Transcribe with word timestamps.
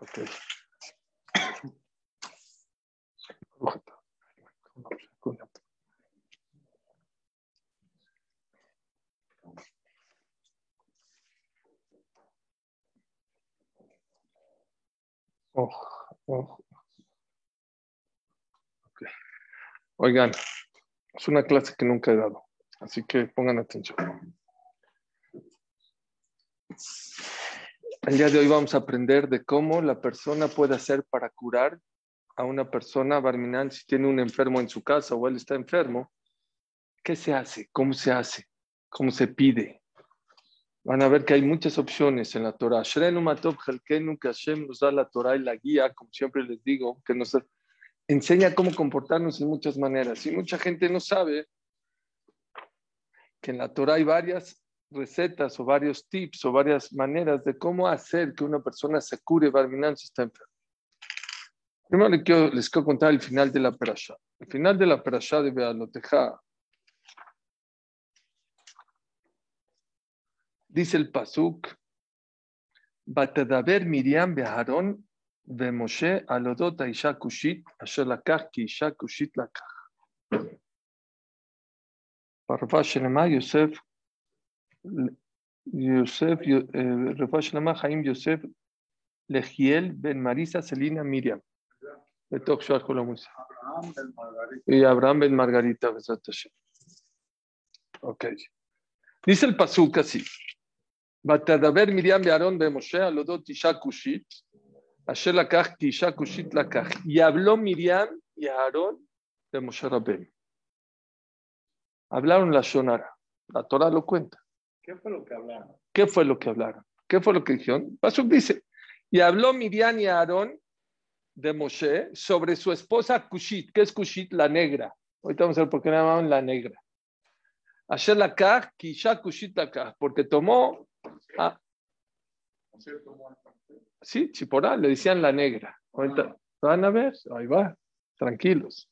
Ok. 0.00 0.18
Oh, 15.52 15.70
oh. 16.28 16.58
Ok. 18.84 19.02
Oigan, 19.96 20.30
es 21.14 21.28
una 21.28 21.42
clase 21.42 21.74
que 21.76 21.84
nunca 21.84 22.12
he 22.12 22.16
dado, 22.16 22.44
así 22.80 23.04
que 23.04 23.26
pongan 23.26 23.58
atención. 23.58 23.96
El 28.02 28.16
día 28.16 28.30
de 28.30 28.38
hoy 28.38 28.48
vamos 28.48 28.74
a 28.74 28.78
aprender 28.78 29.28
de 29.28 29.44
cómo 29.44 29.82
la 29.82 30.00
persona 30.00 30.48
puede 30.48 30.74
hacer 30.74 31.04
para 31.04 31.28
curar 31.28 31.78
a 32.34 32.44
una 32.44 32.70
persona 32.70 33.20
barminal 33.20 33.70
si 33.70 33.84
tiene 33.84 34.08
un 34.08 34.18
enfermo 34.18 34.58
en 34.58 34.70
su 34.70 34.82
casa 34.82 35.14
o 35.14 35.28
él 35.28 35.36
está 35.36 35.54
enfermo. 35.54 36.10
¿Qué 37.04 37.14
se 37.14 37.34
hace? 37.34 37.68
¿Cómo 37.70 37.92
se 37.92 38.10
hace? 38.10 38.46
¿Cómo 38.88 39.10
se 39.10 39.28
pide? 39.28 39.82
Van 40.82 41.02
a 41.02 41.08
ver 41.08 41.26
que 41.26 41.34
hay 41.34 41.42
muchas 41.42 41.76
opciones 41.76 42.34
en 42.34 42.44
la 42.44 42.56
Torah. 42.56 42.78
Hashem 42.78 43.14
nos 44.66 44.78
da 44.80 44.90
la 44.90 45.06
Torah 45.06 45.36
y 45.36 45.40
la 45.40 45.56
guía, 45.56 45.92
como 45.92 46.10
siempre 46.10 46.42
les 46.42 46.64
digo, 46.64 47.02
que 47.04 47.14
nos 47.14 47.36
enseña 48.08 48.54
cómo 48.54 48.74
comportarnos 48.74 49.42
en 49.42 49.48
muchas 49.48 49.76
maneras. 49.76 50.24
Y 50.24 50.30
mucha 50.30 50.56
gente 50.56 50.88
no 50.88 51.00
sabe 51.00 51.48
que 53.42 53.50
en 53.50 53.58
la 53.58 53.68
Torah 53.74 53.94
hay 53.94 54.04
varias 54.04 54.64
recetas 54.90 55.58
o 55.60 55.64
varios 55.64 56.08
tips 56.08 56.44
o 56.44 56.52
varias 56.52 56.92
maneras 56.92 57.44
de 57.44 57.56
cómo 57.56 57.86
hacer 57.86 58.34
que 58.34 58.44
una 58.44 58.60
persona 58.60 59.00
se 59.00 59.18
cure 59.22 59.50
Barminan 59.50 59.96
si 59.96 60.06
está 60.06 60.22
enfermo. 60.22 60.52
Primero 61.88 62.10
les 62.10 62.22
quiero, 62.22 62.48
les 62.50 62.70
quiero 62.70 62.84
contar 62.84 63.10
el 63.10 63.20
final 63.20 63.52
de 63.52 63.60
la 63.60 63.72
perashá. 63.76 64.16
El 64.38 64.46
final 64.48 64.78
de 64.78 64.86
la 64.86 65.02
perashá 65.02 65.42
de 65.42 65.50
Bealoteja 65.50 66.40
dice 70.68 70.96
el 70.96 71.10
pasuk, 71.10 71.68
Batadaber 73.06 73.86
Miriam 73.86 74.34
beharon 74.34 75.04
de 75.42 75.72
Moshe 75.72 76.24
alodot 76.28 76.80
Aisha 76.80 77.18
Kushit, 77.18 77.64
asher 77.80 78.06
lakach 78.06 78.50
ki 78.52 78.64
Isha 78.64 78.92
Kushit 78.92 79.32
lakach. 79.34 80.58
Parfa 82.46 82.84
Shelema 82.84 83.28
Yosef 83.28 83.80
Yosef, 85.65 86.39
Refa 87.19 87.41
Shelema 87.41 87.73
Chaim 87.75 88.03
Yosef 88.03 88.39
Legiel 89.29 89.91
Ben 89.93 90.21
Marisa 90.21 90.61
Selina 90.61 91.03
Miriam. 91.03 91.39
בתוך 92.31 92.63
שעת 92.63 92.83
כל 92.83 92.99
המוסר. 92.99 93.29
Y 94.71 94.83
Abraham 94.85 95.19
ben 95.19 95.35
Margarita, 95.35 95.91
Besat 95.91 96.25
Hashem. 96.27 96.51
Ok. 98.01 98.25
Dice 99.27 99.45
el 99.45 99.55
pasuk 99.57 99.97
así. 99.97 100.23
ותדבר 101.25 101.83
מרים 101.95 102.21
ואהרון 102.25 102.57
ומשה 102.61 103.07
על 103.07 103.17
אודות 103.17 103.49
אישה 103.49 103.73
כושית, 103.73 104.33
אשר 105.11 105.31
לקח 105.31 105.67
כי 105.79 105.85
אישה 105.85 106.11
כושית 106.11 106.53
לקח. 106.53 106.87
יבלו 107.05 107.57
מרים 107.57 108.19
y 108.39 108.47
ומשה 109.53 109.87
רבנו. 109.87 110.25
Hablaron 112.11 112.51
la 112.51 112.61
Shonara. 112.61 113.09
La 113.53 113.63
Torah 113.63 113.89
lo 113.89 114.05
cuenta. 114.05 114.37
¿Qué 114.82 114.96
fue 114.96 115.10
lo 115.10 115.24
que 115.24 115.34
hablaron? 115.34 115.76
¿Qué 115.92 116.06
fue 116.06 116.24
lo 116.24 116.38
que 116.38 116.48
hablaron? 116.48 116.84
¿Qué 117.06 117.20
fue 117.20 117.34
lo 117.34 117.44
que 117.44 117.54
dijeron? 117.54 117.96
Pasuk 117.98 118.28
dice, 118.28 118.64
y 119.10 119.20
habló 119.20 119.52
Miriam 119.52 119.98
y 119.98 120.06
Aarón 120.06 120.58
de 121.34 121.52
Moshe 121.52 122.10
sobre 122.14 122.56
su 122.56 122.72
esposa 122.72 123.28
Kushit. 123.28 123.72
¿Qué 123.72 123.82
es 123.82 123.92
Kushit? 123.92 124.32
La 124.32 124.48
negra. 124.48 124.94
Ahorita 125.22 125.44
vamos 125.44 125.58
a 125.58 125.62
ver 125.62 125.70
por 125.70 125.82
qué 125.82 125.90
la 125.90 125.98
llamaban 125.98 126.30
la 126.30 126.40
negra. 126.40 126.80
Asher 127.88 128.16
la 128.16 128.34
kaj, 128.34 128.70
Kisha 128.76 129.20
kaj, 129.20 129.94
porque 129.98 130.24
tomó. 130.24 130.86
Ah, 131.36 131.58
sí, 134.00 134.30
Chiporá, 134.30 134.76
le 134.76 134.88
decían 134.88 135.20
la 135.20 135.32
negra. 135.32 135.76
Ahorita 135.92 136.36
van 136.62 136.84
a 136.84 136.90
ver, 136.90 137.12
ahí 137.36 137.46
va, 137.46 137.76
tranquilos. 138.16 138.88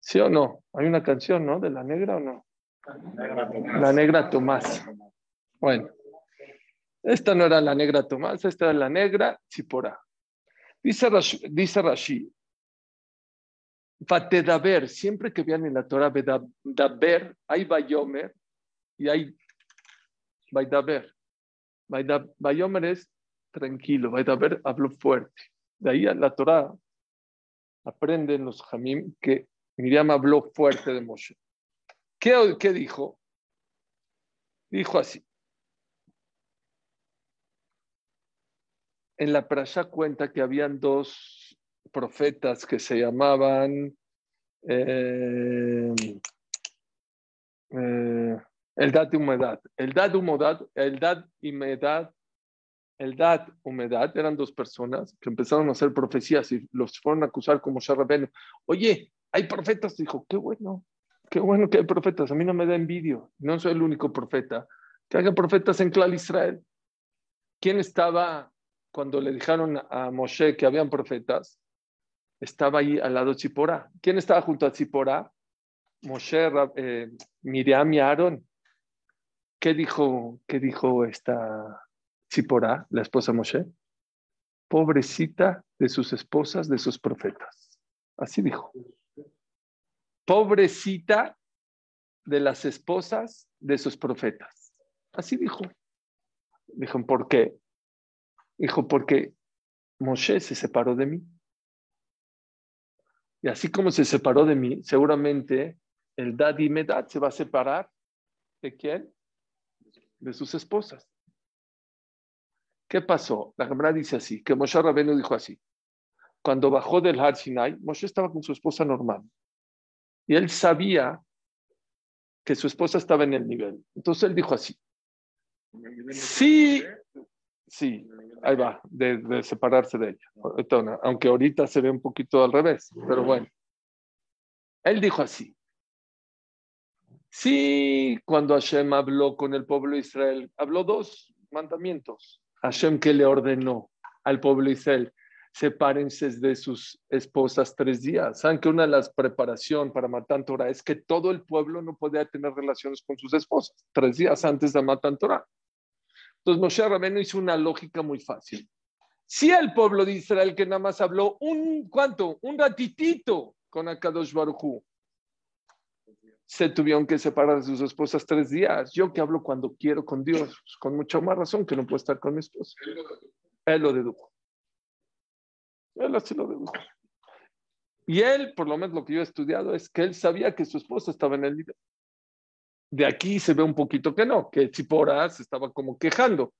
¿Sí 0.00 0.18
o 0.18 0.28
no? 0.28 0.64
Hay 0.72 0.86
una 0.86 1.02
canción, 1.02 1.44
¿no? 1.44 1.60
De 1.60 1.70
la 1.70 1.84
negra 1.84 2.16
o 2.16 2.20
no? 2.20 2.46
La 2.84 3.92
negra 3.92 4.28
Tomás. 4.28 4.84
Bueno, 5.60 5.88
esta 7.02 7.34
no 7.34 7.44
era 7.44 7.60
la 7.60 7.74
negra 7.74 8.06
Tomás, 8.06 8.44
esta 8.44 8.66
era 8.66 8.74
la 8.74 8.88
negra 8.88 9.40
Chiporá. 9.48 10.00
Dice 10.82 11.08
Rashi, 11.08 11.40
dice 11.48 11.80
siempre 14.88 15.32
que 15.32 15.42
vean 15.44 15.66
en 15.66 15.74
la 15.74 15.86
Torah 15.86 16.12
Daber, 16.64 17.36
hay 17.46 17.64
Bayomer 17.64 18.34
y 18.98 19.08
hay 19.08 19.36
Vaidaber. 20.50 21.14
Bayomer 21.86 22.84
es 22.84 23.08
tranquilo, 23.52 24.10
Vaidaber 24.10 24.60
habló 24.64 24.90
fuerte. 24.90 25.42
De 25.78 25.90
ahí 25.90 26.02
la 26.02 26.34
Torah 26.34 26.72
aprenden 27.84 28.44
los 28.44 28.60
Jamim 28.62 29.14
que 29.20 29.48
Miriam 29.76 30.10
habló 30.10 30.50
fuerte 30.52 30.92
de 30.92 31.00
Moshe. 31.00 31.36
¿Qué, 32.22 32.72
dijo? 32.72 33.18
Dijo 34.70 34.98
así. 35.00 35.24
en 39.18 39.32
la 39.32 39.46
Prasha 39.46 39.84
cuenta 39.84 40.32
que 40.32 40.40
habían 40.40 40.80
dos 40.80 41.56
profetas 41.92 42.66
que 42.66 42.80
se 42.80 42.98
llamaban 42.98 43.96
eh, 44.68 45.94
eh, 47.70 48.36
Eldad 48.74 49.08
y 49.12 49.16
Humedad. 49.16 49.60
Eldad, 49.76 50.14
humedad, 50.16 50.66
Eldad 50.74 51.24
y 51.40 51.52
Medad, 51.52 52.10
Eldad, 52.98 53.48
Humedad, 53.62 54.16
eran 54.16 54.36
dos 54.36 54.50
personas 54.50 55.16
que 55.20 55.30
empezaron 55.30 55.68
a 55.68 55.72
hacer 55.72 55.94
profecías 55.94 56.50
y 56.50 56.68
los 56.72 56.98
fueron 56.98 57.22
a 57.22 57.26
acusar 57.26 57.60
como 57.60 57.78
Sharabeno. 57.78 58.28
Oye, 58.66 59.12
hay 59.30 59.46
profetas. 59.46 59.96
Dijo, 59.96 60.26
qué 60.28 60.36
bueno, 60.36 60.84
qué 61.32 61.40
bueno 61.40 61.70
que 61.70 61.78
hay 61.78 61.84
profetas. 61.84 62.30
A 62.30 62.34
mí 62.34 62.44
no 62.44 62.52
me 62.52 62.66
da 62.66 62.74
envidio. 62.74 63.32
No 63.38 63.58
soy 63.58 63.72
el 63.72 63.80
único 63.80 64.12
profeta. 64.12 64.68
Que 65.08 65.16
haya 65.16 65.32
profetas 65.32 65.80
en 65.80 65.88
Clal 65.88 66.12
Israel. 66.12 66.62
¿Quién 67.58 67.78
estaba 67.78 68.52
cuando 68.92 69.20
le 69.20 69.32
dijeron 69.32 69.80
a 69.90 70.10
Moshe 70.10 70.56
que 70.56 70.66
habían 70.66 70.90
profetas, 70.90 71.58
estaba 72.38 72.80
ahí 72.80 72.98
al 72.98 73.14
lado 73.14 73.30
de 73.30 73.36
Tzipora. 73.36 73.90
¿Quién 74.02 74.18
estaba 74.18 74.42
junto 74.42 74.66
a 74.66 74.72
Tzipora? 74.72 75.32
Moshe, 76.02 76.50
eh, 76.76 77.10
Miriam 77.42 77.92
y 77.94 78.00
Aarón. 78.00 78.46
¿Qué 79.58 79.72
dijo, 79.74 80.40
qué 80.46 80.60
dijo 80.60 81.06
esta 81.06 81.82
Tzipora, 82.28 82.86
la 82.90 83.02
esposa 83.02 83.32
de 83.32 83.38
Moshe? 83.38 83.64
Pobrecita 84.68 85.64
de 85.78 85.88
sus 85.88 86.12
esposas, 86.12 86.68
de 86.68 86.78
sus 86.78 86.98
profetas. 86.98 87.80
Así 88.18 88.42
dijo. 88.42 88.72
Pobrecita 90.24 91.36
de 92.24 92.40
las 92.40 92.64
esposas 92.64 93.48
de 93.60 93.78
sus 93.78 93.96
profetas. 93.96 94.74
Así 95.12 95.36
dijo. 95.36 95.64
Dijo, 96.68 97.04
¿por 97.04 97.28
qué? 97.28 97.54
Dijo, 98.56 98.86
porque 98.86 99.34
Moshe 99.98 100.40
se 100.40 100.54
separó 100.54 100.94
de 100.94 101.06
mí. 101.06 101.22
Y 103.42 103.48
así 103.48 103.70
como 103.70 103.90
se 103.90 104.04
separó 104.04 104.44
de 104.44 104.54
mí, 104.54 104.82
seguramente 104.84 105.78
el 106.16 106.36
Dad 106.36 106.58
y 106.58 106.68
Medad 106.68 107.08
se 107.08 107.18
va 107.18 107.28
a 107.28 107.32
separar 107.32 107.90
de 108.62 108.76
quién? 108.76 109.12
De 110.20 110.32
sus 110.32 110.54
esposas. 110.54 111.08
¿Qué 112.88 113.00
pasó? 113.00 113.54
La 113.56 113.66
Gemara 113.66 113.92
dice 113.92 114.16
así, 114.16 114.42
que 114.42 114.54
Moshe 114.54 114.80
Rabenu 114.80 115.16
dijo 115.16 115.34
así. 115.34 115.60
Cuando 116.42 116.70
bajó 116.70 117.00
del 117.00 117.18
Har 117.18 117.36
Sinai, 117.36 117.76
Moshe 117.80 118.06
estaba 118.06 118.30
con 118.30 118.42
su 118.42 118.52
esposa 118.52 118.84
normal. 118.84 119.22
Y 120.26 120.36
él 120.36 120.48
sabía 120.48 121.20
que 122.44 122.54
su 122.54 122.66
esposa 122.66 122.98
estaba 122.98 123.24
en 123.24 123.34
el 123.34 123.46
nivel. 123.46 123.84
Entonces 123.94 124.24
él 124.24 124.34
dijo 124.34 124.54
así. 124.54 124.76
Sí, 126.10 126.82
Sí, 127.72 128.06
ahí 128.42 128.54
va, 128.54 128.82
de, 128.84 129.42
separarse 129.42 129.96
de 129.96 130.10
ella. 130.10 130.98
Aunque 131.02 131.28
ahorita 131.28 131.66
se 131.66 131.80
ve 131.80 131.88
un 131.88 132.02
poquito 132.02 132.44
al 132.44 132.52
revés, 132.52 132.90
pero 133.08 133.24
bueno. 133.24 133.46
Él 134.84 135.00
dijo 135.00 135.22
así. 135.22 135.56
Sí, 137.30 138.18
cuando 138.26 138.52
Hashem 138.52 138.92
habló 138.92 139.38
con 139.38 139.54
el 139.54 139.64
pueblo 139.64 139.92
de 139.92 140.00
Israel, 140.00 140.52
habló 140.58 140.84
dos 140.84 141.34
mandamientos. 141.50 142.42
Hashem 142.60 143.00
que 143.00 143.14
le 143.14 143.24
ordenó 143.24 143.90
al 144.22 144.38
pueblo 144.38 144.66
de 144.66 144.72
Israel, 144.72 145.14
sepárense 145.52 146.30
de 146.30 146.56
sus 146.56 146.98
esposas 147.10 147.76
tres 147.76 148.00
días. 148.00 148.40
Saben 148.40 148.58
que 148.58 148.68
una 148.68 148.82
de 148.82 148.88
las 148.88 149.12
preparaciones 149.12 149.92
para 149.92 150.08
matar 150.08 150.44
Torah 150.44 150.70
es 150.70 150.82
que 150.82 150.96
todo 150.96 151.30
el 151.30 151.42
pueblo 151.42 151.82
no 151.82 151.94
podía 151.96 152.24
tener 152.24 152.52
relaciones 152.54 153.02
con 153.02 153.18
sus 153.18 153.34
esposas 153.34 153.76
tres 153.92 154.16
días 154.16 154.44
antes 154.44 154.72
de 154.72 154.82
matar 154.82 155.16
Torah. 155.18 155.46
Entonces 156.38 156.60
Moshe 156.60 156.88
Rabeno 156.88 157.20
hizo 157.20 157.38
una 157.38 157.56
lógica 157.56 158.02
muy 158.02 158.18
fácil. 158.18 158.68
Si 159.26 159.50
el 159.50 159.72
pueblo 159.74 160.04
de 160.04 160.12
Israel 160.12 160.54
que 160.54 160.66
nada 160.66 160.78
más 160.78 161.00
habló 161.00 161.36
un, 161.40 161.88
¿cuánto? 161.88 162.38
Un 162.42 162.58
ratitito 162.58 163.54
con 163.68 163.88
Akadosh 163.88 164.32
Baruchu. 164.32 164.82
Se 166.46 166.68
tuvieron 166.68 167.06
que 167.06 167.18
separar 167.18 167.58
de 167.58 167.62
sus 167.62 167.80
esposas 167.80 168.26
tres 168.26 168.50
días. 168.50 168.92
Yo 168.92 169.12
que 169.12 169.20
hablo 169.20 169.42
cuando 169.42 169.74
quiero 169.78 170.04
con 170.04 170.24
Dios, 170.24 170.40
pues, 170.40 170.76
con 170.78 170.96
mucha 170.96 171.20
más 171.20 171.38
razón 171.38 171.64
que 171.64 171.76
no 171.76 171.86
puedo 171.86 171.96
estar 171.96 172.18
con 172.18 172.34
mi 172.34 172.40
esposa. 172.40 172.74
Él 173.64 173.82
lo 173.82 173.92
dedujo. 173.92 174.31
Él 175.94 176.14
así 176.14 176.34
lo 176.34 176.46
dedujo. 176.46 176.72
Y 178.06 178.20
él, 178.20 178.52
por 178.54 178.68
lo 178.68 178.76
menos 178.76 178.94
lo 178.94 179.04
que 179.04 179.14
yo 179.14 179.20
he 179.20 179.24
estudiado, 179.24 179.74
es 179.74 179.88
que 179.88 180.02
él 180.02 180.14
sabía 180.14 180.54
que 180.54 180.64
su 180.64 180.78
esposa 180.78 181.10
estaba 181.10 181.36
en 181.36 181.44
el 181.44 181.56
nivel. 181.56 181.76
De 182.90 183.06
aquí 183.06 183.38
se 183.38 183.54
ve 183.54 183.62
un 183.62 183.74
poquito 183.74 184.14
que 184.14 184.26
no, 184.26 184.50
que 184.50 184.70
Chipora 184.70 185.28
se 185.30 185.42
estaba 185.42 185.72
como 185.72 185.98
quejando. 185.98 186.52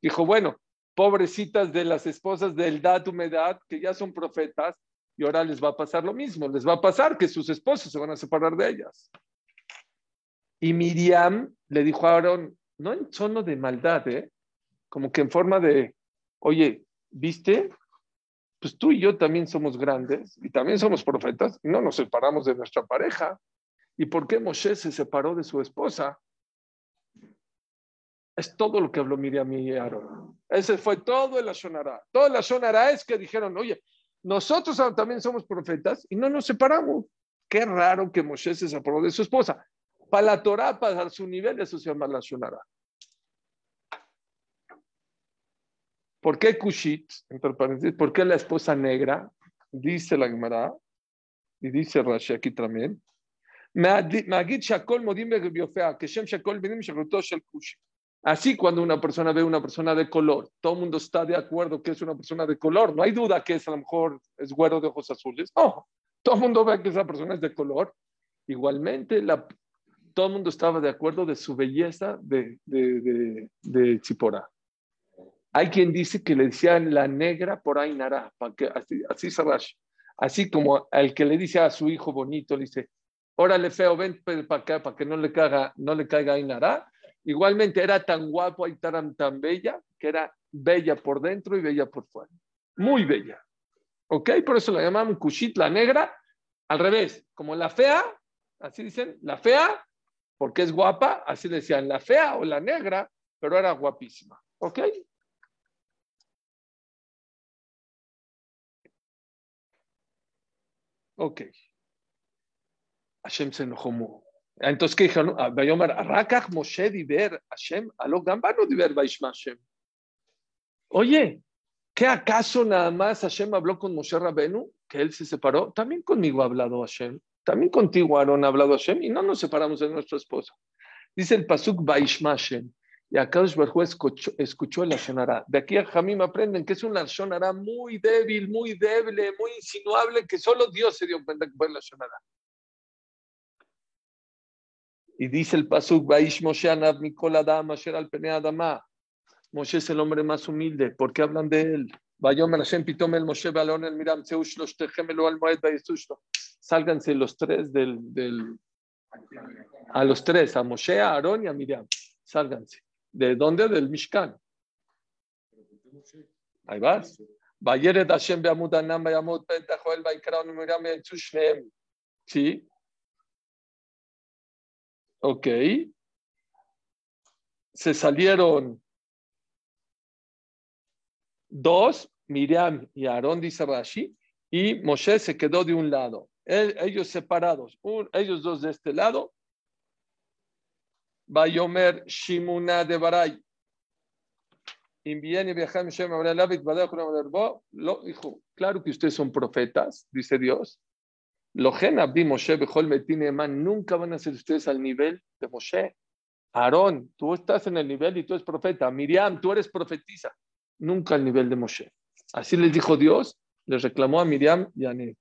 Dijo, 0.00 0.24
bueno, 0.24 0.56
pobrecitas 0.94 1.72
de 1.72 1.84
las 1.84 2.06
esposas 2.06 2.54
del 2.54 2.82
Dat 2.82 3.08
Humedad, 3.08 3.58
que 3.68 3.80
ya 3.80 3.94
son 3.94 4.12
profetas, 4.12 4.76
y 5.16 5.24
ahora 5.24 5.44
les 5.44 5.62
va 5.62 5.68
a 5.68 5.76
pasar 5.76 6.04
lo 6.04 6.14
mismo, 6.14 6.48
les 6.48 6.66
va 6.66 6.74
a 6.74 6.80
pasar 6.80 7.18
que 7.18 7.28
sus 7.28 7.48
esposos 7.50 7.92
se 7.92 7.98
van 7.98 8.10
a 8.10 8.16
separar 8.16 8.56
de 8.56 8.68
ellas. 8.68 9.10
Y 10.60 10.72
Miriam 10.72 11.54
le 11.68 11.84
dijo 11.84 12.06
a 12.06 12.12
Aarón, 12.12 12.56
no 12.78 12.92
en 12.92 13.10
tono 13.10 13.42
de 13.42 13.56
maldad, 13.56 14.06
¿eh? 14.08 14.30
como 14.88 15.10
que 15.10 15.22
en 15.22 15.30
forma 15.30 15.60
de, 15.60 15.94
oye, 16.38 16.84
¿viste? 17.10 17.70
Pues 18.60 18.76
tú 18.76 18.92
y 18.92 19.00
yo 19.00 19.16
también 19.16 19.46
somos 19.46 19.78
grandes 19.78 20.38
y 20.42 20.50
también 20.50 20.78
somos 20.78 21.02
profetas 21.02 21.58
y 21.62 21.68
no 21.68 21.80
nos 21.80 21.96
separamos 21.96 22.44
de 22.44 22.54
nuestra 22.54 22.84
pareja. 22.84 23.40
¿Y 23.96 24.06
por 24.06 24.26
qué 24.26 24.38
Moshe 24.38 24.76
se 24.76 24.92
separó 24.92 25.34
de 25.34 25.42
su 25.42 25.60
esposa? 25.60 26.18
Es 28.36 28.56
todo 28.56 28.80
lo 28.80 28.92
que 28.92 29.00
habló 29.00 29.16
Miriam 29.16 29.52
y 29.52 29.72
Aarón. 29.72 30.38
Ese 30.48 30.76
fue 30.76 30.98
todo 30.98 31.38
el 31.38 31.48
Ashonara. 31.48 32.02
Todo 32.12 32.26
el 32.26 32.36
Ashonara 32.36 32.90
es 32.90 33.04
que 33.04 33.16
dijeron, 33.16 33.56
oye, 33.56 33.82
nosotros 34.22 34.76
también 34.94 35.22
somos 35.22 35.44
profetas 35.46 36.06
y 36.10 36.16
no 36.16 36.28
nos 36.28 36.44
separamos. 36.44 37.06
Qué 37.48 37.64
raro 37.64 38.12
que 38.12 38.22
Moshe 38.22 38.54
se 38.54 38.68
separó 38.68 39.00
de 39.00 39.10
su 39.10 39.22
esposa. 39.22 39.66
Para 40.10 40.26
la 40.26 40.42
Torah, 40.42 40.78
para 40.78 41.08
su 41.08 41.26
nivel, 41.26 41.60
eso 41.60 41.78
se 41.78 41.88
llama 41.88 42.06
la 42.06 42.20
¿Por 46.20 46.38
qué 46.38 46.58
Kushit? 46.58 47.10
Entre 47.30 47.54
paréntesis, 47.54 47.96
¿por 47.96 48.12
qué 48.12 48.24
la 48.24 48.34
esposa 48.34 48.76
negra? 48.76 49.30
Dice 49.72 50.16
la 50.16 50.28
Gemara, 50.28 50.72
y 51.60 51.70
dice 51.70 52.02
Rashi 52.02 52.34
aquí 52.34 52.50
también. 52.50 53.00
Así 58.22 58.56
cuando 58.56 58.82
una 58.82 59.00
persona 59.00 59.32
ve 59.32 59.42
una 59.42 59.62
persona 59.62 59.94
de 59.94 60.10
color, 60.10 60.50
todo 60.60 60.74
el 60.74 60.80
mundo 60.80 60.98
está 60.98 61.24
de 61.24 61.36
acuerdo 61.36 61.82
que 61.82 61.92
es 61.92 62.02
una 62.02 62.14
persona 62.14 62.46
de 62.46 62.58
color, 62.58 62.94
no 62.94 63.02
hay 63.02 63.12
duda 63.12 63.42
que 63.42 63.54
es 63.54 63.66
a 63.68 63.70
lo 63.70 63.78
mejor 63.78 64.20
es 64.36 64.52
güero 64.52 64.80
de 64.80 64.88
ojos 64.88 65.10
azules, 65.10 65.50
no, 65.56 65.86
todo 66.22 66.34
el 66.34 66.40
mundo 66.42 66.64
ve 66.64 66.82
que 66.82 66.90
esa 66.90 67.06
persona 67.06 67.34
es 67.34 67.40
de 67.40 67.54
color. 67.54 67.94
Igualmente, 68.46 69.24
todo 70.12 70.26
el 70.26 70.32
mundo 70.32 70.50
estaba 70.50 70.80
de 70.80 70.88
acuerdo 70.88 71.24
de 71.24 71.36
su 71.36 71.54
belleza 71.54 72.18
de, 72.20 72.58
de, 72.64 73.00
de, 73.00 73.50
de 73.62 74.00
Chipora. 74.00 74.48
Hay 75.52 75.68
quien 75.68 75.92
dice 75.92 76.22
que 76.22 76.36
le 76.36 76.44
decían 76.44 76.94
la 76.94 77.08
negra 77.08 77.60
por 77.60 77.78
ahí 77.78 77.94
nará, 77.94 78.32
así, 78.74 79.02
así 79.08 79.28
Así 80.16 80.50
como 80.50 80.86
al 80.90 81.14
que 81.14 81.24
le 81.24 81.38
dice 81.38 81.60
a 81.60 81.70
su 81.70 81.88
hijo 81.88 82.12
bonito, 82.12 82.56
le 82.56 82.64
dice, 82.64 82.90
órale 83.36 83.70
feo, 83.70 83.96
ven 83.96 84.22
para 84.22 84.60
acá 84.60 84.82
para 84.82 84.94
que 84.94 85.06
no 85.06 85.16
le 85.16 85.32
caiga, 85.32 85.72
no 85.76 85.94
le 85.94 86.06
caiga 86.06 86.34
Ainara. 86.34 86.86
Igualmente 87.24 87.82
era 87.82 88.04
tan 88.04 88.30
guapo 88.30 88.66
y 88.66 88.76
tan, 88.76 89.14
tan 89.14 89.40
bella 89.40 89.80
que 89.98 90.08
era 90.08 90.32
bella 90.52 90.96
por 90.96 91.20
dentro 91.20 91.56
y 91.56 91.62
bella 91.62 91.86
por 91.86 92.06
fuera. 92.06 92.30
Muy 92.76 93.04
bella. 93.04 93.42
¿Ok? 94.08 94.30
Por 94.44 94.56
eso 94.56 94.72
la 94.72 94.82
llamaban 94.82 95.14
Kushit, 95.16 95.56
la 95.56 95.70
negra. 95.70 96.14
Al 96.68 96.78
revés, 96.78 97.26
como 97.34 97.56
la 97.56 97.70
fea, 97.70 98.04
así 98.60 98.82
dicen, 98.82 99.18
la 99.22 99.38
fea, 99.38 99.84
porque 100.36 100.62
es 100.62 100.72
guapa, 100.72 101.24
así 101.26 101.48
decían, 101.48 101.88
la 101.88 101.98
fea 101.98 102.36
o 102.36 102.44
la 102.44 102.60
negra, 102.60 103.10
pero 103.38 103.58
era 103.58 103.72
guapísima. 103.72 104.40
¿Ok? 104.58 104.80
Ok. 111.20 111.42
Hashem 113.22 113.52
se 113.52 113.64
enojó 113.64 113.90
mucho. 113.90 114.24
Entonces, 114.56 114.96
¿qué 114.96 115.04
dijeron? 115.04 115.36
Bayomar, 115.54 115.90
Rakach 116.06 116.48
Moshe 116.48 116.90
diver 116.90 117.42
Hashem, 117.50 117.90
alo 117.98 118.22
gambano 118.22 118.64
diver 118.66 118.94
Vaishma 118.94 119.28
Hashem. 119.28 119.58
Oye, 120.88 121.42
¿qué 121.94 122.06
acaso 122.06 122.64
nada 122.64 122.90
más 122.90 123.20
Hashem 123.20 123.52
habló 123.52 123.78
con 123.78 123.94
Moshe 123.94 124.18
Rabenu? 124.18 124.72
Que 124.88 125.02
él 125.02 125.12
se 125.12 125.26
separó. 125.26 125.72
También 125.72 126.00
conmigo 126.00 126.40
ha 126.40 126.46
hablado 126.46 126.80
Hashem. 126.80 127.20
También 127.44 127.70
contigo, 127.70 128.18
Aaron, 128.18 128.42
ha 128.44 128.48
hablado 128.48 128.72
Hashem. 128.72 129.02
Y 129.02 129.10
no 129.10 129.22
nos 129.22 129.40
separamos 129.40 129.80
de 129.80 129.90
nuestra 129.90 130.16
esposa. 130.16 130.54
Dice 131.14 131.34
el 131.34 131.44
Pasuk 131.44 131.84
Vaishma 131.84 132.30
Hashem. 132.30 132.72
Y 133.12 133.18
acá 133.18 133.42
escuchó, 133.42 134.30
escuchó 134.38 134.84
el 134.84 134.90
Lashonara. 134.90 135.44
De 135.48 135.58
aquí 135.58 135.76
a 135.76 135.84
Jamim 135.84 136.20
aprenden 136.20 136.64
que 136.64 136.74
es 136.74 136.84
un 136.84 136.94
Lashonara 136.94 137.52
muy 137.52 137.98
débil, 137.98 138.48
muy 138.48 138.74
débil, 138.74 139.16
muy 139.36 139.50
insinuable, 139.56 140.24
que 140.26 140.38
solo 140.38 140.68
Dios 140.68 140.96
se 140.96 141.08
dio 141.08 141.24
cuenta 141.24 141.46
que 141.46 141.52
fue 141.56 141.66
el. 141.66 141.74
Y 145.18 145.28
dice 145.28 145.56
el 145.56 145.66
Pasuk, 145.66 146.06
Baish 146.06 146.40
Moshe 146.40 146.70
Anav 146.70 147.00
Mikol 147.00 147.34
Adam 147.34 147.72
Asher 147.72 147.96
al 147.96 148.08
Adama. 148.30 148.82
Moshe 149.52 149.78
es 149.78 149.90
el 149.90 149.98
hombre 149.98 150.22
más 150.22 150.46
humilde. 150.46 150.90
¿Por 150.90 151.12
qué 151.12 151.22
hablan 151.22 151.48
de 151.48 151.62
él? 151.62 151.92
Vayomer 152.16 152.60
Hashem 152.60 152.84
Pitom 152.84 153.14
el 153.16 153.24
Moshe 153.24 153.50
Balón 153.50 153.84
el 153.84 153.96
Miram 153.96 154.22
los 154.56 154.76
Techemelo 154.76 155.26
al 155.26 155.38
Moed. 155.38 155.58
Sálganse 156.60 157.14
los 157.14 157.36
tres 157.36 157.72
del, 157.72 157.98
del, 158.14 158.56
a 159.92 160.04
los 160.04 160.22
tres, 160.22 160.56
a 160.56 160.62
Moshe, 160.62 161.00
a 161.00 161.14
Aarón 161.14 161.44
y 161.44 161.48
a 161.48 161.52
Miriam. 161.52 161.86
Sálganse. 162.22 162.78
¿De 163.12 163.34
dónde? 163.34 163.68
Del 163.68 163.88
Mishkan. 163.88 164.38
Ahí 166.66 166.80
vas. 166.80 167.20
Vayeret 167.58 168.08
Hashem 168.08 168.40
Beamud 168.40 168.74
Anam 168.74 169.04
Bayamud 169.04 169.44
Pentajoel 169.44 170.02
Baikra 170.02 170.44
Miriam 170.44 170.82
Shneem. 171.02 171.70
Sí. 172.24 172.66
Ok. 175.20 175.46
Se 177.74 177.94
salieron 177.94 178.80
dos, 181.48 182.10
Miriam 182.28 182.88
y 182.94 183.06
Aarón, 183.06 183.40
dice 183.40 183.66
Rashi, 183.66 184.16
y 184.50 184.76
Moshe 184.76 185.18
se 185.18 185.36
quedó 185.36 185.64
de 185.64 185.74
un 185.74 185.90
lado. 185.90 186.28
ellos 186.44 187.08
separados, 187.08 187.78
ellos 188.12 188.42
dos 188.42 188.62
de 188.62 188.70
este 188.70 188.92
lado 188.92 189.32
Bayomer 191.30 192.02
Shimuna 192.06 192.84
de 192.84 192.96
Baray. 192.98 193.40
Lo 197.70 198.02
dijo, 198.02 198.42
claro 198.56 198.82
que 198.82 198.90
ustedes 198.90 199.14
son 199.14 199.30
profetas, 199.30 200.08
dice 200.10 200.38
Dios. 200.38 200.80
Nunca 201.54 201.90
van 203.96 204.12
a 204.12 204.18
ser 204.18 204.32
ustedes 204.32 204.66
al 204.66 204.82
nivel 204.82 205.22
de 205.40 205.48
Moshe. 205.48 205.96
Aarón, 206.52 207.12
tú 207.16 207.34
estás 207.34 207.68
en 207.68 207.76
el 207.76 207.86
nivel 207.86 208.16
y 208.16 208.24
tú 208.24 208.34
eres 208.34 208.44
profeta. 208.44 208.90
Miriam, 208.90 209.40
tú 209.40 209.52
eres 209.52 209.68
profetisa. 209.68 210.36
Nunca 210.80 211.14
al 211.14 211.24
nivel 211.24 211.48
de 211.48 211.54
Moshe. 211.54 211.92
Así 212.32 212.56
les 212.56 212.72
dijo 212.72 212.96
Dios, 212.96 213.38
les 213.66 213.82
reclamó 213.82 214.20
a 214.20 214.24
Miriam 214.24 214.68
y 214.74 214.84
a 214.84 214.92
Ned. 214.92 215.14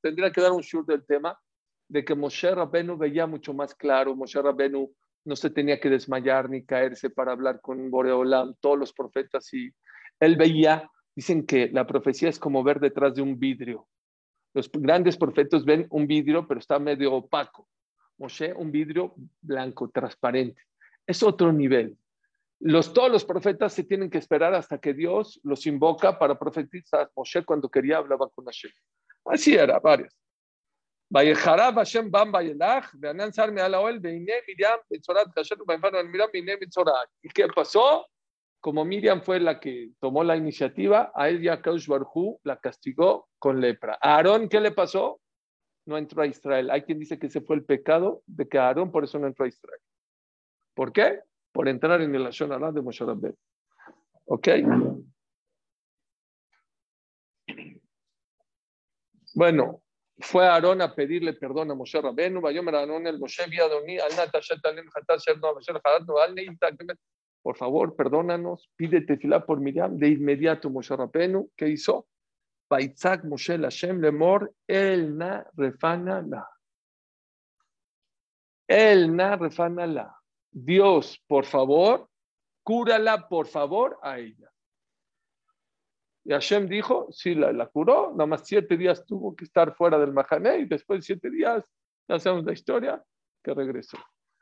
Tendría 0.00 0.30
que 0.30 0.40
dar 0.40 0.52
un 0.52 0.60
shur 0.60 0.86
del 0.86 1.04
tema 1.04 1.36
de 1.88 2.04
que 2.04 2.14
Moshe 2.14 2.54
Rabenu 2.54 2.96
veía 2.96 3.26
mucho 3.26 3.52
más 3.52 3.74
claro. 3.74 4.14
Moshe 4.14 4.40
Rabenu 4.40 4.94
no 5.24 5.34
se 5.34 5.50
tenía 5.50 5.80
que 5.80 5.90
desmayar 5.90 6.48
ni 6.48 6.64
caerse 6.64 7.10
para 7.10 7.32
hablar 7.32 7.60
con 7.60 7.90
Boreolam, 7.90 8.54
todos 8.60 8.78
los 8.78 8.92
profetas, 8.92 9.52
y 9.52 9.72
él 10.20 10.36
veía, 10.36 10.88
dicen 11.16 11.46
que 11.46 11.68
la 11.72 11.84
profecía 11.84 12.28
es 12.28 12.38
como 12.38 12.62
ver 12.62 12.78
detrás 12.78 13.16
de 13.16 13.22
un 13.22 13.40
vidrio. 13.40 13.88
Los 14.54 14.70
grandes 14.70 15.16
profetas 15.16 15.64
ven 15.64 15.88
un 15.90 16.06
vidrio, 16.06 16.46
pero 16.46 16.60
está 16.60 16.78
medio 16.78 17.12
opaco. 17.14 17.68
Moshe, 18.18 18.52
un 18.54 18.70
vidrio 18.70 19.16
blanco, 19.40 19.88
transparente. 19.88 20.62
Es 21.04 21.24
otro 21.24 21.52
nivel 21.52 21.98
los, 22.64 22.94
todos 22.94 23.10
los 23.10 23.24
profetas 23.24 23.72
se 23.72 23.82
tienen 23.82 24.08
que 24.08 24.18
esperar 24.18 24.54
hasta 24.54 24.78
que 24.78 24.94
Dios 24.94 25.40
los 25.42 25.66
invoca 25.66 26.16
para 26.16 26.38
profetizar. 26.38 27.10
Moshe 27.16 27.44
cuando 27.44 27.68
quería 27.68 27.98
hablaba 27.98 28.28
con 28.30 28.44
Hashem. 28.44 28.70
Así 29.24 29.54
era, 29.54 29.80
Bam 29.80 30.06
¿Y 37.20 37.28
qué 37.30 37.48
pasó? 37.54 38.06
Como 38.60 38.84
Miriam 38.84 39.22
fue 39.22 39.40
la 39.40 39.58
que 39.58 39.90
tomó 39.98 40.22
la 40.22 40.36
iniciativa, 40.36 41.10
a 41.16 41.28
ella 41.28 41.60
Kaush 41.60 41.88
la 42.44 42.56
castigó 42.58 43.28
con 43.40 43.60
lepra. 43.60 43.98
¿A 44.00 44.14
Aarón 44.14 44.48
qué 44.48 44.60
le 44.60 44.70
pasó? 44.70 45.20
No 45.84 45.98
entró 45.98 46.22
a 46.22 46.26
Israel. 46.26 46.70
Hay 46.70 46.82
quien 46.82 47.00
dice 47.00 47.18
que 47.18 47.26
ese 47.26 47.40
fue 47.40 47.56
el 47.56 47.64
pecado 47.64 48.22
de 48.26 48.48
que 48.48 48.58
Aarón 48.58 48.92
por 48.92 49.02
eso 49.02 49.18
no 49.18 49.26
entró 49.26 49.46
a 49.46 49.48
Israel. 49.48 49.80
¿Por 50.74 50.92
qué? 50.92 51.20
Por 51.52 51.68
entrar 51.68 52.00
en 52.00 52.14
el 52.14 52.26
Ashon 52.26 52.74
de 52.74 52.82
Moshe 52.82 53.04
Rabbeinu. 53.04 53.36
¿Ok? 54.24 54.48
Bueno, 59.34 59.82
fue 60.18 60.46
Aarón 60.46 60.82
a 60.82 60.94
pedirle 60.94 61.34
perdón 61.34 61.70
a 61.70 61.74
Moshe 61.74 62.00
Rabbeinu, 62.00 62.40
por 67.42 67.56
favor, 67.56 67.96
perdónanos, 67.96 68.70
pídete 68.76 69.16
fila 69.16 69.44
por 69.44 69.60
Miriam, 69.60 69.98
de 69.98 70.10
inmediato 70.10 70.70
Moshe 70.70 70.96
Rabbeinu, 70.96 71.50
¿qué 71.56 71.68
hizo? 71.68 72.06
Baitzak 72.70 73.24
Moshe 73.24 73.58
Hashem 73.58 74.00
lemor, 74.00 74.54
el 74.66 75.16
na 75.18 75.44
refana 75.54 76.22
la. 76.22 76.48
El 78.68 79.14
na 79.14 79.36
refana 79.36 79.86
la. 79.86 80.21
Dios, 80.52 81.20
por 81.26 81.46
favor, 81.46 82.08
cúrala, 82.62 83.28
por 83.28 83.46
favor, 83.46 83.98
a 84.02 84.18
ella. 84.18 84.52
Y 86.24 86.30
Hashem 86.30 86.68
dijo, 86.68 87.08
sí, 87.10 87.34
la, 87.34 87.52
la, 87.52 87.66
curó, 87.66 88.10
nada 88.12 88.26
más 88.26 88.42
siete 88.44 88.76
días 88.76 89.04
tuvo 89.04 89.34
que 89.34 89.44
estar 89.44 89.74
fuera 89.74 89.98
del 89.98 90.12
Mahané 90.12 90.58
y 90.58 90.64
después 90.66 91.00
de 91.00 91.06
siete 91.06 91.30
días, 91.30 91.64
ya 92.06 92.18
sabemos 92.20 92.44
la 92.44 92.52
historia, 92.52 93.02
que 93.42 93.54
regresó. 93.54 93.98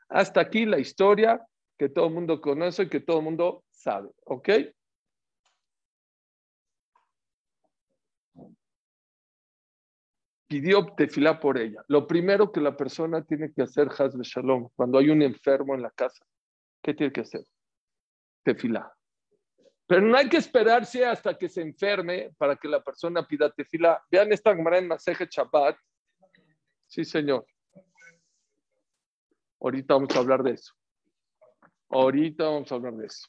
Hasta 0.09 0.41
aquí 0.41 0.65
la 0.65 0.77
historia 0.77 1.43
que 1.79 1.89
todo 1.89 2.07
el 2.07 2.13
mundo 2.13 2.39
conoce, 2.39 2.89
que 2.89 2.99
todo 2.99 3.17
el 3.19 3.23
mundo 3.23 3.63
sabe, 3.71 4.09
¿ok? 4.25 4.49
Pidió 10.51 10.85
tefilá 10.97 11.39
por 11.39 11.57
ella. 11.57 11.81
Lo 11.87 12.05
primero 12.05 12.51
que 12.51 12.59
la 12.59 12.75
persona 12.75 13.23
tiene 13.23 13.53
que 13.53 13.61
hacer, 13.61 13.87
Hazbe 13.87 14.21
Shalom, 14.21 14.67
cuando 14.75 14.97
hay 14.97 15.09
un 15.09 15.21
enfermo 15.21 15.75
en 15.75 15.81
la 15.81 15.91
casa, 15.91 16.25
¿qué 16.83 16.93
tiene 16.93 17.13
que 17.13 17.21
hacer? 17.21 17.45
Tefilá. 18.43 18.93
Pero 19.87 20.01
no 20.01 20.17
hay 20.17 20.27
que 20.27 20.35
esperarse 20.35 21.05
hasta 21.05 21.37
que 21.37 21.47
se 21.47 21.61
enferme 21.61 22.33
para 22.37 22.57
que 22.57 22.67
la 22.67 22.83
persona 22.83 23.25
pida 23.25 23.49
tefilá. 23.49 24.03
Vean 24.11 24.33
esta 24.33 24.53
cámara 24.53 24.77
en 24.77 24.89
Maseje 24.89 25.25
Shabbat. 25.25 25.77
Sí, 26.85 27.05
señor. 27.05 27.45
Ahorita 29.61 29.93
vamos 29.93 30.13
a 30.13 30.19
hablar 30.19 30.43
de 30.43 30.51
eso. 30.51 30.73
Ahorita 31.87 32.43
vamos 32.43 32.69
a 32.69 32.75
hablar 32.75 32.95
de 32.95 33.05
eso. 33.05 33.25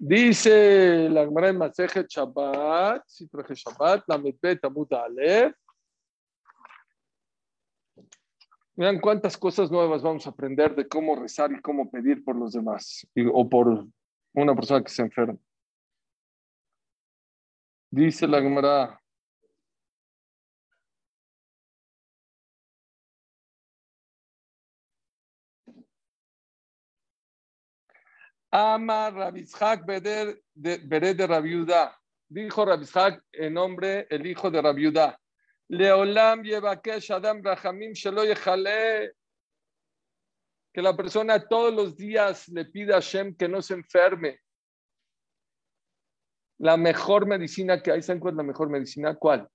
Dice 0.00 1.08
la 1.10 1.26
Gemara 1.26 1.50
en 1.50 1.58
Maseje 1.58 2.06
Shabbat, 2.08 3.04
si 3.06 3.28
traje 3.28 3.54
Shabbat, 3.54 4.02
la 4.08 4.18
Medbet 4.18 4.68
Muta 4.68 5.04
Alef. 5.04 5.54
Vean 8.80 8.98
cuántas 8.98 9.36
cosas 9.36 9.70
nuevas 9.70 10.00
vamos 10.00 10.26
a 10.26 10.30
aprender 10.30 10.74
de 10.74 10.88
cómo 10.88 11.14
rezar 11.14 11.52
y 11.52 11.60
cómo 11.60 11.90
pedir 11.90 12.24
por 12.24 12.34
los 12.34 12.52
demás 12.52 13.06
o 13.30 13.46
por 13.46 13.86
una 14.32 14.54
persona 14.54 14.82
que 14.82 14.88
se 14.88 15.02
enferma. 15.02 15.38
Dice 17.90 18.26
la 18.26 18.40
Gemara. 18.40 18.98
Ama 28.50 29.10
Rabizhak 29.10 29.84
Bered 29.84 30.38
de 30.54 31.26
Rabiuda. 31.26 32.00
Dijo 32.30 32.64
Rabizhak 32.64 33.22
en 33.32 33.52
nombre 33.52 34.06
el 34.08 34.24
hijo 34.24 34.50
de 34.50 34.62
Rabiuda. 34.62 35.20
Leolam 35.70 36.42
Yevakesh 36.42 37.10
Adam 37.10 37.42
Rahamim 37.42 37.92
Shelo 37.92 38.22
Que 40.72 40.82
la 40.82 40.96
persona 40.96 41.46
todos 41.46 41.72
los 41.72 41.96
días 41.96 42.48
le 42.48 42.64
pida 42.64 42.96
a 42.96 43.00
Shem 43.00 43.36
que 43.36 43.48
no 43.48 43.62
se 43.62 43.74
enferme. 43.74 44.40
La 46.58 46.76
mejor 46.76 47.26
medicina 47.26 47.80
que 47.80 47.92
hay, 47.92 48.02
¿saben 48.02 48.20
cuál 48.20 48.34
es 48.34 48.38
la 48.38 48.42
mejor 48.42 48.68
medicina? 48.68 49.14
¿Cuál? 49.14 49.48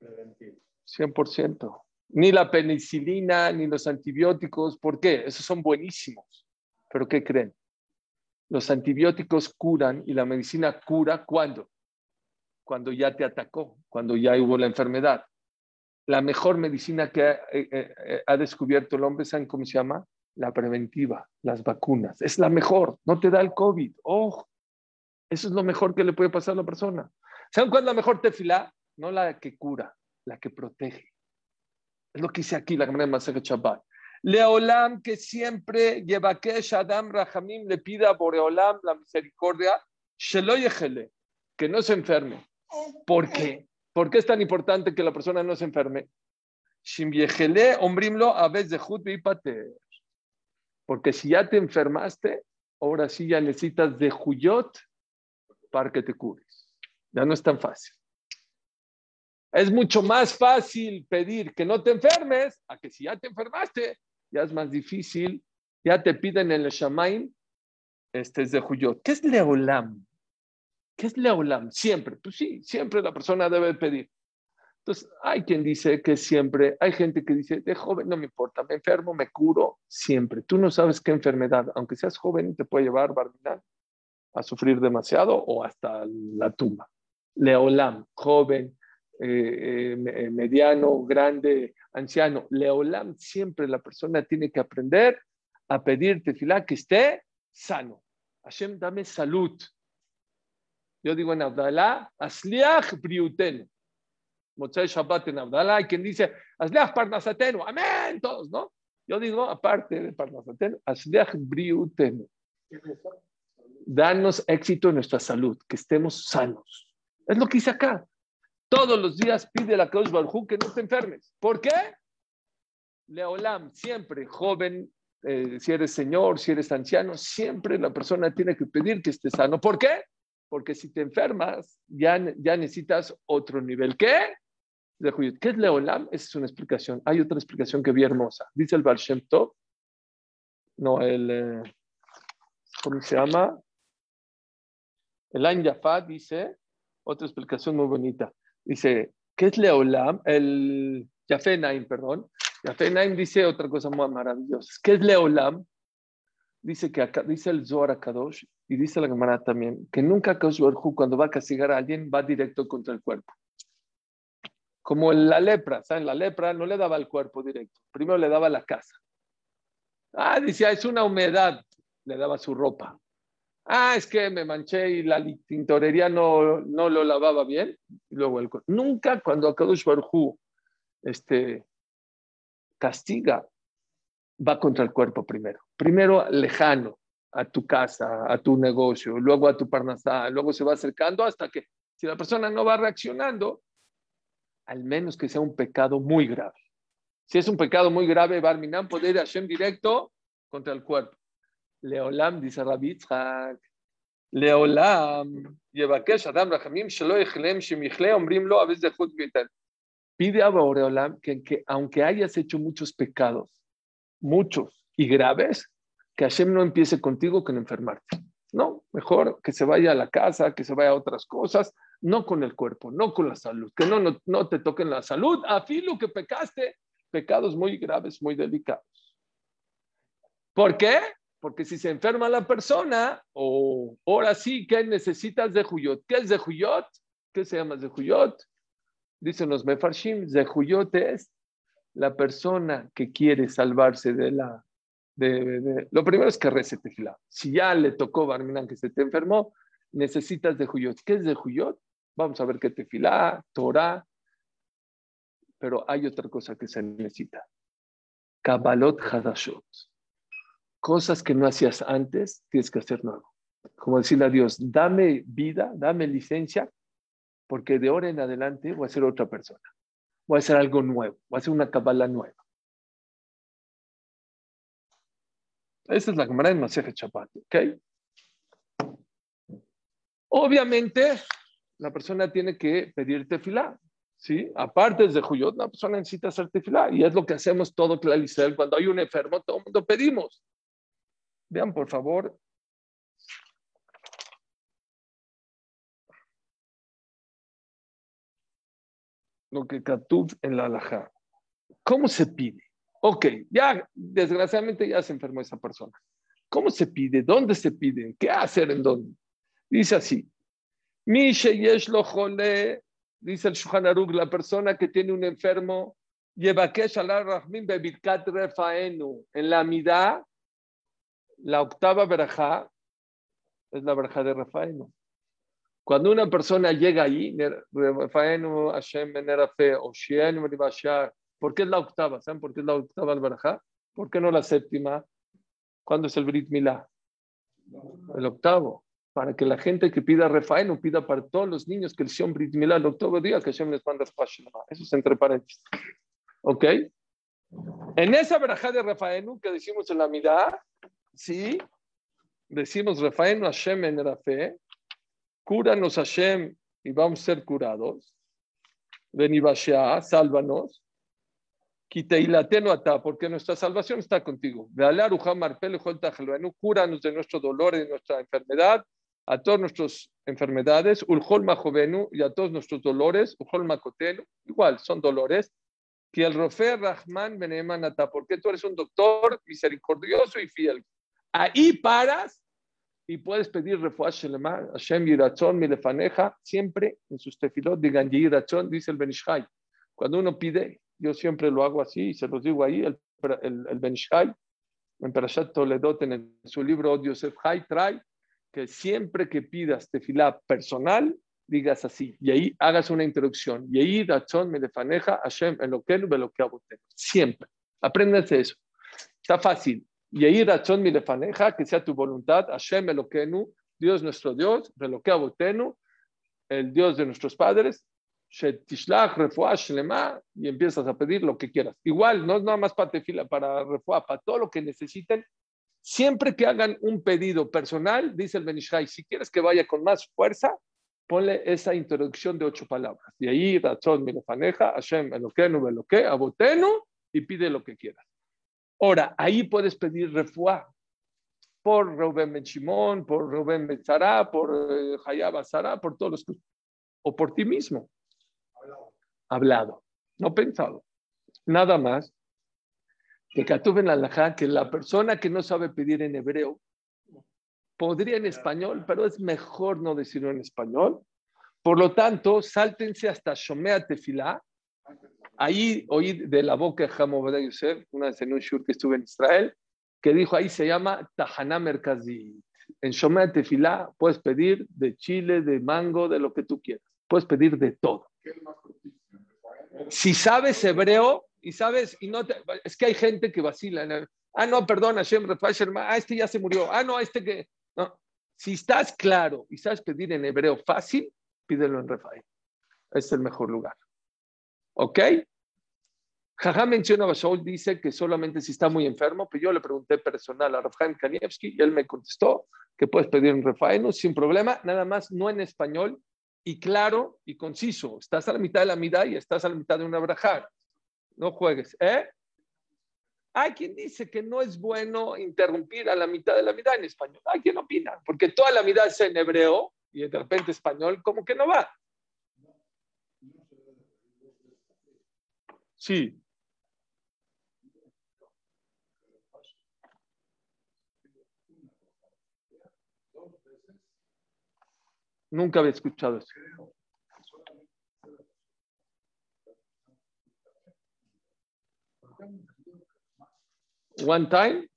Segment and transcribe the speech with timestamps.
[0.00, 1.82] 100%.
[2.08, 4.76] Ni la penicilina, ni los antibióticos.
[4.76, 5.24] ¿Por qué?
[5.26, 6.46] Esos son buenísimos.
[6.90, 7.54] ¿Pero qué creen?
[8.48, 11.70] Los antibióticos curan y la medicina cura ¿cuándo?
[12.66, 15.24] Cuando ya te atacó, cuando ya hubo la enfermedad.
[16.06, 19.74] La mejor medicina que ha, eh, eh, eh, ha descubierto el hombre, ¿saben cómo se
[19.74, 20.04] llama?
[20.34, 22.20] La preventiva, las vacunas.
[22.20, 23.92] Es la mejor, no te da el COVID.
[24.02, 24.48] ¡Oh!
[25.30, 27.08] Eso es lo mejor que le puede pasar a la persona.
[27.52, 28.72] ¿Saben cuál es la mejor tefilá?
[28.96, 29.94] No la que cura,
[30.24, 31.12] la que protege.
[32.12, 33.80] Es lo que dice aquí la Gemara de Shabbat.
[34.22, 39.72] Leolam que siempre lleva que Shadam Rahamim le pida a Boreolam la misericordia,
[41.56, 42.44] que no se enferme.
[43.06, 43.66] ¿Por qué?
[43.92, 46.08] ¿Por qué es tan importante que la persona no se enferme?
[50.84, 52.42] Porque si ya te enfermaste,
[52.80, 54.78] ahora sí ya necesitas de Juyot
[55.70, 56.72] para que te cures.
[57.12, 57.94] Ya no es tan fácil.
[59.52, 63.98] Es mucho más fácil pedir que no te enfermes a que si ya te enfermaste,
[64.30, 65.42] ya es más difícil.
[65.82, 67.32] Ya te piden en el Shamaim,
[68.12, 69.02] este es de Juyot.
[69.02, 70.06] ¿Qué es Leolam?
[70.96, 71.70] ¿Qué es Leolam?
[71.70, 72.16] Siempre.
[72.16, 74.10] Pues sí, siempre la persona debe pedir.
[74.78, 78.62] Entonces, hay quien dice que siempre, hay gente que dice, de joven no me importa,
[78.62, 80.42] me enfermo, me curo, siempre.
[80.42, 83.12] Tú no sabes qué enfermedad, aunque seas joven, te puede llevar
[84.34, 86.88] a sufrir demasiado o hasta la tumba.
[87.34, 88.78] Leolam, joven,
[89.18, 92.46] eh, eh, eh, mediano, grande, anciano.
[92.50, 95.20] Leolam, siempre la persona tiene que aprender
[95.68, 98.04] a pedir tefilá que esté sano.
[98.44, 99.60] Hashem, dame salud.
[101.06, 103.70] Yo digo en Abdalá, Asliach briuten.
[104.56, 108.72] Motzai Shabbat en Abdalá, hay quien dice, Asliach parnasatenu, amén, todos, ¿no?
[109.06, 112.26] Yo digo, aparte de parnasatenu, Asliach briuten
[113.86, 116.88] danos éxito en nuestra salud, que estemos sanos.
[117.24, 118.04] Es lo que hice acá.
[118.68, 121.32] Todos los días pide la Cruz Barjú que no te enfermes.
[121.38, 121.94] ¿Por qué?
[123.06, 128.66] Leolam, siempre, joven, eh, si eres señor, si eres anciano, siempre la persona tiene que
[128.66, 129.60] pedir que esté sano.
[129.60, 130.02] ¿Por qué?
[130.48, 133.96] Porque si te enfermas, ya, ya necesitas otro nivel.
[133.96, 134.34] ¿Qué?
[135.40, 136.08] ¿Qué es Leolam?
[136.10, 137.02] Esa es una explicación.
[137.04, 138.46] Hay otra explicación que vi hermosa.
[138.54, 139.52] Dice el Baal Shem Tov,
[140.78, 141.74] no, el, eh,
[142.82, 143.58] ¿cómo se llama?
[145.30, 145.64] El Ain
[146.06, 146.56] dice,
[147.04, 148.32] otra explicación muy bonita,
[148.64, 150.20] dice, ¿qué es Leolam?
[150.24, 152.30] El Yafé Naim, perdón.
[152.64, 154.72] Yafé Naim dice otra cosa muy maravillosa.
[154.82, 155.64] ¿Qué es Leolam?
[156.66, 160.60] Dice que dice el Zohar Kadosh y dice la Gemara también, que nunca Kadosh
[160.96, 163.32] cuando va a castigar a alguien va directo contra el cuerpo.
[164.82, 166.04] Como la lepra, ¿saben?
[166.04, 168.96] La lepra no le daba el cuerpo directo, primero le daba la casa.
[170.14, 171.64] Ah, dice, es una humedad.
[172.04, 172.98] le daba su ropa.
[173.66, 177.78] Ah, es que me manché y la tintorería no, no lo lavaba bien.
[178.10, 179.84] luego el, nunca cuando Akadosh
[181.02, 181.64] este,
[182.76, 183.46] castiga,
[184.38, 185.60] va contra el cuerpo primero.
[185.76, 186.98] Primero lejano
[187.32, 191.48] a tu casa, a tu negocio, luego a tu parnasá, luego se va acercando hasta
[191.48, 193.62] que si la persona no va reaccionando,
[194.66, 196.58] al menos que sea un pecado muy grave.
[197.26, 200.12] Si es un pecado muy grave, Barminan puede ir a Hashem directo
[200.48, 201.16] contra el cuerpo.
[201.82, 203.58] Leolam, dice Rabitzhak,
[204.32, 209.46] Leolam, Yevakesh Adam Rahamim, Shelo Echlem, Shemichle, Ombrimlo, a veces de
[210.16, 213.50] Pide a Boreolam que, que aunque hayas hecho muchos pecados,
[214.26, 215.70] muchos y graves,
[216.16, 218.18] que Hashem no empiece contigo con enfermarte.
[218.52, 222.24] No, mejor que se vaya a la casa, que se vaya a otras cosas, no
[222.24, 225.42] con el cuerpo, no con la salud, que no, no, no te toquen la salud,
[225.46, 226.76] a filo que pecaste,
[227.10, 228.84] pecados muy graves, muy delicados.
[230.54, 231.00] ¿Por qué?
[231.40, 236.02] Porque si se enferma la persona, o ahora sí que necesitas de Juyot.
[236.06, 236.86] ¿Qué es de Juyot?
[237.32, 238.42] ¿Qué se llama de Juyot?
[239.20, 241.30] Dicen los Mefarshim, de Juyot es
[241.96, 244.62] la persona que quiere salvarse de la...
[245.14, 247.16] De, lo primero es que rece tefilá.
[247.26, 249.54] Si ya le tocó Barminan que se te enfermó,
[249.92, 251.00] necesitas de Juyot.
[251.04, 251.78] ¿Qué es de Juyot?
[252.14, 254.06] Vamos a ver qué tefilá, Torah.
[255.58, 257.42] Pero hay otra cosa que se necesita.
[258.42, 259.64] Kabbalot Hadashot.
[260.80, 263.34] Cosas que no hacías antes, tienes que hacer nuevo.
[263.74, 266.70] Como decirle a Dios, dame vida, dame licencia,
[267.46, 269.60] porque de ahora en adelante voy a ser otra persona
[270.26, 272.34] voy a hacer algo nuevo, voy a hacer una cabala nueva.
[275.88, 277.56] Esa es la cámara de Maseje Chapato, ¿ok?
[280.28, 281.20] Obviamente,
[281.78, 283.78] la persona tiene que pedir tefilá,
[284.16, 284.50] ¿sí?
[284.56, 288.56] Aparte de Juyot, la persona necesita hacer tefilá, y es lo que hacemos todo Clalicel.
[288.56, 290.42] Cuando hay un enfermo, todo el mundo pedimos.
[291.48, 292.36] Vean, por favor,
[299.56, 299.82] lo que
[300.42, 301.10] en la alhaja.
[301.82, 302.62] ¿Cómo se pide?
[303.00, 305.92] Ok, ya desgraciadamente ya se enfermó esa persona.
[306.48, 307.22] ¿Cómo se pide?
[307.22, 308.14] ¿Dónde se pide?
[308.18, 309.14] ¿Qué hacer en dónde?
[309.68, 310.26] Dice así.
[311.04, 315.96] Dice el Shulchan la persona que tiene un enfermo.
[316.36, 316.54] En
[319.50, 320.24] la midá,
[321.38, 322.70] la octava verajá
[323.70, 324.92] es la verajá de Rafaenu.
[325.86, 327.36] Cuando una persona llega allí,
[331.38, 332.20] ¿por qué es la octava?
[332.20, 333.62] ¿Saben por qué es la octava al barajá?
[333.94, 335.04] ¿Por qué no la séptima?
[335.84, 336.88] ¿Cuándo es el Brit Milá?
[338.18, 338.82] El octavo.
[339.12, 342.32] Para que la gente que pida Refaenu pida para todos los niños que el Sion
[342.32, 345.62] Brit Milá el octavo día que Hashem les manda Eso es entre paréntesis.
[346.40, 346.64] ¿Ok?
[347.94, 350.60] En esa barajá de Refaenu que decimos en la mirada,
[351.14, 351.58] sí,
[352.48, 354.56] decimos Refaenu Hashem en Rafe,
[355.46, 358.12] cúranos Hashem y vamos a ser curados.
[359.12, 360.82] Benibashea, sálvanos.
[361.88, 364.68] Kiteilatenu ata, porque nuestra salvación está contigo.
[366.60, 368.84] Cúranos de nuestro dolor y de nuestra enfermedad,
[369.24, 375.00] a todas nuestras enfermedades, Ulhol jovenu y a todos nuestros dolores, Ulhol Makotenu, igual, son
[375.00, 375.52] dolores.
[376.12, 380.84] Que el Rofe Rahman Benemanata, porque tú eres un doctor misericordioso y fiel.
[381.32, 382.40] Ahí paras
[383.06, 388.96] y puedes pedir shelema, Hashem yirachon milefaneja, siempre en sus tefilot digan yirachon, dice el
[388.96, 389.46] Benishai.
[389.94, 392.98] Cuando uno pide, yo siempre lo hago así y se los digo ahí, el,
[393.42, 394.32] el, el Benishai,
[395.00, 398.00] en Parashat Toledot, en su libro Yosef Hai, trae
[398.52, 401.14] que siempre que pidas tefilá personal,
[401.46, 406.00] digas así, y ahí hagas una introducción, y ahí rachon milefaneja, Hashem en lo que
[406.94, 407.48] siempre.
[407.80, 408.56] Apréndanse eso.
[409.22, 409.86] Está fácil.
[410.16, 415.76] Y ahí razón mi lefaneja, que sea tu voluntad, Hashem Eloquenu, Dios nuestro Dios, Botenu,
[416.48, 417.84] el Dios de nuestros padres,
[418.30, 421.76] Shetishlach, Refuah, Shlema, y empiezas a pedir lo que quieras.
[421.84, 425.22] Igual, no es nada más para tefila, para Refuah, para todo lo que necesiten.
[425.82, 430.08] Siempre que hagan un pedido personal, dice el Benishai, si quieres que vaya con más
[430.14, 430.56] fuerza,
[431.06, 433.12] ponle esa introducción de ocho palabras.
[433.18, 438.06] Y ahí, razón mi lefaneja, Hashem Eloquenu, Beloque, Abotenu, y pide lo que quieras.
[438.80, 440.68] Ahora, ahí puedes pedir refuá
[441.62, 443.82] por Rubén Ben por Rubén Ben
[444.30, 446.38] por eh, Hayab por todos los
[447.02, 447.88] o por ti mismo.
[449.28, 449.82] Hablado.
[450.18, 450.84] no pensado.
[451.46, 452.12] Nada más
[453.30, 456.60] que Katub en la que la persona que no sabe pedir en hebreo
[457.76, 461.00] podría en español, pero es mejor no decirlo en español.
[461.62, 464.42] Por lo tanto, sáltense hasta Shomea Tefilá,
[465.38, 468.96] Ahí oí de la boca de Hamobada Yosef, una vez en un shur que estuve
[468.96, 469.54] en Israel,
[470.00, 472.36] que dijo ahí se llama Tajana Merkazit.
[472.80, 476.84] En Shomea Tefilá puedes pedir de chile, de mango, de lo que tú quieras.
[477.08, 478.08] Puedes pedir de todo.
[479.88, 482.20] Si sabes hebreo y sabes, y no
[482.64, 484.06] es que hay gente que vacila.
[484.34, 485.26] ah, no, perdón, Hashem
[485.76, 486.72] ah, este ya se murió.
[486.72, 487.48] Ah, no, este que.
[487.76, 487.98] No.
[488.36, 491.12] Si estás claro y sabes pedir en hebreo fácil,
[491.46, 492.22] pídelo en Rafael.
[492.90, 493.74] Es el mejor lugar.
[494.78, 494.98] ¿Ok?
[496.38, 500.54] Jaja menciona Bashaul, dice que solamente si está muy enfermo, pero yo le pregunté personal
[500.54, 504.84] a Rafael Kanievski y él me contestó que puedes pedir en Rafael sin problema, nada
[504.84, 505.98] más no en español
[506.44, 507.98] y claro y conciso.
[507.98, 510.46] Estás a la mitad de la mitad y estás a la mitad de una brajar.
[511.16, 511.74] No juegues.
[511.80, 512.06] ¿Eh?
[513.32, 516.84] Hay quien dice que no es bueno interrumpir a la mitad de la mitad en
[516.84, 517.22] español.
[517.24, 521.24] Hay quien opina, porque toda la mitad es en hebreo y de repente español, como
[521.24, 521.66] que no va.
[525.76, 526.20] Sí,
[535.30, 536.32] Nunca había escuchado eso.
[544.06, 544.68] One time,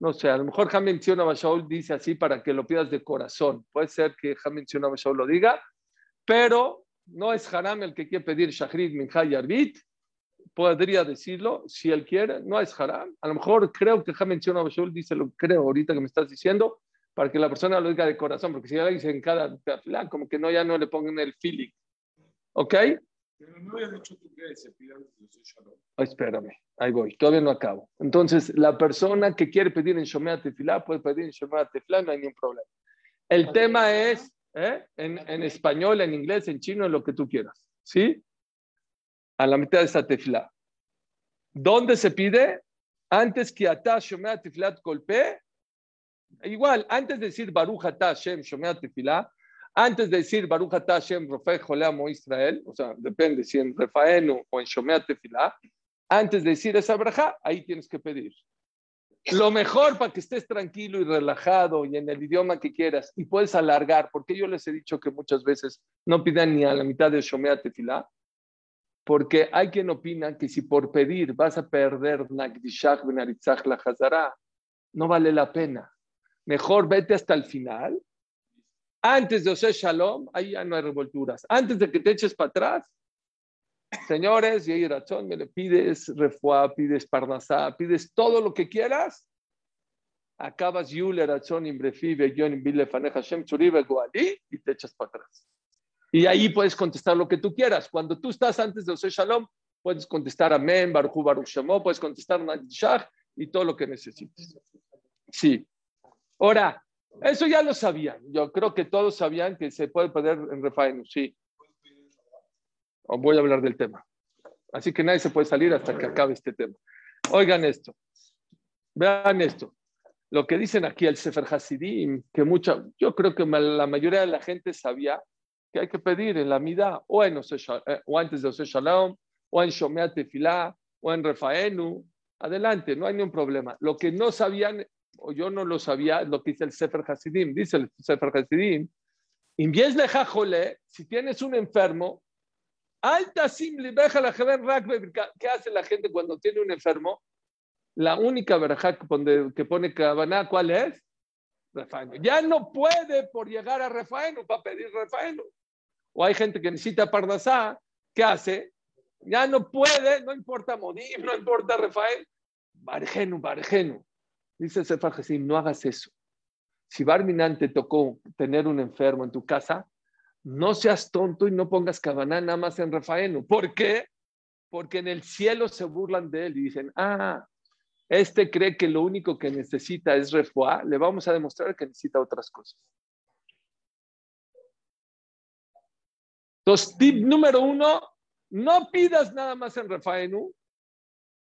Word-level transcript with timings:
no 0.00 0.12
sé, 0.12 0.28
a 0.28 0.36
lo 0.36 0.44
mejor 0.44 0.74
Ham 0.74 0.84
menciona 0.84 1.24
Bashaul 1.24 1.68
dice 1.68 1.94
así 1.94 2.14
para 2.14 2.42
que 2.42 2.52
lo 2.52 2.66
pidas 2.66 2.90
de 2.90 3.04
corazón. 3.04 3.64
Puede 3.70 3.88
ser 3.88 4.14
que 4.20 4.34
Ham 4.44 4.54
menciona 4.54 4.88
Bashaul 4.88 5.16
lo 5.16 5.26
diga, 5.26 5.62
pero 6.24 6.86
no 7.06 7.32
es 7.32 7.52
Haram 7.52 7.82
el 7.82 7.94
que 7.94 8.08
quiere 8.08 8.24
pedir 8.24 8.50
Shahrid 8.50 8.92
Minha 8.92 9.38
Arbit. 9.38 9.78
Podría 10.54 11.04
decirlo 11.04 11.64
si 11.66 11.90
él 11.90 12.04
quiere, 12.04 12.40
no 12.40 12.60
es 12.60 12.78
Haram. 12.78 13.14
A 13.20 13.28
lo 13.28 13.34
mejor 13.34 13.72
creo 13.72 14.02
que 14.02 14.12
Ham 14.18 14.28
menciona 14.28 14.62
Bashaul 14.62 14.92
dice 14.92 15.14
lo 15.14 15.30
creo 15.30 15.62
ahorita 15.62 15.94
que 15.94 16.00
me 16.00 16.06
estás 16.06 16.28
diciendo, 16.28 16.80
para 17.14 17.30
que 17.30 17.38
la 17.38 17.48
persona 17.48 17.80
lo 17.80 17.88
diga 17.88 18.06
de 18.06 18.16
corazón, 18.16 18.52
porque 18.52 18.68
si 18.68 18.76
ya 18.76 18.84
lo 18.84 18.90
dice 18.90 19.10
en 19.10 19.20
cada 19.20 19.56
tefilá, 19.58 20.08
como 20.08 20.28
que 20.28 20.38
no, 20.38 20.50
ya 20.50 20.64
no 20.64 20.78
le 20.78 20.86
pongan 20.86 21.18
el 21.18 21.34
feeling. 21.34 21.70
¿Ok? 22.52 22.74
Pero 23.38 23.58
no 23.60 23.72
habías 23.72 23.92
dicho 23.92 24.16
tú 24.18 24.30
que 24.34 24.54
se 24.54 24.72
pidan 24.72 24.98
oh, 25.96 26.02
espérame, 26.02 26.50
ahí 26.78 26.92
voy, 26.92 27.16
todavía 27.16 27.40
no 27.40 27.50
acabo. 27.50 27.88
Entonces, 27.98 28.52
la 28.56 28.76
persona 28.76 29.34
que 29.34 29.48
quiere 29.48 29.70
pedir 29.70 29.96
en 29.96 30.04
Shomea 30.04 30.42
Tefilá 30.42 30.84
puede 30.84 31.00
pedir 31.00 31.24
en 31.24 31.30
Shomea 31.30 31.66
Tefilá, 31.66 32.02
no 32.02 32.12
hay 32.12 32.18
ningún 32.18 32.34
problema. 32.34 32.68
El 33.28 33.50
tema 33.52 33.92
es 33.92 34.30
¿eh? 34.54 34.84
en, 34.96 35.18
en, 35.26 35.42
español, 35.42 36.00
en 36.00 36.12
inglés, 36.12 36.48
en 36.48 36.60
chino, 36.60 36.84
en 36.84 36.92
lo 36.92 37.02
que 37.02 37.12
tú 37.12 37.28
quieras. 37.28 37.62
¿Sí? 37.82 38.22
A 39.40 39.46
la 39.46 39.56
mitad 39.56 39.78
de 39.78 39.86
esa 39.86 40.06
tefilá. 40.06 40.52
¿Dónde 41.52 41.96
se 41.96 42.10
pide? 42.10 42.60
Antes 43.10 43.50
que 43.50 43.66
atá 43.66 43.98
Shomea 43.98 44.40
Tefilat 44.40 44.80
golpee, 44.82 45.40
Igual, 46.42 46.86
antes 46.88 47.18
de 47.18 47.26
decir 47.26 47.50
Baruch 47.50 47.84
Atah 47.84 48.14
Hashem 48.14 48.40
Shomea 48.42 48.74
Tefilá, 48.78 49.30
antes 49.74 50.10
de 50.10 50.18
decir 50.18 50.46
Baruch 50.46 50.74
Atah 50.74 50.94
Hashem 50.94 51.28
Rofei 51.28 51.58
Joleamo 51.58 52.08
Israel, 52.08 52.62
o 52.66 52.74
sea, 52.74 52.94
depende 52.96 53.44
si 53.44 53.58
en 53.58 53.76
Refaenu 53.76 54.42
o 54.48 54.60
en 54.60 54.66
Shomea 54.66 55.04
Tefilá, 55.04 55.54
antes 56.08 56.44
de 56.44 56.50
decir 56.50 56.76
esa 56.76 56.96
braja, 56.96 57.36
ahí 57.42 57.64
tienes 57.64 57.88
que 57.88 57.98
pedir. 57.98 58.32
Lo 59.32 59.50
mejor 59.50 59.98
para 59.98 60.12
que 60.12 60.20
estés 60.20 60.46
tranquilo 60.46 60.98
y 60.98 61.04
relajado 61.04 61.84
y 61.84 61.96
en 61.96 62.08
el 62.08 62.22
idioma 62.22 62.58
que 62.58 62.72
quieras 62.72 63.12
y 63.16 63.26
puedes 63.26 63.54
alargar, 63.54 64.08
porque 64.10 64.36
yo 64.36 64.46
les 64.46 64.66
he 64.66 64.72
dicho 64.72 64.98
que 64.98 65.10
muchas 65.10 65.44
veces 65.44 65.82
no 66.06 66.24
pidan 66.24 66.56
ni 66.56 66.64
a 66.64 66.74
la 66.74 66.84
mitad 66.84 67.10
de 67.10 67.20
Shomea 67.20 67.60
Tefilá, 67.60 68.08
porque 69.04 69.48
hay 69.52 69.70
quien 69.70 69.90
opina 69.90 70.36
que 70.36 70.48
si 70.48 70.62
por 70.62 70.92
pedir 70.92 71.32
vas 71.32 71.58
a 71.58 71.68
perder 71.68 72.30
Nagdishach 72.30 73.04
Benaritzach 73.04 73.64
la 73.66 73.76
Hazara, 73.76 74.34
no 74.92 75.08
vale 75.08 75.32
la 75.32 75.52
pena 75.52 75.90
mejor 76.50 76.88
vete 76.88 77.14
hasta 77.14 77.34
el 77.34 77.44
final. 77.44 78.00
Antes 79.02 79.44
de 79.44 79.52
hacer 79.52 79.72
Shalom, 79.72 80.28
ahí 80.32 80.50
ya 80.52 80.64
no 80.64 80.74
hay 80.74 80.82
revolturas. 80.82 81.46
Antes 81.48 81.78
de 81.78 81.90
que 81.90 82.00
te 82.00 82.10
eches 82.10 82.34
para 82.34 82.48
atrás, 82.48 82.84
señores, 84.08 84.66
y 84.66 84.86
razón, 84.86 85.28
me 85.28 85.36
le 85.36 85.46
pides 85.46 86.08
refuá, 86.16 86.74
pides 86.74 87.06
parnasá, 87.06 87.74
pides 87.76 88.12
todo 88.12 88.40
lo 88.40 88.52
que 88.52 88.68
quieras. 88.68 89.26
Acabas 90.38 90.90
Yule, 90.90 91.26
Rachón, 91.26 91.66
Imbrefi, 91.66 92.14
Begion, 92.14 92.62
Bile, 92.62 92.86
Faneja, 92.86 93.20
Shem, 93.20 93.44
Gualí, 93.86 94.38
y 94.50 94.58
te 94.58 94.72
echas 94.72 94.94
para 94.94 95.08
atrás. 95.08 95.46
Y 96.12 96.26
ahí 96.26 96.48
puedes 96.48 96.74
contestar 96.74 97.16
lo 97.16 97.28
que 97.28 97.38
tú 97.38 97.54
quieras. 97.54 97.88
Cuando 97.88 98.18
tú 98.18 98.30
estás 98.30 98.58
antes 98.58 98.84
de 98.84 98.92
hacer 98.92 99.10
Shalom, 99.10 99.46
puedes 99.82 100.06
contestar 100.06 100.52
Amén, 100.52 100.92
Baruch 100.92 101.14
Baruch 101.14 101.46
Shemo, 101.46 101.82
puedes 101.82 102.00
contestar 102.00 102.40
Nadishach 102.40 103.08
y 103.36 103.46
todo 103.46 103.64
lo 103.64 103.76
que 103.76 103.86
necesites. 103.86 104.58
Sí. 105.30 105.66
Ahora, 106.38 106.82
eso 107.22 107.46
ya 107.46 107.62
lo 107.62 107.74
sabían. 107.74 108.20
Yo 108.32 108.50
creo 108.50 108.74
que 108.74 108.84
todos 108.84 109.16
sabían 109.16 109.56
que 109.56 109.70
se 109.70 109.88
puede 109.88 110.10
poner 110.10 110.38
en 110.52 110.62
refaenu, 110.62 111.04
sí. 111.04 111.36
Voy 113.04 113.36
a 113.36 113.40
hablar 113.40 113.60
del 113.60 113.76
tema. 113.76 114.04
Así 114.72 114.92
que 114.92 115.02
nadie 115.02 115.18
se 115.18 115.30
puede 115.30 115.46
salir 115.46 115.72
hasta 115.74 115.96
que 115.96 116.06
acabe 116.06 116.32
este 116.32 116.52
tema. 116.52 116.74
Oigan 117.32 117.64
esto. 117.64 117.94
Vean 118.94 119.40
esto. 119.40 119.74
Lo 120.30 120.46
que 120.46 120.58
dicen 120.58 120.84
aquí 120.84 121.06
el 121.06 121.16
Sefer 121.16 121.44
Hasidim, 121.52 122.22
que 122.32 122.44
mucha, 122.44 122.84
yo 122.98 123.14
creo 123.16 123.34
que 123.34 123.44
la 123.44 123.86
mayoría 123.86 124.20
de 124.20 124.28
la 124.28 124.40
gente 124.40 124.72
sabía 124.72 125.20
que 125.72 125.80
hay 125.80 125.88
que 125.88 125.98
pedir 125.98 126.38
en 126.38 126.48
la 126.48 126.58
mida 126.58 127.02
o, 127.06 127.24
en 127.24 127.38
eh, 127.38 128.00
o 128.06 128.18
antes 128.18 128.42
de 128.42 128.48
Ose 128.48 128.64
Shalom, 128.64 129.16
o 129.50 129.62
en 129.62 129.70
Shomea 129.70 130.12
Tefilá, 130.12 130.74
o 131.00 131.12
en 131.12 131.24
Refaenu. 131.24 132.04
Adelante, 132.40 132.96
no 132.96 133.06
hay 133.06 133.14
ningún 133.14 133.32
problema. 133.32 133.76
Lo 133.80 133.96
que 133.96 134.10
no 134.10 134.32
sabían 134.32 134.84
o 135.20 135.32
yo 135.32 135.50
no 135.50 135.64
lo 135.64 135.78
sabía, 135.78 136.22
lo 136.22 136.42
que 136.42 136.52
dice 136.52 136.64
el 136.64 136.72
Sefer 136.72 137.04
Hasidim. 137.06 137.54
Dice 137.54 137.76
el 137.76 137.90
Sefer 137.98 138.30
Hasidim, 138.34 138.88
si 140.88 141.04
tienes 141.06 141.42
un 141.42 141.54
enfermo, 141.54 142.22
alta 143.02 143.46
¿qué 143.48 145.48
hace 145.48 145.70
la 145.70 145.82
gente 145.82 146.10
cuando 146.10 146.38
tiene 146.38 146.60
un 146.60 146.72
enfermo? 146.72 147.22
La 147.96 148.16
única 148.16 148.56
verajá 148.56 148.96
que 148.96 149.64
pone, 149.64 149.92
Kabaná, 149.92 150.48
¿cuál 150.48 150.70
es? 150.70 151.02
Refaeno. 151.72 152.14
Ya 152.16 152.40
no 152.40 152.72
puede 152.72 153.28
por 153.28 153.48
llegar 153.48 153.82
a 153.82 153.88
Refaeno 153.88 154.46
para 154.46 154.62
pedir 154.62 154.90
Refaeno. 154.92 155.42
O 156.12 156.24
hay 156.24 156.34
gente 156.34 156.60
que 156.60 156.70
necesita 156.70 157.10
Parnasá, 157.10 157.78
¿qué 158.14 158.24
hace? 158.24 158.72
Ya 159.20 159.46
no 159.46 159.70
puede, 159.70 160.22
no 160.22 160.32
importa 160.32 160.76
Modim, 160.76 161.22
no 161.22 161.36
importa 161.36 161.76
Refael, 161.76 162.26
Bargenu, 162.72 163.38
Bargenu. 163.38 164.04
Dice 164.58 164.84
Sefer 164.84 165.12
no 165.40 165.56
hagas 165.56 165.84
eso. 165.84 166.10
Si 166.88 167.04
Barminan 167.04 167.58
te 167.58 167.68
tocó 167.68 168.18
tener 168.36 168.66
un 168.66 168.80
enfermo 168.80 169.24
en 169.24 169.30
tu 169.30 169.44
casa, 169.44 169.86
no 170.42 170.74
seas 170.74 171.10
tonto 171.10 171.46
y 171.46 171.50
no 171.50 171.68
pongas 171.68 172.00
cabaná 172.00 172.40
nada 172.40 172.56
más 172.56 172.78
en 172.78 172.90
Rafaeno. 172.90 173.44
¿Por 173.44 173.74
qué? 173.74 174.06
Porque 174.70 174.98
en 174.98 175.08
el 175.08 175.22
cielo 175.22 175.68
se 175.68 175.84
burlan 175.84 176.30
de 176.30 176.46
él 176.46 176.56
y 176.56 176.62
dicen, 176.62 176.92
ah, 176.96 177.46
este 178.08 178.50
cree 178.50 178.76
que 178.76 178.88
lo 178.88 179.02
único 179.02 179.38
que 179.38 179.50
necesita 179.50 180.16
es 180.16 180.32
refuá, 180.32 180.82
le 180.84 180.98
vamos 180.98 181.28
a 181.28 181.32
demostrar 181.32 181.76
que 181.76 181.86
necesita 181.86 182.20
otras 182.20 182.50
cosas. 182.50 182.78
Entonces, 186.64 186.96
tip 186.98 187.16
número 187.24 187.60
uno, 187.60 188.00
no 188.50 188.88
pidas 188.90 189.32
nada 189.32 189.54
más 189.54 189.76
en 189.76 189.88
Rafaenu, 189.88 190.52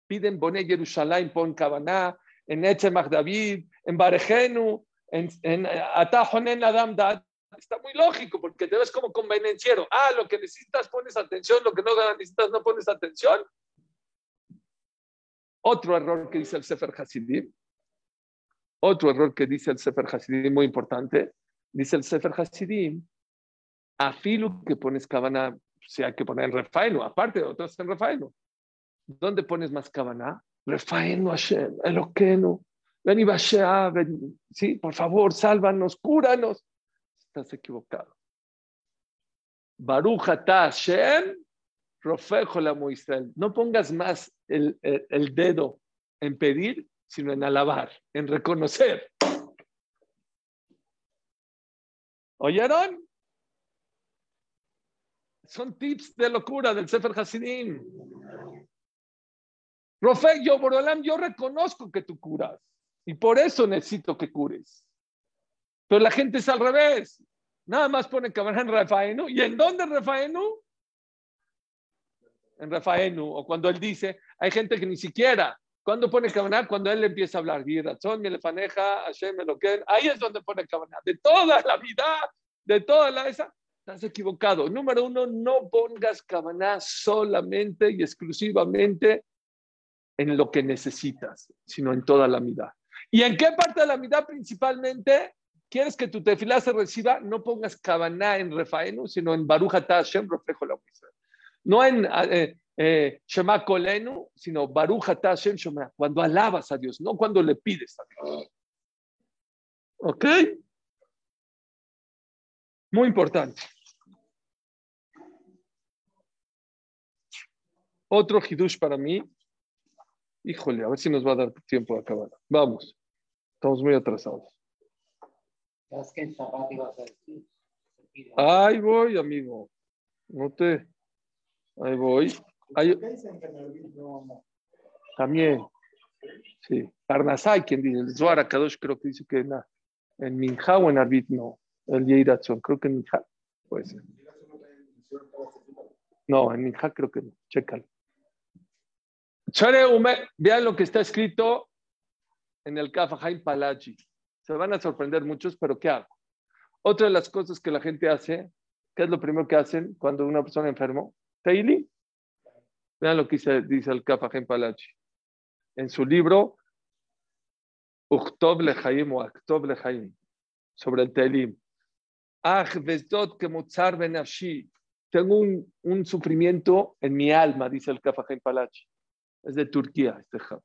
piden 0.08 0.40
Boné 0.40 0.66
Jerusalén, 0.66 1.32
pon 1.32 1.54
cabaná, 1.54 2.18
en 2.48 2.66
Etzemach 2.66 3.10
David, 3.10 3.66
en 3.86 3.98
Barejenu, 3.98 4.86
en, 5.12 5.30
en 5.44 5.66
en 5.66 6.64
Adam 6.64 6.96
Dad, 6.96 7.24
está 7.58 7.78
muy 7.80 7.94
lógico 7.94 8.40
porque 8.40 8.68
te 8.68 8.78
ves 8.78 8.92
como 8.92 9.12
convenenciero. 9.12 9.88
Ah, 9.92 10.12
lo 10.16 10.28
que 10.28 10.40
necesitas 10.40 10.88
pones 10.90 11.16
atención, 11.18 11.64
lo 11.64 11.74
que 11.74 11.84
no 11.84 11.92
necesitas 12.14 12.50
no 12.52 12.64
pones 12.64 12.88
atención. 12.88 13.44
Otro 15.62 15.98
error 15.98 16.30
que 16.30 16.40
dice 16.40 16.58
el 16.58 16.64
Sefer 16.64 16.94
Hasidim, 16.98 17.52
otro 18.82 19.12
error 19.12 19.34
que 19.34 19.46
dice 19.46 19.72
el 19.72 19.78
Sefer 19.78 20.06
Hasidim 20.06 20.54
muy 20.54 20.66
importante, 20.66 21.34
dice 21.72 21.98
el 21.98 22.04
Sefer 22.04 22.32
Hasidim, 22.36 23.06
afilo 24.00 24.64
que 24.66 24.76
pones 24.76 25.06
cabana, 25.06 25.56
si 25.86 26.04
hay 26.04 26.14
que 26.16 26.26
poner 26.26 26.46
en 26.46 26.54
Refaeno, 26.54 27.04
aparte 27.04 27.40
de 27.40 27.46
otros 27.46 27.78
en 27.80 27.88
Refaeno. 27.88 28.34
¿Dónde 29.06 29.44
pones 29.44 29.72
más 29.72 29.90
cabana? 29.90 30.42
Refaenu 30.66 31.30
Hashem, 31.30 31.78
Eloqueno. 31.84 32.62
ven 33.04 33.20
y 33.20 33.26
sí, 34.52 34.76
por 34.76 34.94
favor, 34.94 35.34
sálvanos, 35.34 35.98
cúranos. 35.98 36.66
Estás 37.20 37.52
equivocado. 37.54 38.16
Baruch 39.78 40.22
Hashem, 40.22 41.36
Rofejo 42.02 42.90
Israel. 42.92 43.32
No 43.36 43.54
pongas 43.54 43.92
más 43.92 44.32
el, 44.48 44.78
el 44.82 45.36
dedo 45.36 45.80
en 46.22 46.38
pedir, 46.38 46.88
sino 47.08 47.34
en 47.34 47.44
alabar, 47.44 47.92
en 48.14 48.28
reconocer. 48.28 49.12
¿Oyeron? 52.38 53.09
Son 55.50 55.74
tips 55.74 56.16
de 56.16 56.30
locura 56.30 56.76
del 56.76 56.88
Sefer 56.88 57.12
Hasidim. 57.20 57.84
Rofe, 60.00 60.44
yo, 60.44 60.60
Borolam, 60.60 61.02
yo 61.02 61.18
reconozco 61.18 61.92
que 61.92 62.04
tú 62.04 62.20
curas 62.20 62.62
y 63.04 63.16
por 63.16 63.40
eso 63.40 63.66
necesito 63.66 64.16
que 64.16 64.32
cures. 64.32 64.86
Pero 65.88 66.02
la 66.02 66.12
gente 66.12 66.38
es 66.38 66.48
al 66.48 66.60
revés. 66.60 67.24
Nada 67.66 67.90
más 67.90 68.08
pone 68.08 68.32
cámara 68.32 68.62
en 68.62 68.68
Rafaenu. 68.68 69.28
¿Y 69.28 69.42
en 69.42 69.58
dónde 69.58 69.88
Rafaenu? 69.88 70.62
En 72.60 72.70
Rafaenu. 72.70 73.26
O 73.26 73.44
cuando 73.44 73.70
él 73.70 73.80
dice, 73.80 74.20
hay 74.38 74.52
gente 74.52 74.80
que 74.80 74.86
ni 74.86 74.98
siquiera. 74.98 75.60
cuando 75.82 76.12
pone 76.12 76.32
cámara? 76.32 76.68
Cuando 76.68 76.92
él 76.92 77.04
empieza 77.04 77.40
a 77.40 77.40
hablar. 77.40 77.66
Razón, 77.84 78.22
me 78.22 78.30
le 78.30 78.38
faneja, 78.38 79.02
Hashem 79.06 79.36
me 79.36 79.46
lo 79.46 79.58
que. 79.58 79.84
Ahí 79.88 80.10
es 80.10 80.20
donde 80.20 80.44
pone 80.44 80.68
cámara. 80.68 81.00
De 81.04 81.18
toda 81.18 81.60
la 81.62 81.78
vida, 81.78 82.06
de 82.66 82.82
toda 82.82 83.10
la 83.10 83.28
esa. 83.28 83.52
Estás 83.80 84.04
equivocado. 84.04 84.70
Número 84.70 85.06
uno, 85.06 85.26
no 85.26 85.70
pongas 85.70 86.22
cabana 86.22 86.80
solamente 86.80 87.90
y 87.92 88.02
exclusivamente 88.02 89.26
en 90.18 90.36
lo 90.36 90.52
que 90.52 90.62
necesitas, 90.62 91.52
sino 91.66 91.94
en 91.94 92.04
toda 92.04 92.28
la 92.28 92.40
mitad. 92.40 92.70
¿Y 93.10 93.24
en 93.24 93.38
qué 93.38 93.48
parte 93.58 93.82
de 93.82 93.88
la 93.88 93.98
mitad 93.98 94.26
principalmente 94.26 95.34
quieres 95.70 95.96
que 95.96 96.10
tu 96.10 96.22
tefilá 96.22 96.60
se 96.60 96.74
reciba? 96.74 97.20
No 97.20 97.42
pongas 97.42 97.78
cabana 97.78 98.38
en 98.38 98.52
refaenu, 98.52 99.08
sino 99.08 99.34
en 99.34 99.48
Baruch 99.48 99.72
Hashem, 99.72 100.28
reflejo 100.30 100.66
la 100.66 100.78
No 101.64 101.84
en 101.84 102.06
eh, 102.06 102.56
eh, 102.78 103.22
Shema 103.26 103.64
Kolenu, 103.66 104.30
sino 104.36 104.68
Baruch 104.68 105.06
Hashem 105.06 105.56
Shema, 105.56 105.92
cuando 105.96 106.22
alabas 106.22 106.72
a 106.72 106.78
Dios, 106.78 107.02
no 107.02 107.16
cuando 107.16 107.42
le 107.42 107.56
pides 107.56 107.98
a 108.00 108.04
Dios. 108.10 108.48
¿Ok? 109.98 110.26
Muy 112.92 113.08
importante. 113.08 113.62
Otro 118.08 118.40
hidush 118.40 118.78
para 118.80 118.98
mí. 118.98 119.22
Híjole, 120.44 120.84
a 120.84 120.90
ver 120.90 120.98
si 120.98 121.10
nos 121.10 121.26
va 121.26 121.34
a 121.34 121.36
dar 121.36 121.54
tiempo 121.68 121.94
de 121.94 122.02
acabar. 122.02 122.30
Vamos. 122.48 122.98
Estamos 123.56 123.84
muy 123.84 123.94
atrasados. 123.94 124.44
Ahí 128.38 128.80
voy, 128.80 129.18
amigo. 129.18 129.70
No 130.30 130.52
te. 130.52 130.88
Ahí 131.84 131.96
voy. 131.96 132.34
También. 135.18 135.62
Sí. 136.62 136.90
Parnasai, 137.06 137.64
quien 137.64 137.82
dice. 137.82 138.00
El 138.00 138.16
Zohar 138.16 138.48
Kadosh 138.48 138.78
creo 138.80 139.00
que 139.00 139.10
dice 139.10 139.26
que 139.28 139.40
en, 139.40 139.52
en 140.20 140.58
o 140.68 140.90
en 140.90 140.98
Arbit 140.98 141.30
no. 141.30 141.60
El 141.90 142.06
Yeiratzon. 142.06 142.62
Creo 142.62 142.80
que 142.80 142.88
en 142.88 142.96
Minja. 142.98 143.26
Puede 143.68 143.86
ser. 143.86 144.02
No, 146.28 146.54
en 146.54 146.64
Minja 146.64 146.92
creo 146.92 147.10
que 147.10 147.22
no. 147.22 147.32
Chécalo. 147.50 147.86
Vean 150.38 150.64
lo 150.64 150.76
que 150.76 150.84
está 150.84 151.02
escrito 151.02 151.70
en 152.66 152.78
el 152.78 152.92
Kafahaim 152.92 153.44
Palachi. 153.44 153.98
Se 154.42 154.54
van 154.54 154.74
a 154.74 154.80
sorprender 154.80 155.26
muchos, 155.26 155.58
pero 155.58 155.80
¿qué 155.80 155.90
hago? 155.90 156.08
Otra 156.82 157.08
de 157.08 157.14
las 157.14 157.30
cosas 157.30 157.60
que 157.60 157.72
la 157.72 157.82
gente 157.82 158.10
hace, 158.10 158.50
¿qué 158.96 159.04
es 159.04 159.10
lo 159.10 159.20
primero 159.20 159.48
que 159.48 159.56
hacen 159.56 159.96
cuando 159.96 160.26
una 160.26 160.44
persona 160.44 160.70
enfermo? 160.70 161.16
Teili. 161.44 161.90
Vean 163.02 163.18
lo 163.18 163.28
que 163.28 163.38
dice, 163.38 163.92
el 163.92 164.04
Kafahaim 164.04 164.46
Palachi. 164.46 164.92
En 165.76 165.90
su 165.90 166.06
libro, 166.06 166.58
Uchtov 168.10 168.62
Lechaim 168.62 169.12
o 169.14 169.22
Aktov 169.22 169.66
Lechaim, 169.66 170.14
sobre 170.76 171.04
el 171.04 171.14
Teilim. 171.14 171.58
Tengo 175.12 175.40
un, 175.40 175.74
un, 175.82 176.06
sufrimiento 176.06 176.98
en 177.02 177.14
mi 177.14 177.32
alma, 177.32 177.68
dice 177.70 177.92
el 177.92 178.00
Kafahaim 178.00 178.40
Palachi 178.42 178.86
es 179.44 179.56
de 179.56 179.66
Turquía, 179.66 180.18
este 180.20 180.40
jab. 180.40 180.62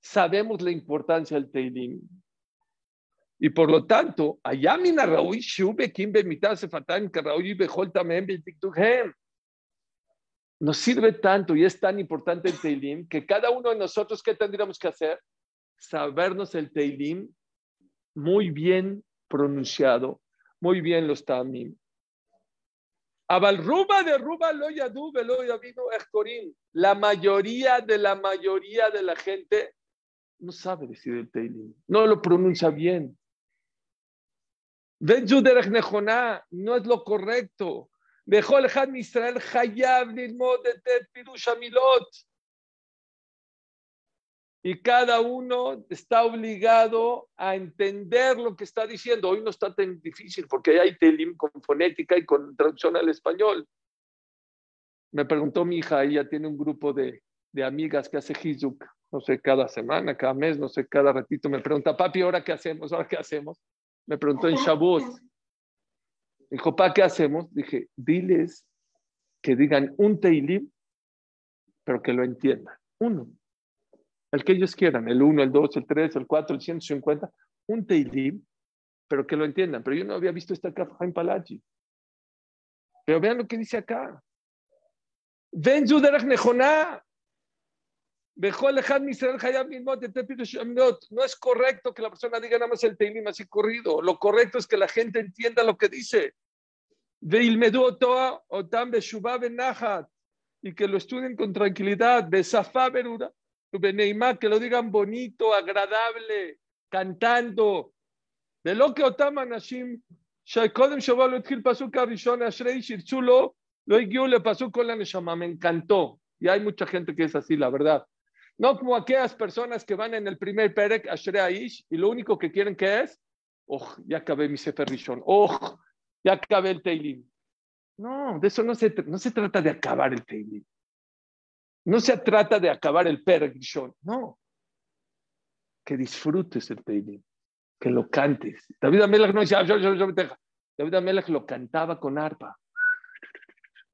Sabemos 0.00 0.62
la 0.62 0.70
importancia 0.70 1.38
del 1.38 1.50
Teilim. 1.50 2.00
Y 3.38 3.50
por 3.50 3.70
lo 3.70 3.84
tanto, 3.84 4.38
allá 4.42 4.78
mina 4.78 5.04
Raúl 5.04 5.36
Shube, 5.36 5.92
Kimbe, 5.92 6.24
Mitad 6.24 6.56
Sefatan, 6.56 7.10
que 7.10 7.20
Raúl 7.20 7.46
y 7.46 7.54
Bejol 7.54 7.92
también, 7.92 8.26
Nos 10.60 10.78
sirve 10.78 11.12
tanto 11.12 11.56
y 11.56 11.64
es 11.64 11.78
tan 11.78 11.98
importante 11.98 12.48
el 12.48 12.60
Teilim 12.60 13.08
que 13.08 13.26
cada 13.26 13.50
uno 13.50 13.70
de 13.70 13.76
nosotros, 13.76 14.22
¿qué 14.22 14.34
tendríamos 14.34 14.78
que 14.78 14.88
hacer? 14.88 15.20
Sabernos 15.76 16.54
el 16.54 16.72
Teilim 16.72 17.28
muy 18.14 18.50
bien 18.50 19.04
pronunciado, 19.28 20.20
muy 20.60 20.80
bien 20.80 21.08
los 21.08 21.24
Tamim. 21.24 21.76
Abalruba 23.26 24.02
de 24.02 24.18
Ruba 24.18 24.52
lo 24.52 24.70
yadu 24.70 25.10
velo. 25.10 25.38
La 26.72 26.94
mayoría 26.94 27.80
de 27.80 27.98
la 27.98 28.14
mayoría 28.14 28.90
de 28.90 29.02
la 29.02 29.16
gente 29.16 29.74
no 30.38 30.52
sabe 30.52 30.86
decir 30.86 31.14
el 31.14 31.30
Teilim, 31.30 31.74
no 31.88 32.06
lo 32.06 32.20
pronuncia 32.20 32.68
bien. 32.70 33.18
no 35.00 36.76
es 36.76 36.86
lo 36.86 37.04
correcto. 37.04 37.90
Dejó 38.26 38.58
el 38.58 38.70
Han 38.74 38.96
Israel 38.96 39.38
Hayab 39.52 40.14
de 40.14 41.08
Pirush 41.12 41.48
Milot 41.58 42.08
y 44.66 44.80
cada 44.80 45.20
uno 45.20 45.84
está 45.90 46.24
obligado 46.24 47.28
a 47.36 47.54
entender 47.54 48.38
lo 48.38 48.56
que 48.56 48.64
está 48.64 48.86
diciendo. 48.86 49.28
Hoy 49.28 49.42
no 49.42 49.50
está 49.50 49.74
tan 49.74 50.00
difícil 50.00 50.46
porque 50.48 50.80
hay 50.80 50.96
telim 50.96 51.36
con 51.36 51.50
fonética 51.60 52.16
y 52.16 52.24
con 52.24 52.56
traducción 52.56 52.96
al 52.96 53.10
español. 53.10 53.68
Me 55.12 55.26
preguntó 55.26 55.66
mi 55.66 55.76
hija, 55.76 56.02
ella 56.02 56.26
tiene 56.26 56.48
un 56.48 56.56
grupo 56.56 56.94
de, 56.94 57.22
de 57.52 57.62
amigas 57.62 58.08
que 58.08 58.16
hace 58.16 58.32
Hizuk, 58.42 58.82
no 59.12 59.20
sé, 59.20 59.38
cada 59.38 59.68
semana, 59.68 60.16
cada 60.16 60.32
mes, 60.32 60.58
no 60.58 60.70
sé, 60.70 60.88
cada 60.88 61.12
ratito. 61.12 61.50
Me 61.50 61.60
pregunta, 61.60 61.94
papi, 61.94 62.22
¿ahora 62.22 62.42
qué 62.42 62.52
hacemos? 62.52 62.90
¿Ahora 62.90 63.06
qué 63.06 63.16
hacemos? 63.16 63.60
Me 64.06 64.16
preguntó 64.16 64.48
en 64.48 64.56
Shavuot. 64.56 65.04
Dijo, 66.50 66.76
¿para 66.76 66.92
qué 66.92 67.02
hacemos? 67.02 67.52
Dije, 67.54 67.88
diles 67.96 68.66
que 69.42 69.56
digan 69.56 69.94
un 69.98 70.20
teilim, 70.20 70.70
pero 71.84 72.02
que 72.02 72.12
lo 72.12 72.24
entiendan. 72.24 72.74
Uno 73.00 73.28
el 74.34 74.44
que 74.44 74.52
ellos 74.52 74.74
quieran, 74.74 75.08
el 75.08 75.22
1, 75.22 75.44
el 75.44 75.52
2, 75.52 75.76
el 75.76 75.86
3, 75.86 76.16
el 76.16 76.26
4, 76.26 76.56
el 76.56 76.60
150, 76.60 77.30
un 77.68 77.86
Teilim, 77.86 78.44
pero 79.06 79.26
que 79.26 79.36
lo 79.36 79.44
entiendan. 79.44 79.84
Pero 79.84 79.96
yo 79.96 80.04
no 80.04 80.14
había 80.14 80.32
visto 80.32 80.52
esta 80.52 80.72
en 81.00 81.12
Palachi. 81.12 81.62
Pero 83.06 83.20
vean 83.20 83.38
lo 83.38 83.46
que 83.46 83.56
dice 83.56 83.76
acá. 83.76 84.20
Ven 85.52 85.86
Zuderach 85.86 86.24
Nejoná. 86.24 87.03
No 88.36 88.50
es 91.24 91.36
correcto 91.36 91.94
que 91.94 92.02
la 92.02 92.10
persona 92.10 92.40
diga 92.40 92.58
nada 92.58 92.68
más 92.68 92.82
el 92.82 92.96
Teilim 92.96 93.28
así 93.28 93.46
corrido. 93.46 94.02
Lo 94.02 94.18
correcto 94.18 94.58
es 94.58 94.66
que 94.66 94.76
la 94.76 94.88
gente 94.88 95.20
entienda 95.20 95.62
lo 95.62 95.78
que 95.78 95.88
dice. 95.88 96.34
Y 100.62 100.74
que 100.74 100.88
lo 100.88 100.96
estudien 100.96 101.36
con 101.36 101.52
tranquilidad. 101.52 102.28
Que 104.40 104.48
lo 104.48 104.58
digan 104.58 104.90
bonito, 104.90 105.54
agradable, 105.54 106.58
cantando. 106.88 107.92
De 108.64 108.74
lo 108.74 108.92
que 108.94 109.04
Etchil 111.36 111.62
Pasuk 111.62 111.96
Ashrei 111.96 112.82
lo 113.86 114.00
Igiu 114.00 114.26
le 114.26 114.40
pasó 114.40 114.72
con 114.72 114.86
la 114.88 114.96
Neshama. 114.96 115.36
Me 115.36 115.46
encantó. 115.46 116.18
Y 116.40 116.48
hay 116.48 116.60
mucha 116.60 116.84
gente 116.86 117.14
que 117.14 117.24
es 117.24 117.36
así, 117.36 117.56
la 117.56 117.70
verdad. 117.70 118.04
No 118.58 118.78
como 118.78 118.94
aquellas 118.94 119.34
personas 119.34 119.84
que 119.84 119.94
van 119.94 120.14
en 120.14 120.26
el 120.28 120.38
primer 120.38 120.72
perek, 120.74 121.08
Ashrei 121.08 121.40
Aish, 121.40 121.84
y 121.90 121.96
lo 121.96 122.08
único 122.08 122.38
que 122.38 122.52
quieren 122.52 122.76
que 122.76 123.02
es, 123.02 123.20
oh, 123.66 123.96
ya 124.06 124.18
acabé 124.18 124.48
mi 124.48 124.56
Sefer 124.56 124.88
Rishon, 124.88 125.22
oh, 125.26 125.78
ya 126.24 126.34
acabé 126.34 126.70
el 126.70 126.82
Teilim. 126.82 127.28
No, 127.98 128.38
de 128.38 128.48
eso 128.48 128.62
no 128.62 128.74
se, 128.74 128.94
no 129.06 129.18
se 129.18 129.30
trata 129.30 129.60
de 129.60 129.70
acabar 129.70 130.12
el 130.12 130.24
Teilim. 130.24 130.64
No 131.86 132.00
se 132.00 132.16
trata 132.18 132.58
de 132.58 132.70
acabar 132.70 133.06
el 133.06 133.22
Pergrishon, 133.22 133.94
no. 134.02 134.38
Que 135.84 135.96
disfrutes 135.96 136.70
el 136.70 136.82
Teilim, 136.82 137.22
que 137.78 137.90
lo 137.90 138.08
cantes. 138.08 138.64
David 138.80 139.02
Amelech 139.02 139.34
no 139.34 139.40
decía, 139.40 139.62
David 139.64 140.94
Amelech 140.94 141.28
lo 141.28 141.44
cantaba 141.44 142.00
con 142.00 142.18
arpa. 142.18 142.58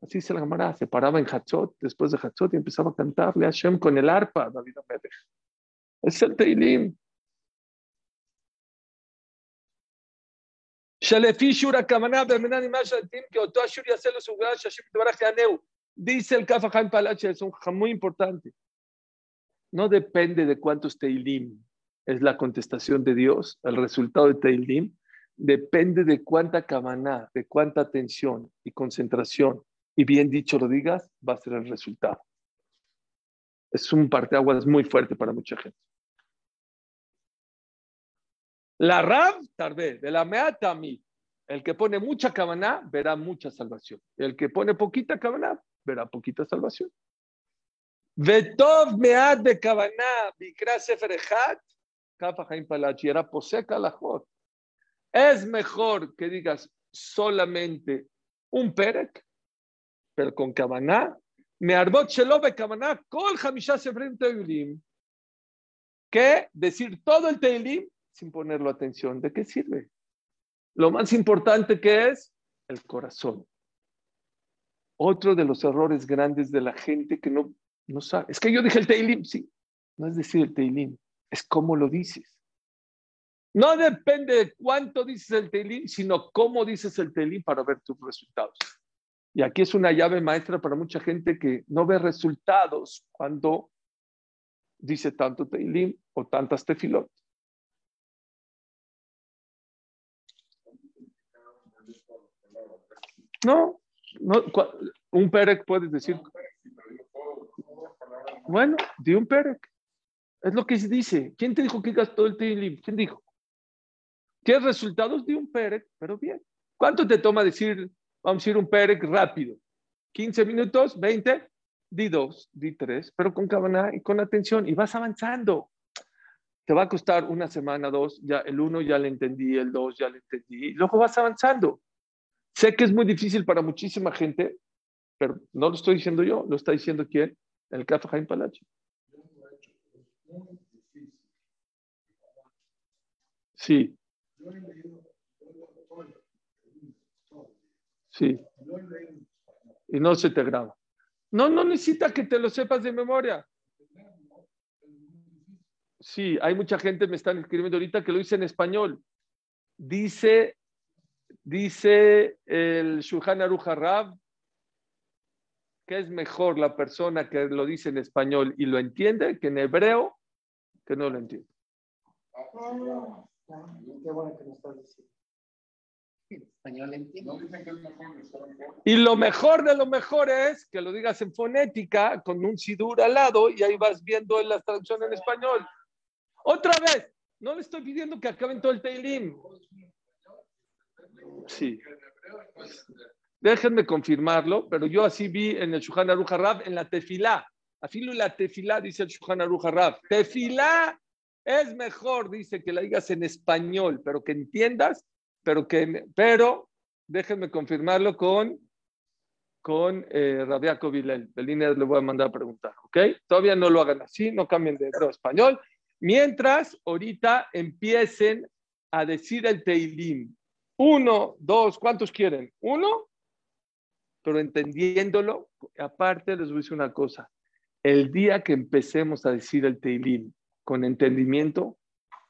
Así 0.02 0.20
se 0.20 0.32
la 0.32 0.40
Gemara, 0.40 0.74
se 0.74 0.86
paraba 0.86 1.18
en 1.18 1.26
Hatzot, 1.26 1.76
después 1.80 2.10
de 2.10 2.18
Hatzot, 2.22 2.54
y 2.54 2.56
empezaba 2.56 2.90
a 2.90 2.94
cantarle 2.94 3.44
a 3.44 3.48
Hashem 3.48 3.78
con 3.78 3.98
el 3.98 4.08
arpa, 4.08 4.50
David 4.50 4.78
Amelech. 4.78 5.12
Es 6.02 6.22
el 6.22 6.36
Teilim. 6.36 6.96
Dice 15.94 16.36
el 16.36 16.46
Kafa 16.46 16.70
Haim 16.72 16.90
Palache, 16.90 17.30
es 17.30 17.42
un 17.42 17.52
muy 17.74 17.90
importante. 17.90 18.52
No 19.72 19.88
depende 19.88 20.46
de 20.46 20.58
cuántos 20.58 20.98
Teilim 20.98 21.62
es 22.06 22.22
la 22.22 22.36
contestación 22.36 23.04
de 23.04 23.14
Dios, 23.14 23.58
el 23.62 23.76
resultado 23.76 24.28
de 24.28 24.34
Teilim, 24.34 24.96
depende 25.36 26.04
de 26.04 26.22
cuánta 26.22 26.66
kavaná, 26.66 27.30
de 27.34 27.46
cuánta 27.46 27.82
atención 27.82 28.50
y 28.64 28.72
concentración, 28.72 29.62
y 30.00 30.04
bien 30.04 30.30
dicho 30.30 30.58
lo 30.58 30.66
digas, 30.66 31.12
va 31.28 31.34
a 31.34 31.36
ser 31.36 31.52
el 31.52 31.68
resultado. 31.68 32.22
Es 33.70 33.92
un 33.92 34.08
parteaguas 34.08 34.66
muy 34.66 34.82
fuerte 34.82 35.14
para 35.14 35.34
mucha 35.34 35.58
gente. 35.58 35.78
La 38.78 39.02
Rav, 39.02 39.42
tarde, 39.54 39.98
de 39.98 40.10
la 40.10 40.24
Meatami, 40.24 41.04
el 41.48 41.62
que 41.62 41.74
pone 41.74 41.98
mucha 41.98 42.32
kavaná 42.32 42.80
verá 42.90 43.14
mucha 43.14 43.50
salvación. 43.50 44.00
El 44.16 44.36
que 44.36 44.48
pone 44.48 44.74
poquita 44.74 45.20
kavaná 45.20 45.62
verá 45.84 46.06
poquita 46.06 46.46
salvación. 46.46 46.90
Vetov 48.16 48.96
meat 48.96 49.40
de 49.40 49.60
kavaná, 49.60 50.32
bikra 50.38 50.78
sefer 50.78 51.10
kafa 52.16 52.46
haim 52.48 52.66
palachi, 52.66 53.10
era 53.10 53.22
poseca 53.30 53.78
la. 53.78 53.94
Es 55.12 55.44
mejor 55.44 56.16
que 56.16 56.30
digas 56.30 56.70
solamente 56.90 58.06
un 58.50 58.74
perek, 58.74 59.22
pero 60.20 60.34
con 60.34 60.52
kavaná, 60.52 61.16
me 61.60 61.74
arbot 61.74 62.10
shelobe 62.10 62.54
kavaná, 62.54 63.02
kol 63.08 63.38
hamisha 63.38 63.78
sefrim 63.78 64.18
teilim, 64.18 64.78
que 66.10 66.46
decir 66.52 67.02
todo 67.02 67.30
el 67.30 67.40
teilim 67.40 67.88
sin 68.12 68.30
ponerlo 68.30 68.68
atención. 68.68 69.22
¿De 69.22 69.32
qué 69.32 69.46
sirve? 69.46 69.88
Lo 70.74 70.90
más 70.90 71.14
importante 71.14 71.80
que 71.80 72.10
es 72.10 72.34
el 72.68 72.84
corazón. 72.84 73.46
Otro 74.98 75.34
de 75.34 75.46
los 75.46 75.64
errores 75.64 76.06
grandes 76.06 76.50
de 76.52 76.60
la 76.60 76.74
gente 76.74 77.18
que 77.18 77.30
no, 77.30 77.54
no 77.86 78.02
sabe. 78.02 78.26
Es 78.28 78.38
que 78.38 78.52
yo 78.52 78.62
dije 78.62 78.78
el 78.78 78.86
teilim, 78.86 79.24
sí. 79.24 79.50
No 79.96 80.06
es 80.06 80.16
decir 80.16 80.42
el 80.42 80.52
teilim, 80.52 80.98
es 81.30 81.42
cómo 81.44 81.76
lo 81.76 81.88
dices. 81.88 82.38
No 83.54 83.74
depende 83.74 84.34
de 84.34 84.54
cuánto 84.54 85.02
dices 85.02 85.30
el 85.30 85.50
Teilim, 85.50 85.88
sino 85.88 86.30
cómo 86.30 86.64
dices 86.64 86.96
el 87.00 87.12
Teilim 87.12 87.42
para 87.42 87.64
ver 87.64 87.80
tus 87.80 87.98
resultados. 88.00 88.56
Y 89.32 89.42
aquí 89.42 89.62
es 89.62 89.74
una 89.74 89.92
llave 89.92 90.20
maestra 90.20 90.60
para 90.60 90.74
mucha 90.74 91.00
gente 91.00 91.38
que 91.38 91.64
no 91.68 91.86
ve 91.86 91.98
resultados 91.98 93.06
cuando 93.12 93.70
dice 94.78 95.12
tanto 95.12 95.46
Teilim 95.46 95.94
o 96.14 96.26
tantas 96.26 96.64
tefilot. 96.64 97.10
No, 103.46 103.80
no 104.20 104.44
un 105.12 105.30
perec 105.30 105.64
puedes 105.64 105.90
decir. 105.90 106.20
Bueno, 108.46 108.76
di 108.98 109.14
un 109.14 109.26
perec. 109.26 109.70
Es 110.42 110.54
lo 110.54 110.66
que 110.66 110.78
se 110.78 110.88
dice. 110.88 111.34
¿Quién 111.36 111.54
te 111.54 111.62
dijo 111.62 111.82
que 111.82 111.92
gastó 111.92 112.26
el 112.26 112.36
Teilim? 112.36 112.80
¿Quién 112.80 112.96
dijo? 112.96 113.22
¿Qué 114.42 114.58
resultados 114.58 115.24
de 115.26 115.34
un 115.34 115.50
Perec? 115.50 115.86
Pero 115.98 116.16
bien. 116.16 116.42
¿Cuánto 116.76 117.06
te 117.06 117.18
toma 117.18 117.44
decir, 117.44 117.90
vamos 118.22 118.42
a 118.42 118.44
decir 118.44 118.56
un 118.56 118.68
Perec 118.68 119.02
rápido? 119.04 119.56
¿15 120.14 120.46
minutos? 120.46 120.98
¿20? 120.98 121.48
Di 121.92 122.08
dos, 122.08 122.48
di 122.52 122.76
tres, 122.76 123.12
pero 123.16 123.34
con 123.34 123.48
cabana 123.48 123.90
y 123.92 124.00
con 124.00 124.20
atención 124.20 124.68
y 124.68 124.74
vas 124.74 124.94
avanzando. 124.94 125.70
Te 126.64 126.72
va 126.72 126.82
a 126.82 126.88
costar 126.88 127.24
una 127.24 127.48
semana, 127.48 127.90
dos, 127.90 128.20
ya 128.22 128.38
el 128.38 128.60
uno 128.60 128.80
ya 128.80 128.96
le 128.98 129.08
entendí, 129.08 129.56
el 129.56 129.72
dos 129.72 129.96
ya 129.98 130.08
le 130.08 130.18
entendí, 130.18 130.66
y 130.66 130.72
luego 130.74 130.98
vas 130.98 131.18
avanzando. 131.18 131.80
Sé 132.54 132.76
que 132.76 132.84
es 132.84 132.92
muy 132.92 133.04
difícil 133.04 133.44
para 133.44 133.60
muchísima 133.60 134.12
gente, 134.12 134.58
pero 135.18 135.40
no 135.52 135.68
lo 135.68 135.74
estoy 135.74 135.96
diciendo 135.96 136.22
yo, 136.22 136.46
lo 136.48 136.54
está 136.54 136.70
diciendo 136.72 137.06
quién? 137.08 137.36
El 137.70 137.84
Café 137.84 138.06
Jaime 138.08 138.26
Palacio. 138.26 138.64
Sí, 143.56 143.96
Sí. 148.20 148.38
Y 149.88 149.98
no 149.98 150.14
se 150.14 150.28
te 150.28 150.44
graba. 150.44 150.76
No, 151.30 151.48
no 151.48 151.64
necesita 151.64 152.12
que 152.12 152.24
te 152.24 152.38
lo 152.38 152.50
sepas 152.50 152.82
de 152.82 152.92
memoria. 152.92 153.46
Sí, 155.98 156.38
hay 156.42 156.54
mucha 156.54 156.78
gente 156.78 157.06
me 157.06 157.16
están 157.16 157.38
escribiendo 157.38 157.78
ahorita 157.78 158.04
que 158.04 158.12
lo 158.12 158.18
dice 158.18 158.34
en 158.34 158.42
español. 158.42 159.02
Dice, 159.78 160.58
dice 161.42 162.38
el 162.44 163.00
Shuhan 163.00 163.40
Aruch 163.40 163.64
que 165.86 165.98
es 165.98 166.10
mejor 166.10 166.58
la 166.58 166.76
persona 166.76 167.30
que 167.30 167.46
lo 167.46 167.64
dice 167.64 167.88
en 167.88 167.96
español 167.98 168.54
y 168.58 168.66
lo 168.66 168.78
entiende 168.78 169.38
que 169.38 169.46
en 169.46 169.58
hebreo 169.58 170.18
que 170.84 170.94
no 170.94 171.08
lo 171.08 171.18
entiende. 171.18 171.48
Qué 174.02 174.10
bueno 174.10 174.36
que 174.38 174.50
estás 174.50 174.76
diciendo. 174.76 175.19
Y 178.84 178.96
lo 178.96 179.16
mejor 179.16 179.64
de 179.64 179.76
lo 179.76 179.86
mejor 179.86 180.30
es 180.30 180.66
que 180.66 180.80
lo 180.80 180.92
digas 180.92 181.20
en 181.22 181.34
fonética 181.34 182.22
con 182.22 182.44
un 182.44 182.56
sidur 182.56 183.00
al 183.00 183.14
lado 183.14 183.50
y 183.50 183.62
ahí 183.62 183.76
vas 183.76 184.02
viendo 184.04 184.40
la 184.42 184.60
traducción 184.60 185.02
en 185.02 185.12
español. 185.12 185.66
Otra 186.44 186.72
vez, 186.80 187.12
no 187.40 187.54
le 187.54 187.62
estoy 187.62 187.82
pidiendo 187.82 188.20
que 188.20 188.28
acaben 188.28 188.60
todo 188.60 188.72
el 188.72 188.80
Teilim. 188.80 189.36
Sí. 191.46 191.80
Déjenme 193.40 193.86
confirmarlo, 193.86 194.68
pero 194.68 194.86
yo 194.86 195.04
así 195.04 195.28
vi 195.28 195.56
en 195.56 195.74
el 195.74 195.80
Shuhan 195.80 196.08
Rab, 196.08 196.62
en 196.64 196.74
la 196.74 196.88
tefilá. 196.88 197.50
Afilo 197.80 198.12
la 198.12 198.36
tefilá, 198.36 198.80
dice 198.80 199.02
el 199.02 199.08
Shuhan 199.08 199.40
Rab. 199.40 199.98
Tefilá 200.08 201.00
es 201.44 201.74
mejor, 201.74 202.30
dice, 202.30 202.62
que 202.62 202.72
la 202.72 202.82
digas 202.82 203.10
en 203.10 203.22
español, 203.22 204.02
pero 204.04 204.22
que 204.22 204.32
entiendas, 204.32 205.04
pero 205.42 205.66
que, 205.66 206.04
pero 206.14 206.68
déjenme 207.06 207.50
confirmarlo 207.50 208.16
con, 208.16 208.58
con 209.62 210.06
eh, 210.10 210.44
Rabiaco 210.46 210.90
Vilel. 210.90 211.30
línea 211.36 211.70
le 211.70 211.84
voy 211.84 211.98
a 211.98 212.02
mandar 212.02 212.28
a 212.28 212.32
preguntar, 212.32 212.72
¿ok? 212.84 212.98
Todavía 213.26 213.56
no 213.56 213.68
lo 213.70 213.80
hagan 213.80 214.02
así, 214.02 214.30
no 214.30 214.46
cambien 214.46 214.76
de 214.76 214.88
hebreo 214.88 215.10
español. 215.10 215.60
Mientras, 216.00 216.78
ahorita 216.84 217.48
empiecen 217.52 218.46
a 218.90 219.04
decir 219.04 219.46
el 219.46 219.62
Teilim. 219.62 220.34
Uno, 220.78 221.36
dos, 221.38 221.78
¿cuántos 221.78 222.10
quieren? 222.10 222.52
Uno, 222.60 223.08
pero 224.22 224.38
entendiéndolo, 224.38 225.50
aparte 225.78 226.36
les 226.36 226.48
voy 226.48 226.56
a 226.56 226.60
decir 226.60 226.72
una 226.72 226.92
cosa. 226.92 227.30
El 227.82 228.12
día 228.12 228.42
que 228.42 228.52
empecemos 228.52 229.26
a 229.26 229.32
decir 229.32 229.64
el 229.64 229.80
Teilim 229.80 230.32
con 230.64 230.84
entendimiento, 230.84 231.76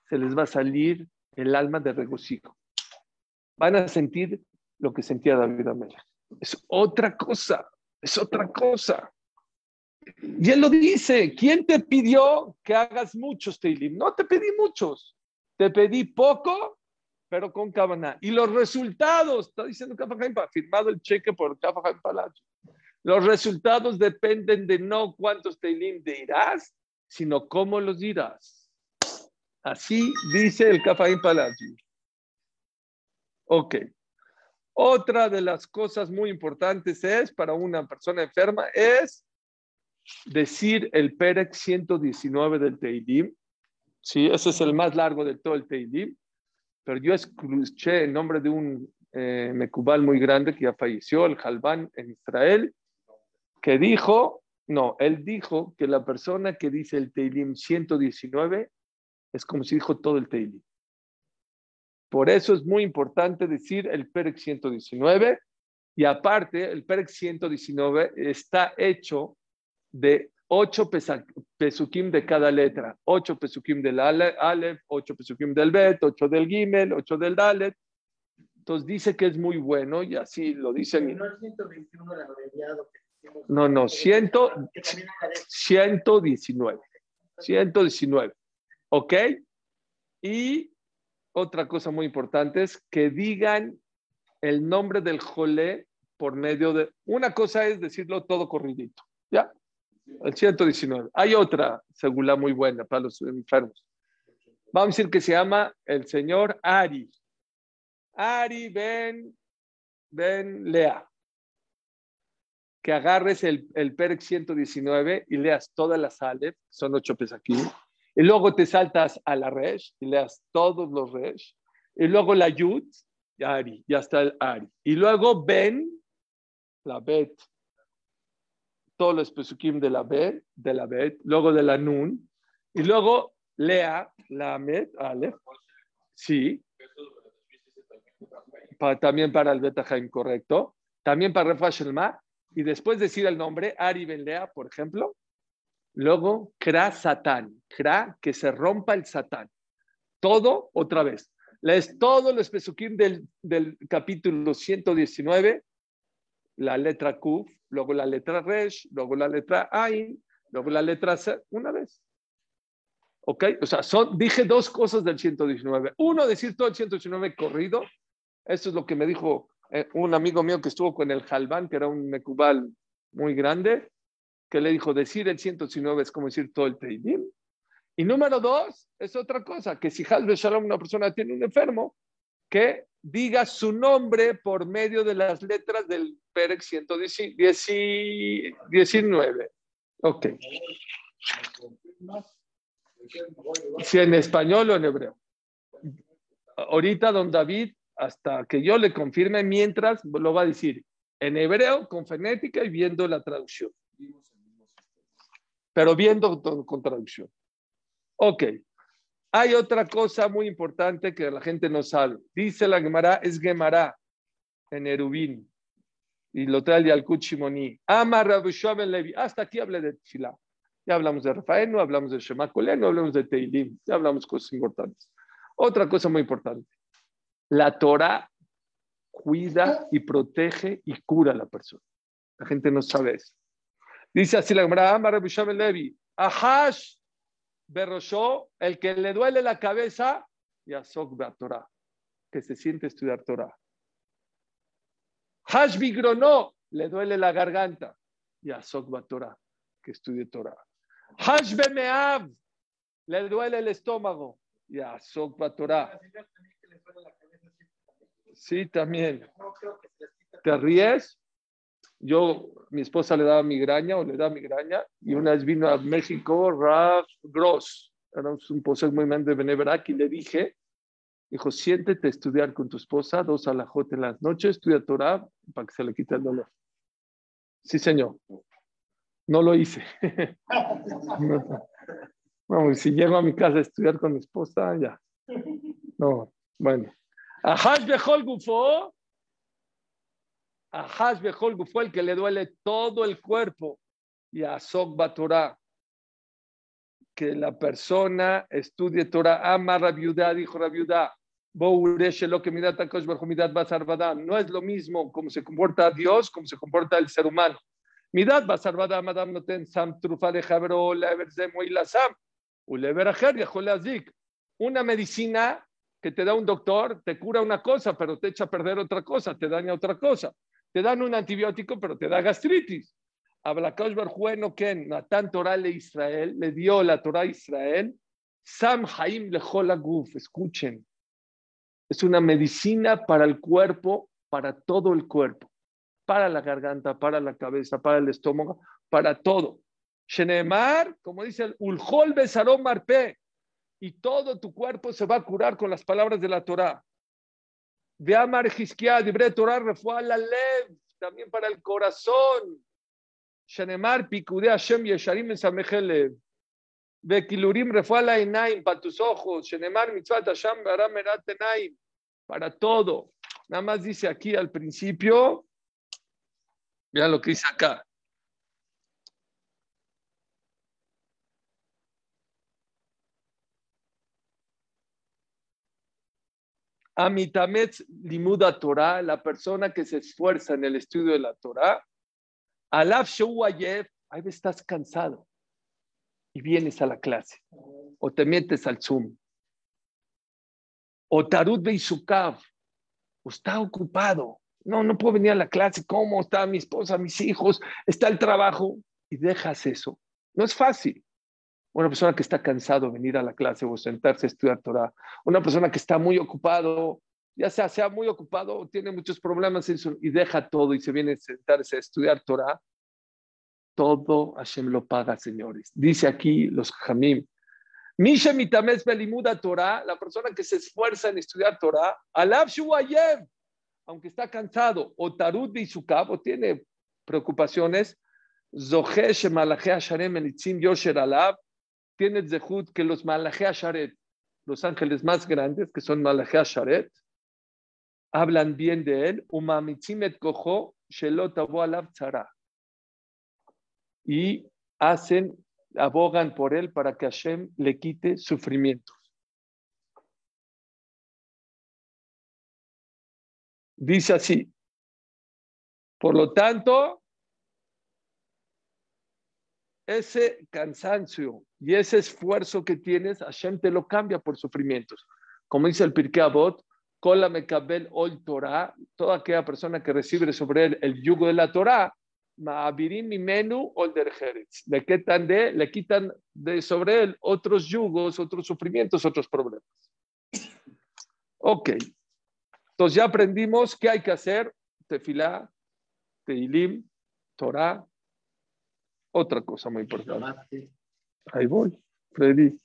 se 0.09 0.19
les 0.19 0.37
va 0.37 0.45
a 0.45 0.47
salir 0.47 1.07
el 1.37 1.55
alma 1.55 1.81
de 1.81 1.93
regocijo. 1.93 2.57
Van 3.61 3.77
a 3.77 3.89
sentir 3.89 4.41
lo 4.79 4.95
que 4.95 5.03
sentía 5.03 5.37
David 5.37 5.69
Amelech. 5.69 6.03
Es 6.41 6.57
otra 6.67 7.15
cosa, 7.15 7.69
es 8.01 8.17
otra 8.17 8.49
cosa. 8.49 9.13
Y 10.17 10.51
él 10.51 10.63
lo 10.63 10.71
dice, 10.71 11.35
¿quién 11.35 11.67
te 11.67 11.79
pidió 11.81 12.57
que 12.65 12.75
hagas 12.75 13.15
muchos 13.15 13.61
Teilim? 13.61 13.99
No 13.99 14.15
te 14.15 14.25
pedí 14.25 14.47
muchos, 14.57 15.15
te 15.59 15.69
pedí 15.69 16.05
poco, 16.05 16.79
pero 17.29 17.53
con 17.53 17.71
Cabana. 17.71 18.17
Y 18.23 18.31
los 18.31 18.51
resultados, 18.51 19.49
está 19.49 19.67
diciendo 19.67 19.95
Kafa 19.95 20.17
firmado 20.51 20.89
el 20.89 21.03
cheque 21.03 21.35
por 21.35 21.59
Kafa 21.59 21.83
Palacio. 22.01 22.43
Los 23.03 23.27
resultados 23.27 23.99
dependen 23.99 24.67
de 24.67 24.79
no 24.79 25.15
cuántos 25.15 25.61
Teilim 25.61 26.03
dirás, 26.03 26.75
sino 27.09 27.47
cómo 27.47 27.79
los 27.79 27.99
dirás. 27.99 28.71
Así 29.63 30.11
dice 30.33 30.71
el 30.71 30.83
Cafaín 30.83 31.21
Palacio. 31.21 31.77
Ok. 33.53 33.75
Otra 34.75 35.29
de 35.29 35.41
las 35.41 35.67
cosas 35.67 36.09
muy 36.09 36.31
importantes 36.31 37.03
es 37.03 37.33
para 37.35 37.53
una 37.53 37.85
persona 37.87 38.23
enferma 38.23 38.67
es 38.73 39.27
decir 40.25 40.89
el 40.93 41.17
Perec 41.17 41.53
119 41.53 42.61
del 42.61 42.79
Teilim. 42.79 43.35
Sí, 44.01 44.27
ese 44.27 44.51
es 44.51 44.61
el 44.61 44.73
más 44.73 44.95
largo 44.95 45.25
de 45.25 45.37
todo 45.37 45.55
el 45.55 45.67
Teilim. 45.67 46.15
Pero 46.85 47.01
yo 47.01 47.13
escuché 47.13 48.05
el 48.05 48.13
nombre 48.13 48.41
de 48.41 48.51
un 48.51 48.89
eh, 49.13 49.51
Mecubal 49.53 50.03
muy 50.03 50.21
grande 50.21 50.55
que 50.55 50.67
ya 50.67 50.75
falleció, 50.75 51.27
el 51.27 51.37
Halban 51.43 51.91
en 51.97 52.13
Israel, 52.13 52.73
que 53.61 53.79
dijo 53.79 54.45
no, 54.69 54.95
él 55.01 55.25
dijo 55.25 55.75
que 55.77 55.89
la 55.89 56.05
persona 56.05 56.55
que 56.55 56.71
dice 56.71 56.97
el 56.97 57.13
Teilim 57.13 57.57
119 57.57 58.71
es 59.33 59.45
como 59.45 59.65
si 59.65 59.75
dijo 59.75 59.99
todo 59.99 60.19
el 60.19 60.29
Teilim. 60.29 60.63
Por 62.11 62.29
eso 62.29 62.55
es 62.55 62.67
muy 62.67 62.83
importante 62.83 63.47
decir 63.47 63.87
el 63.87 64.11
Perec 64.11 64.37
119 64.37 65.39
Y 65.97 66.05
aparte, 66.05 66.71
el 66.71 66.85
Perek 66.85 67.09
119 67.09 68.13
está 68.17 68.75
hecho 68.77 69.37
de 69.93 70.31
ocho 70.49 70.91
pesukim 71.57 72.11
de 72.11 72.27
cada 72.27 72.51
letra. 72.51 72.97
Ocho 73.05 73.37
pesukim 73.37 73.81
del 73.81 74.01
Aleph, 74.01 74.81
ocho 74.89 75.15
pesukim 75.15 75.55
del 75.55 75.71
Bet, 75.71 76.03
ocho 76.03 76.29
del 76.29 76.49
Gimel, 76.49 76.93
ocho 76.93 77.17
del 77.17 77.37
Dalet. 77.37 77.77
Entonces 78.57 78.87
dice 78.87 79.17
que 79.17 79.27
es 79.27 79.39
muy 79.39 79.59
bueno 79.59 80.03
y 80.03 80.17
así 80.17 80.55
lo 80.55 80.73
dicen. 80.73 81.17
No, 81.17 81.25
121 81.39 82.15
el 82.15 82.21
abreviado. 82.23 82.91
No, 83.49 83.69
no, 83.69 83.89
100, 83.89 84.33
119. 85.49 86.81
119. 87.39 88.33
¿Ok? 88.91 89.15
Y 90.23 90.70
otra 91.33 91.69
cosa 91.69 91.91
muy 91.91 92.07
importante 92.07 92.63
es 92.63 92.83
que 92.91 93.11
digan 93.11 93.79
el 94.41 94.69
nombre 94.69 95.01
del 95.01 95.21
jolé 95.21 95.87
por 96.17 96.35
medio 96.35 96.73
de... 96.73 96.91
Una 97.05 97.33
cosa 97.33 97.67
es 97.67 97.81
decirlo 97.81 98.25
todo 98.25 98.49
corridito, 98.49 99.03
¿ya? 99.31 99.53
El 100.25 100.35
119. 100.35 101.11
Hay 101.15 101.35
otra 101.35 101.83
segula 101.93 102.37
muy 102.37 102.53
buena 102.53 102.85
para 102.85 103.03
los 103.03 103.21
enfermos. 103.23 103.85
Vamos 104.73 104.89
a 104.89 104.97
decir 104.97 105.11
que 105.11 105.21
se 105.21 105.33
llama 105.33 105.75
el 105.85 106.07
señor 106.07 106.59
Ari. 106.63 107.11
Ari 108.15 108.69
Ben, 108.69 109.37
ben 110.11 110.71
Lea. 110.71 111.07
Que 112.83 112.93
agarres 112.93 113.45
el, 113.45 113.69
el 113.75 113.95
Perec 113.95 114.21
119 114.21 115.27
y 115.29 115.37
leas 115.37 115.71
todas 115.75 115.99
las 115.99 116.21
Aleph, 116.23 116.57
son 116.71 116.95
ocho 116.95 117.17
aquí 117.35 117.55
y 118.15 118.23
luego 118.23 118.55
te 118.55 118.67
saltas 118.67 119.21
a 119.25 119.37
la 119.37 119.51
Resh 119.51 119.95
y 120.01 120.07
leas 120.07 120.43
todos 120.53 120.91
los 120.91 121.13
Resh, 121.13 121.55
y 121.95 122.07
luego 122.07 122.35
la 122.35 122.49
Yud, 122.49 122.85
Ari, 123.43 123.85
ya 123.87 123.99
está 123.99 124.23
el 124.23 124.37
Ari. 124.41 124.69
Y 124.85 124.97
luego 124.97 125.45
Ben, 125.45 125.91
la 126.85 127.01
Bet, 127.01 127.33
todos 128.97 129.15
los 129.15 129.31
pesukim 129.33 129.81
de 129.81 129.91
la 129.91 130.03
Bet, 130.03 130.45
de 130.55 130.75
la 130.75 130.87
Bet, 130.87 131.19
luego 131.25 131.53
de 131.53 131.63
la 131.63 131.79
Nun, 131.79 132.29
y 132.75 132.83
luego 132.83 133.35
Lea, 133.57 134.13
la 134.29 134.59
Met, 134.59 134.91
Aleph, 134.99 135.37
sí, 136.15 136.63
también 139.01 139.33
para 139.33 139.53
el 139.53 139.61
Beta 139.61 139.85
correcto, 140.11 140.77
también 141.03 141.33
para 141.33 141.53
Refash 141.53 141.83
y 142.53 142.63
después 142.63 142.99
decir 142.99 143.27
el 143.27 143.39
nombre, 143.39 143.75
Ari 143.79 144.05
Ben 144.07 144.25
Lea, 144.25 144.51
por 144.53 144.67
ejemplo, 144.67 145.17
Luego, 146.01 146.55
Kra 146.57 146.93
Satán. 146.93 147.63
Kra, 147.69 148.17
que 148.23 148.33
se 148.33 148.51
rompa 148.51 148.95
el 148.95 149.05
Satán. 149.05 149.51
Todo 150.19 150.71
otra 150.73 151.03
vez. 151.03 151.31
Es 151.61 151.99
todo 151.99 152.33
los 152.33 152.49
pesukim 152.49 152.97
del, 152.97 153.29
del 153.43 153.77
capítulo 153.87 154.55
119, 154.55 155.63
la 156.57 156.79
letra 156.79 157.21
Kuf, 157.21 157.51
luego 157.69 157.93
la 157.93 158.07
letra 158.07 158.41
Resh, 158.41 158.89
luego 158.93 159.15
la 159.15 159.29
letra 159.29 159.69
Ain, 159.71 160.25
luego 160.49 160.71
la 160.71 160.81
letra 160.81 161.19
C, 161.19 161.39
una 161.51 161.71
vez. 161.71 162.03
¿Ok? 163.27 163.45
O 163.61 163.67
sea, 163.67 163.83
son, 163.83 164.17
dije 164.17 164.45
dos 164.45 164.71
cosas 164.71 165.05
del 165.05 165.19
119. 165.19 165.93
Uno, 165.99 166.27
decir 166.27 166.57
todo 166.57 166.69
el 166.69 166.75
119 166.75 167.37
corrido. 167.37 167.83
Esto 168.47 168.71
es 168.71 168.75
lo 168.75 168.87
que 168.87 168.97
me 168.97 169.05
dijo 169.05 169.51
eh, 169.71 169.87
un 169.93 170.15
amigo 170.15 170.43
mío 170.43 170.63
que 170.63 170.71
estuvo 170.71 170.95
con 170.95 171.11
el 171.11 171.25
Jalbán, 171.25 171.69
que 171.69 171.77
era 171.77 171.89
un 171.89 172.09
mecubal 172.09 172.75
muy 173.13 173.35
grande 173.35 173.91
que 174.51 174.61
le 174.61 174.71
dijo, 174.71 174.93
decir 174.93 175.29
el 175.29 175.39
119 175.39 176.03
es 176.03 176.11
como 176.11 176.27
decir 176.27 176.53
todo 176.53 176.67
el 176.67 176.77
Teilim. 176.77 177.25
Y 177.97 178.05
número 178.05 178.41
dos, 178.41 178.89
es 178.99 179.15
otra 179.15 179.45
cosa, 179.45 179.79
que 179.79 179.91
si 179.91 180.03
Hazbe 180.03 180.35
Shalom 180.35 180.65
una 180.65 180.79
persona 180.79 181.15
tiene 181.15 181.35
un 181.35 181.45
enfermo, 181.45 181.95
que 182.49 182.87
diga 183.01 183.47
su 183.47 183.73
nombre 183.73 184.35
por 184.35 184.67
medio 184.67 185.05
de 185.05 185.15
las 185.15 185.41
letras 185.43 185.87
del 185.87 186.19
Perec 186.33 186.63
119. 186.63 189.53
Ok. 190.03 190.27
Si 193.83 193.99
en 193.99 194.15
español 194.15 194.71
o 194.71 194.77
en 194.77 194.85
hebreo. 194.85 195.17
Ahorita, 196.57 197.13
don 197.13 197.31
David, 197.31 197.75
hasta 197.97 198.47
que 198.47 198.63
yo 198.63 198.79
le 198.79 198.93
confirme, 198.93 199.45
mientras 199.45 200.05
lo 200.05 200.33
va 200.33 200.43
a 200.43 200.47
decir 200.47 200.85
en 201.21 201.37
hebreo, 201.37 201.87
con 201.89 202.05
fonética 202.07 202.65
y 202.65 202.71
viendo 202.71 203.07
la 203.07 203.23
traducción 203.23 203.71
pero 205.73 205.95
viendo 205.95 206.43
con 206.43 206.83
traducción. 206.83 207.29
Ok. 208.17 208.45
Hay 209.33 209.55
otra 209.55 209.87
cosa 209.87 210.29
muy 210.29 210.49
importante 210.49 211.15
que 211.15 211.31
la 211.31 211.41
gente 211.41 211.69
no 211.69 211.83
sabe. 211.83 212.19
Dice 212.35 212.67
la 212.67 212.81
Gemara, 212.81 213.15
es 213.23 213.41
Gemara 213.41 213.97
en 214.71 214.87
Erubín. 214.87 215.49
Y 216.33 216.47
lo 216.47 216.63
trae 216.63 216.91
el 216.91 217.05
Kuchimoni. 217.05 217.79
Ama 217.87 218.25
Levi. 218.25 219.13
Hasta 219.17 219.43
aquí 219.43 219.61
hablé 219.61 219.81
de 219.81 219.95
Tfilá. 219.95 220.35
Ya 220.87 220.95
hablamos 220.95 221.23
de 221.23 221.33
Rafael, 221.33 221.71
no 221.71 221.81
hablamos 221.81 222.11
de 222.11 222.19
Shema 222.19 222.51
no 222.55 222.87
hablamos 222.89 223.13
de 223.13 223.25
Teilim. 223.25 223.79
Ya 223.85 223.95
hablamos 223.95 224.27
cosas 224.27 224.53
importantes. 224.53 225.09
Otra 225.57 225.89
cosa 225.89 226.09
muy 226.09 226.23
importante. 226.23 226.69
La 227.51 227.79
Torah 227.79 228.29
cuida 229.11 229.87
y 229.93 230.01
protege 230.01 230.81
y 230.85 231.01
cura 231.03 231.33
a 231.33 231.37
la 231.37 231.47
persona. 231.47 231.83
La 232.39 232.47
gente 232.47 232.71
no 232.71 232.81
sabe 232.81 233.15
eso. 233.15 233.35
Dice 234.13 234.39
así 234.39 234.55
la 234.55 234.63
Gemara, 234.63 234.99
Levi, 235.53 235.97
Ahash 236.17 236.97
Berroshó, 237.69 238.51
el 238.59 238.79
que 238.79 238.95
le 238.95 239.13
duele 239.13 239.43
la 239.43 239.59
cabeza, 239.59 240.27
y 240.67 240.75
a 240.75 240.83
Torah, 241.39 241.69
que 242.31 242.43
se 242.43 242.57
siente 242.57 242.89
estudiar 242.89 243.23
Torah. 243.23 243.57
Hash 245.45 245.79
Bigrono, 245.79 246.57
le 246.71 246.89
duele 246.89 247.17
la 247.17 247.31
garganta, 247.33 247.97
y 248.43 248.51
a 248.51 248.61
Torah, 249.09 249.37
que 249.83 249.93
estudie 249.93 250.27
Torah. 250.27 250.57
Hash 251.19 251.55
Bemeav, 251.55 252.29
le 253.07 253.29
duele 253.29 253.59
el 253.59 253.69
estómago, 253.69 254.41
y 254.69 254.81
a 254.81 254.99
Torah. 255.55 256.01
Sí, 258.33 258.67
también. 258.67 259.31
¿Te 260.43 260.57
ríes? 260.57 261.20
Yo, 262.01 262.49
mi 262.71 262.81
esposa 262.81 263.17
le 263.17 263.25
daba 263.25 263.43
migraña 263.43 263.97
o 263.97 264.05
le 264.05 264.17
da 264.17 264.31
migraña 264.31 264.83
y 265.03 265.15
una 265.15 265.33
vez 265.33 265.45
vino 265.45 265.69
a 265.69 265.77
México 265.77 266.51
Raf 266.51 267.07
Gross, 267.23 267.93
era 268.13 268.31
un 268.31 268.63
poseo 268.63 268.91
muy 268.91 269.07
grande 269.07 269.31
de 269.31 269.37
Beneverak 269.37 269.89
y 269.91 269.95
le 269.95 270.09
dije, 270.09 270.57
dijo, 271.31 271.51
siéntete 271.51 272.07
a 272.07 272.11
estudiar 272.11 272.53
con 272.53 272.69
tu 272.69 272.77
esposa 272.77 273.23
dos 273.23 273.47
alajotes 273.47 273.93
en 273.93 274.01
las 274.01 274.21
noches, 274.23 274.57
estudia 274.57 274.85
Torah 274.85 275.25
para 275.55 275.67
que 275.67 275.75
se 275.75 275.85
le 275.85 275.95
quite 275.95 276.17
el 276.17 276.23
dolor. 276.23 276.49
Sí, 277.63 277.79
señor. 277.79 278.17
No 279.27 279.43
lo 279.43 279.55
hice. 279.55 279.83
Bueno, 282.51 282.75
si 282.75 282.91
llego 282.91 283.17
a 283.17 283.23
mi 283.23 283.33
casa 283.33 283.59
a 283.59 283.61
estudiar 283.61 283.97
con 284.01 284.13
mi 284.13 284.19
esposa, 284.19 284.77
ya. 284.77 285.01
No, 285.99 286.33
bueno. 286.59 286.93
Ahash 287.45 287.87
Bejol 287.87 288.25
Gufo, 288.25 288.93
a 290.73 290.83
Hasbehol 290.83 291.57
fue 291.67 291.85
el 291.85 291.93
que 291.93 292.03
le 292.03 292.15
duele 292.15 292.55
todo 292.63 293.05
el 293.05 293.21
cuerpo. 293.21 293.79
Y 294.33 294.45
a 294.45 294.61
Sogba 294.61 295.13
Torah, 295.13 295.59
que 297.15 297.35
la 297.35 297.59
persona 297.59 298.47
estudie 298.49 299.07
Torah, 299.07 299.53
ama 299.53 299.79
Rabiudá, 299.79 300.33
dijo 300.33 300.59
Rabiudá. 300.59 301.13
No 301.53 301.99
es 304.39 304.51
lo 304.51 304.63
mismo 304.63 305.11
cómo 305.11 305.31
se 305.31 305.43
comporta 305.43 305.91
Dios, 305.91 306.31
como 306.31 306.47
se 306.47 306.57
comporta 306.57 306.97
el 306.97 307.09
ser 307.09 307.27
humano. 307.27 307.59
Midat 308.13 308.47
basarvada 308.47 309.03
madam 309.03 309.33
noten 309.33 309.67
sam 309.67 310.01
trufa 310.01 310.33
de 310.33 310.43
jabro 310.43 310.95
lever 310.95 311.31
zemo 311.33 311.63
y 311.63 311.71
la 311.71 311.85
sam. 311.85 312.13
Ulever 312.67 313.09
ajer 313.09 313.35
Una 314.59 314.83
medicina 314.83 315.65
que 316.01 316.13
te 316.13 316.25
da 316.25 316.35
un 316.35 316.47
doctor 316.47 317.03
te 317.05 317.19
cura 317.19 317.41
una 317.41 317.63
cosa, 317.63 317.97
pero 317.97 318.19
te 318.19 318.29
echa 318.29 318.45
a 318.45 318.51
perder 318.51 318.79
otra 318.79 319.03
cosa, 319.03 319.37
te 319.37 319.49
daña 319.49 319.75
otra 319.75 319.99
cosa. 319.99 320.33
Te 320.73 320.83
dan 320.83 321.03
un 321.03 321.15
antibiótico, 321.15 321.81
pero 321.81 321.99
te 321.99 322.09
da 322.09 322.21
gastritis. 322.21 322.97
Ablakosh 323.43 323.95
Barjueno 323.95 324.55
Ken, 324.55 324.89
Natán 324.89 325.31
Torah 325.31 325.57
le 325.57 325.71
Israel, 325.71 326.39
le 326.39 326.53
dio 326.53 326.83
la 326.83 327.03
Torah 327.03 327.23
a 327.23 327.27
Israel. 327.27 327.95
Sam 328.43 328.87
Haim 328.99 329.31
Guf, 329.81 330.15
escuchen. 330.15 330.87
Es 331.89 332.03
una 332.03 332.21
medicina 332.21 333.05
para 333.05 333.25
el 333.25 333.41
cuerpo, 333.41 334.11
para 334.29 334.53
todo 334.61 334.93
el 334.93 335.07
cuerpo. 335.07 335.51
Para 336.05 336.29
la 336.29 336.41
garganta, 336.41 336.99
para 336.99 337.21
la 337.21 337.35
cabeza, 337.35 337.81
para 337.81 337.99
el 337.99 338.09
estómago, 338.09 338.61
para 338.89 339.15
todo. 339.15 339.61
Shenemar, 340.07 340.97
como 341.03 341.25
dice 341.25 341.45
el 341.45 341.57
Ulhol 341.59 342.13
Besarom 342.13 342.63
Marpe, 342.63 343.19
y 343.81 343.93
todo 343.93 344.39
tu 344.39 344.53
cuerpo 344.53 344.93
se 344.93 345.07
va 345.07 345.17
a 345.17 345.23
curar 345.23 345.57
con 345.57 345.71
las 345.71 345.85
palabras 345.85 346.21
de 346.21 346.29
la 346.29 346.45
Torah. 346.45 346.85
De 348.01 348.17
Amar 348.17 348.47
Hiskia, 348.47 349.03
Dibre 349.03 349.31
Torah, 349.31 349.59
Refuah 349.59 350.01
la 350.01 350.17
Lev, 350.17 350.75
también 350.99 351.31
para 351.31 351.49
el 351.49 351.61
corazón. 351.61 352.65
Shanemar, 353.47 354.09
Pikude 354.09 354.49
Hashem, 354.49 354.85
Yesharim, 354.85 355.37
Samechelev. 355.37 356.17
Ve 357.03 357.27
Kilurim, 357.27 357.71
Refuah 357.71 358.01
la 358.01 358.19
Enaim, 358.19 358.65
para 358.65 358.81
tus 358.81 358.99
ojos. 359.03 359.47
Shanemar, 359.47 359.93
Mitzvah, 359.93 360.23
Hashem, 360.25 360.65
Baram, 360.65 360.97
Erat, 360.97 361.29
Enaim, 361.29 361.77
para 362.27 362.51
todo. 362.51 363.13
Nada 363.49 363.61
más 363.61 363.83
dice 363.83 364.09
aquí 364.09 364.35
al 364.35 364.51
principio, 364.51 365.45
Mira 366.93 367.07
lo 367.07 367.21
que 367.21 367.31
dice 367.31 367.47
acá. 367.47 367.87
Amitametz 377.07 377.85
limuda 378.03 378.59
Torah, 378.59 379.03
la 379.03 379.23
persona 379.23 379.73
que 379.73 379.85
se 379.85 379.99
esfuerza 379.99 380.55
en 380.55 380.65
el 380.65 380.77
estudio 380.77 381.13
de 381.13 381.19
la 381.19 381.35
Torah. 381.35 381.83
Alaf 382.71 383.09
Sheuayev, 383.09 383.87
ahí 384.11 384.23
estás 384.27 384.63
cansado 384.63 385.27
y 386.35 386.43
vienes 386.43 386.81
a 386.83 386.87
la 386.87 386.99
clase 386.99 387.39
o 387.99 388.11
te 388.11 388.25
metes 388.25 388.67
al 388.67 388.81
Zoom. 388.83 389.17
O 391.09 391.27
Tarut 391.27 391.63
Beisukav, 391.63 392.39
está 393.25 393.61
ocupado. 393.61 394.41
No, 394.65 394.83
no 394.83 394.97
puedo 394.97 395.15
venir 395.15 395.33
a 395.33 395.35
la 395.35 395.49
clase. 395.49 395.85
¿Cómo 395.85 396.21
está 396.21 396.47
mi 396.47 396.59
esposa, 396.59 396.99
mis 396.99 397.21
hijos? 397.21 397.61
Está 397.87 398.09
el 398.09 398.19
trabajo. 398.19 398.77
Y 399.11 399.17
dejas 399.17 399.67
eso. 399.67 399.99
No 400.35 400.45
es 400.45 400.55
fácil. 400.55 401.05
Una 401.73 401.89
persona 401.89 402.15
que 402.15 402.23
está 402.23 402.43
cansado 402.43 402.87
de 402.87 402.93
venir 402.93 403.17
a 403.17 403.23
la 403.23 403.33
clase 403.33 403.65
o 403.65 403.77
sentarse 403.77 404.27
a 404.27 404.29
estudiar 404.29 404.61
Torah. 404.61 404.93
Una 405.25 405.41
persona 405.41 405.71
que 405.71 405.79
está 405.79 405.99
muy 405.99 406.19
ocupado, 406.19 407.01
ya 407.37 407.49
sea, 407.49 407.69
sea 407.69 407.89
muy 407.89 408.09
ocupado, 408.09 408.69
tiene 408.69 408.91
muchos 408.91 409.21
problemas 409.21 409.69
y 409.69 410.11
deja 410.11 410.49
todo 410.49 410.75
y 410.75 410.81
se 410.81 410.91
viene 410.91 411.13
a 411.13 411.17
sentarse 411.19 411.77
a 411.77 411.79
estudiar 411.79 412.23
Torah. 412.25 412.61
Todo 413.77 414.33
Hashem 414.37 414.67
lo 414.67 414.85
paga, 414.85 415.17
señores. 415.17 415.71
Dice 415.75 416.09
aquí 416.09 416.49
los 416.49 416.73
Jamim. 416.73 417.25
Misha 418.01 418.33
mitames 418.33 418.83
belimuda 418.83 419.39
Torah, 419.39 419.85
la 419.85 419.97
persona 419.99 420.31
que 420.35 420.43
se 420.43 420.57
esfuerza 420.57 421.11
en 421.11 421.19
estudiar 421.19 421.59
Torah, 421.59 421.95
alab 422.15 422.49
shuayem, 422.49 423.27
aunque 423.87 424.09
está 424.09 424.27
cansado, 424.27 424.95
o 424.97 425.15
tarut 425.15 425.53
de 425.53 425.69
o 426.09 426.19
tiene 426.19 426.65
preocupaciones, 427.05 427.99
zohesh 428.57 429.29
malachea 429.31 429.79
sharem 429.79 430.17
enitzim 430.17 430.59
yosher 430.61 430.99
alab, 430.99 431.37
tiene 432.01 432.27
zehut 432.27 432.73
que 432.73 432.83
los 432.83 433.05
malachea 433.05 433.53
sharet, 433.53 433.95
los 434.47 434.65
ángeles 434.65 435.05
más 435.05 435.29
grandes, 435.29 435.71
que 435.71 435.83
son 435.83 436.01
malachea 436.01 436.45
sharet, 436.45 436.91
hablan 438.11 438.57
bien 438.57 438.85
de 438.85 439.09
él, 439.11 439.27
umamitzim 439.29 440.03
et 440.05 440.19
kojo 440.19 440.75
shelot 440.89 441.35
tzara. 441.93 442.27
Y 444.07 444.47
hacen, 444.79 445.37
abogan 445.77 446.35
por 446.35 446.55
él 446.55 446.73
para 446.73 446.97
que 446.97 447.05
Hashem 447.05 447.51
le 447.59 447.79
quite 447.79 448.17
sufrimientos. 448.17 448.97
Dice 453.77 454.15
así. 454.15 454.51
Por 455.99 456.17
lo 456.17 456.33
tanto, 456.33 457.03
ese 459.87 460.47
cansancio 460.49 461.45
y 461.61 461.75
ese 461.75 461.99
esfuerzo 461.99 462.65
que 462.65 462.77
tienes, 462.77 463.19
Hashem 463.19 463.61
te 463.61 463.71
lo 463.71 463.87
cambia 463.87 464.19
por 464.19 464.37
sufrimientos. 464.39 465.07
Como 465.47 465.67
dice 465.67 465.85
el 465.85 465.93
Pirkei 465.93 466.23
Avot, 466.23 466.65
Mekabel 467.31 467.89
Ol 467.93 468.25
Torah, 468.25 468.75
toda 468.97 469.17
aquella 469.17 469.45
persona 469.45 469.83
que 469.83 469.93
recibe 469.93 470.33
sobre 470.33 470.65
él 470.65 470.79
el 470.81 471.03
yugo 471.03 471.27
de 471.27 471.35
la 471.35 471.53
Torah, 471.53 471.95
Ma'abirim 472.39 473.09
Mimenu 473.09 473.73
Ol. 473.75 473.93
Le 474.67 474.85
quitan 474.87 475.27
de, 475.27 475.53
le 475.53 475.71
quitan 475.71 476.11
de 476.33 476.63
sobre 476.63 477.03
él 477.03 477.17
otros 477.21 477.67
yugos, 477.67 478.19
otros 478.19 478.47
sufrimientos, 478.47 479.05
otros 479.05 479.29
problemas. 479.29 479.63
Ok. 481.39 481.71
Entonces 482.71 482.97
ya 482.97 483.05
aprendimos 483.05 483.77
qué 483.77 483.91
hay 483.91 484.03
que 484.03 484.13
hacer. 484.13 484.55
Tefilá, 484.87 485.51
Teilim, 486.25 486.89
Torah. 487.37 487.85
Otra 489.13 489.43
cosa 489.43 489.69
muy 489.69 489.83
importante. 489.83 490.71
Ahí 491.27 491.47
voy, 491.47 491.77
Freddy. 492.13 492.59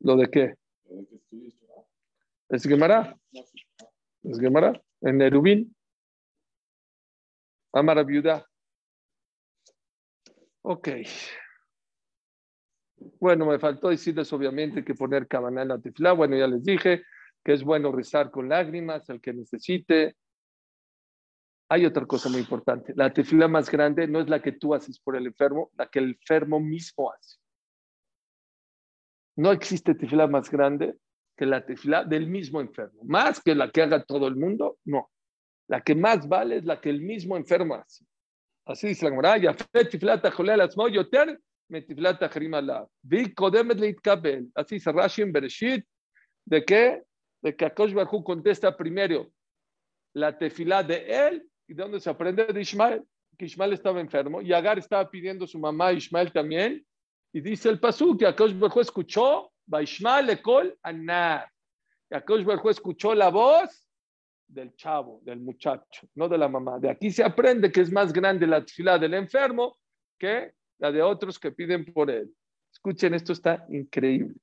¿Lo 0.00 0.16
de 0.16 0.30
qué? 0.30 0.54
¿Es 2.48 2.62
Gemara? 2.62 3.18
¿Es 4.22 4.38
Gemara? 4.38 4.80
En 5.00 5.18
Nerubín. 5.18 5.74
Amara 7.72 8.04
viuda. 8.04 8.46
Ok. 10.62 10.88
Bueno, 13.20 13.46
me 13.46 13.58
faltó 13.58 13.88
decirles 13.88 14.32
obviamente 14.32 14.84
que 14.84 14.94
poner 14.94 15.26
cabana 15.26 15.62
en 15.62 15.68
la. 15.68 16.12
Bueno, 16.12 16.36
ya 16.36 16.46
les 16.46 16.64
dije 16.64 17.02
que 17.44 17.52
es 17.52 17.62
bueno 17.62 17.92
rezar 17.92 18.30
con 18.30 18.48
lágrimas 18.48 19.08
al 19.10 19.20
que 19.20 19.32
necesite. 19.32 20.16
Hay 21.68 21.84
otra 21.84 22.06
cosa 22.06 22.28
muy 22.28 22.40
importante. 22.40 22.92
La 22.94 23.12
tefila 23.12 23.48
más 23.48 23.70
grande 23.70 24.06
no 24.06 24.20
es 24.20 24.28
la 24.28 24.40
que 24.40 24.52
tú 24.52 24.72
haces 24.72 25.00
por 25.00 25.16
el 25.16 25.26
enfermo, 25.26 25.70
la 25.76 25.88
que 25.88 25.98
el 25.98 26.10
enfermo 26.10 26.60
mismo 26.60 27.10
hace. 27.10 27.38
No 29.36 29.50
existe 29.50 29.94
tefila 29.94 30.28
más 30.28 30.50
grande 30.50 30.96
que 31.36 31.44
la 31.44 31.66
tefila 31.66 32.04
del 32.04 32.28
mismo 32.28 32.60
enfermo. 32.60 33.02
Más 33.04 33.40
que 33.42 33.54
la 33.54 33.70
que 33.70 33.82
haga 33.82 34.02
todo 34.04 34.28
el 34.28 34.36
mundo, 34.36 34.78
no. 34.84 35.10
La 35.68 35.82
que 35.82 35.94
más 35.94 36.28
vale 36.28 36.58
es 36.58 36.64
la 36.64 36.80
que 36.80 36.88
el 36.88 37.02
mismo 37.02 37.36
enfermo 37.36 37.74
hace. 37.74 38.04
Así 38.64 38.88
dice 38.88 39.04
la 39.04 39.10
Gemara. 39.10 39.34
Así 44.54 44.74
dice 44.76 44.92
Rashi 44.92 45.22
en 45.22 45.32
Bereshit, 45.32 45.84
¿de 46.44 46.64
qué? 46.64 47.02
De 47.42 47.56
que 47.56 47.64
Akosh 47.64 47.92
Baruj 47.92 48.24
contesta 48.24 48.76
primero 48.76 49.30
la 50.14 50.38
tefilá 50.38 50.82
de 50.82 51.28
él 51.28 51.50
y 51.68 51.74
de 51.74 51.82
dónde 51.82 52.00
se 52.00 52.10
aprende 52.10 52.46
de 52.46 52.60
Ismael, 52.60 53.02
que 53.36 53.46
Ismael 53.46 53.72
estaba 53.72 54.00
enfermo 54.00 54.40
y 54.40 54.52
Agar 54.52 54.78
estaba 54.78 55.08
pidiendo 55.10 55.44
a 55.44 55.48
su 55.48 55.58
mamá 55.58 55.92
Ismael 55.92 56.32
también. 56.32 56.84
Y 57.32 57.40
dice 57.40 57.68
el 57.68 57.78
pasú 57.78 58.16
que 58.16 58.26
Akosh 58.26 58.58
Baruj 58.58 58.78
escuchó, 58.78 59.52
va 59.72 59.82
Ismael 59.82 60.26
lekol 60.26 60.78
anar. 60.82 61.50
Y 62.10 62.44
Baruj 62.44 62.70
escuchó 62.70 63.14
la 63.14 63.28
voz 63.28 63.86
del 64.46 64.74
chavo, 64.76 65.20
del 65.22 65.40
muchacho, 65.40 66.08
no 66.14 66.28
de 66.28 66.38
la 66.38 66.48
mamá. 66.48 66.78
De 66.78 66.88
aquí 66.88 67.10
se 67.10 67.24
aprende 67.24 67.70
que 67.70 67.80
es 67.80 67.90
más 67.90 68.12
grande 68.12 68.46
la 68.46 68.64
tefilá 68.64 68.98
del 68.98 69.14
enfermo 69.14 69.78
que 70.18 70.52
la 70.78 70.92
de 70.92 71.02
otros 71.02 71.38
que 71.38 71.52
piden 71.52 71.84
por 71.84 72.10
él. 72.10 72.32
Escuchen, 72.72 73.14
esto 73.14 73.32
está 73.32 73.66
increíble. 73.70 74.34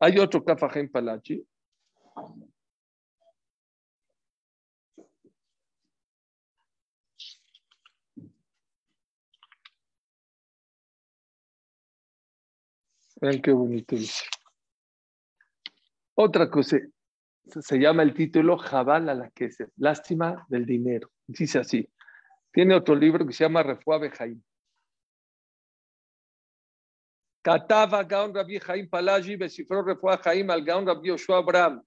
Hay 0.00 0.18
otro 0.18 0.44
en 0.74 0.90
Palachi. 0.90 1.46
Vean 13.22 13.40
qué 13.40 13.52
bonito 13.52 13.94
dice. 13.94 14.24
Otra 16.14 16.50
cosa, 16.50 16.76
se 17.44 17.78
llama 17.78 18.02
el 18.02 18.14
título 18.14 18.58
Jabal 18.58 19.08
a 19.08 19.14
la 19.14 19.30
que 19.30 19.48
se 19.52 19.68
lástima 19.76 20.44
del 20.48 20.66
dinero. 20.66 21.08
Dice 21.28 21.60
así. 21.60 21.88
Tiene 22.52 22.74
otro 22.74 22.96
libro 22.96 23.24
que 23.24 23.32
se 23.32 23.44
llama 23.44 23.62
Refuá 23.62 23.98
Bejaim. 23.98 24.42
Katava 27.42 28.02
Gaon 28.02 28.34
Rabbi 28.34 28.58
Jaim 28.58 28.90
Palaji, 28.90 29.36
descifró 29.36 29.84
Refuá 29.84 30.18
Jaim 30.18 30.50
al 30.50 30.64
Gaon 30.64 30.84
Rabbi 30.84 31.08
Yoshua 31.10 31.38
Abraham. 31.38 31.80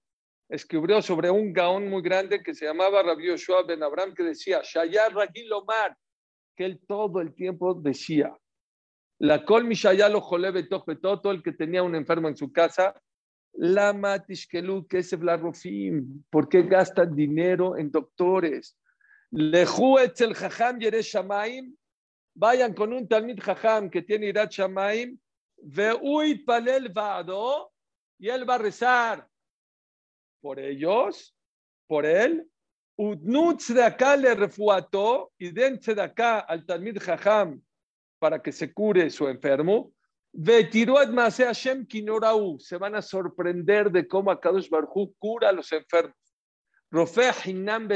Escribió 0.48 1.02
sobre 1.02 1.30
un 1.30 1.52
Gaón 1.52 1.90
muy 1.90 2.00
grande 2.00 2.42
que 2.42 2.54
se 2.54 2.64
llamaba 2.64 3.02
Rabbi 3.02 3.26
Yoshua 3.26 3.62
Ben 3.62 3.82
Abraham 3.82 4.14
que 4.14 4.22
decía, 4.22 4.62
Shayar 4.62 5.12
Ragil 5.12 5.52
Omar, 5.52 5.94
que 6.56 6.64
él 6.64 6.80
todo 6.88 7.20
el 7.20 7.34
tiempo 7.34 7.74
decía, 7.74 8.34
la 9.18 9.44
Kol 9.44 9.64
Mishayalo 9.64 10.20
todo 10.90 11.30
el 11.30 11.42
que 11.42 11.52
tenía 11.52 11.82
un 11.82 11.94
enfermo 11.94 12.28
en 12.28 12.36
su 12.36 12.52
casa, 12.52 12.94
Lama 13.54 14.18
Tishkelu 14.18 14.86
Kesef 14.86 15.22
la 15.22 15.36
Rofim. 15.36 16.22
¿Por 16.30 16.48
qué 16.48 16.62
gastan 16.62 17.14
dinero 17.14 17.76
en 17.76 17.90
doctores? 17.90 18.76
Lehu 19.30 19.98
Etzel 19.98 20.34
Jajam 20.34 20.78
Yeresh 20.78 21.14
Shamaim. 21.14 21.74
Vayan 22.34 22.74
con 22.74 22.92
un 22.92 23.08
Talmid 23.08 23.40
Jajam 23.40 23.88
que 23.88 24.02
tiene 24.02 24.26
Irat 24.26 24.52
Shamaim. 24.52 25.18
Ve'uit 25.56 26.44
Palel 26.44 26.90
Vado. 26.90 27.72
Y 28.18 28.28
él 28.28 28.48
va 28.48 28.56
a 28.56 28.58
rezar 28.58 29.26
por 30.42 30.58
ellos, 30.58 31.34
por 31.86 32.04
él. 32.04 32.46
Udnut 32.98 33.62
de 33.68 33.82
acá 33.82 34.16
le 34.16 34.34
refuató 34.34 35.32
y 35.38 35.50
dense 35.50 35.94
de 35.94 36.02
acá 36.02 36.40
al 36.40 36.64
Talmid 36.64 36.98
Jajam 36.98 37.60
para 38.26 38.42
que 38.42 38.50
se 38.50 38.72
cure 38.74 39.08
su 39.08 39.28
enfermo. 39.28 39.92
Se 42.58 42.76
van 42.76 42.96
a 42.96 43.00
sorprender 43.00 43.92
de 43.92 44.08
cómo 44.08 44.32
Akadosh 44.32 44.68
Barhu 44.68 45.14
cura 45.16 45.50
a 45.50 45.52
los 45.52 45.70
enfermos. 45.70 46.16
Rofea 46.90 47.32
Hinam. 47.44 47.88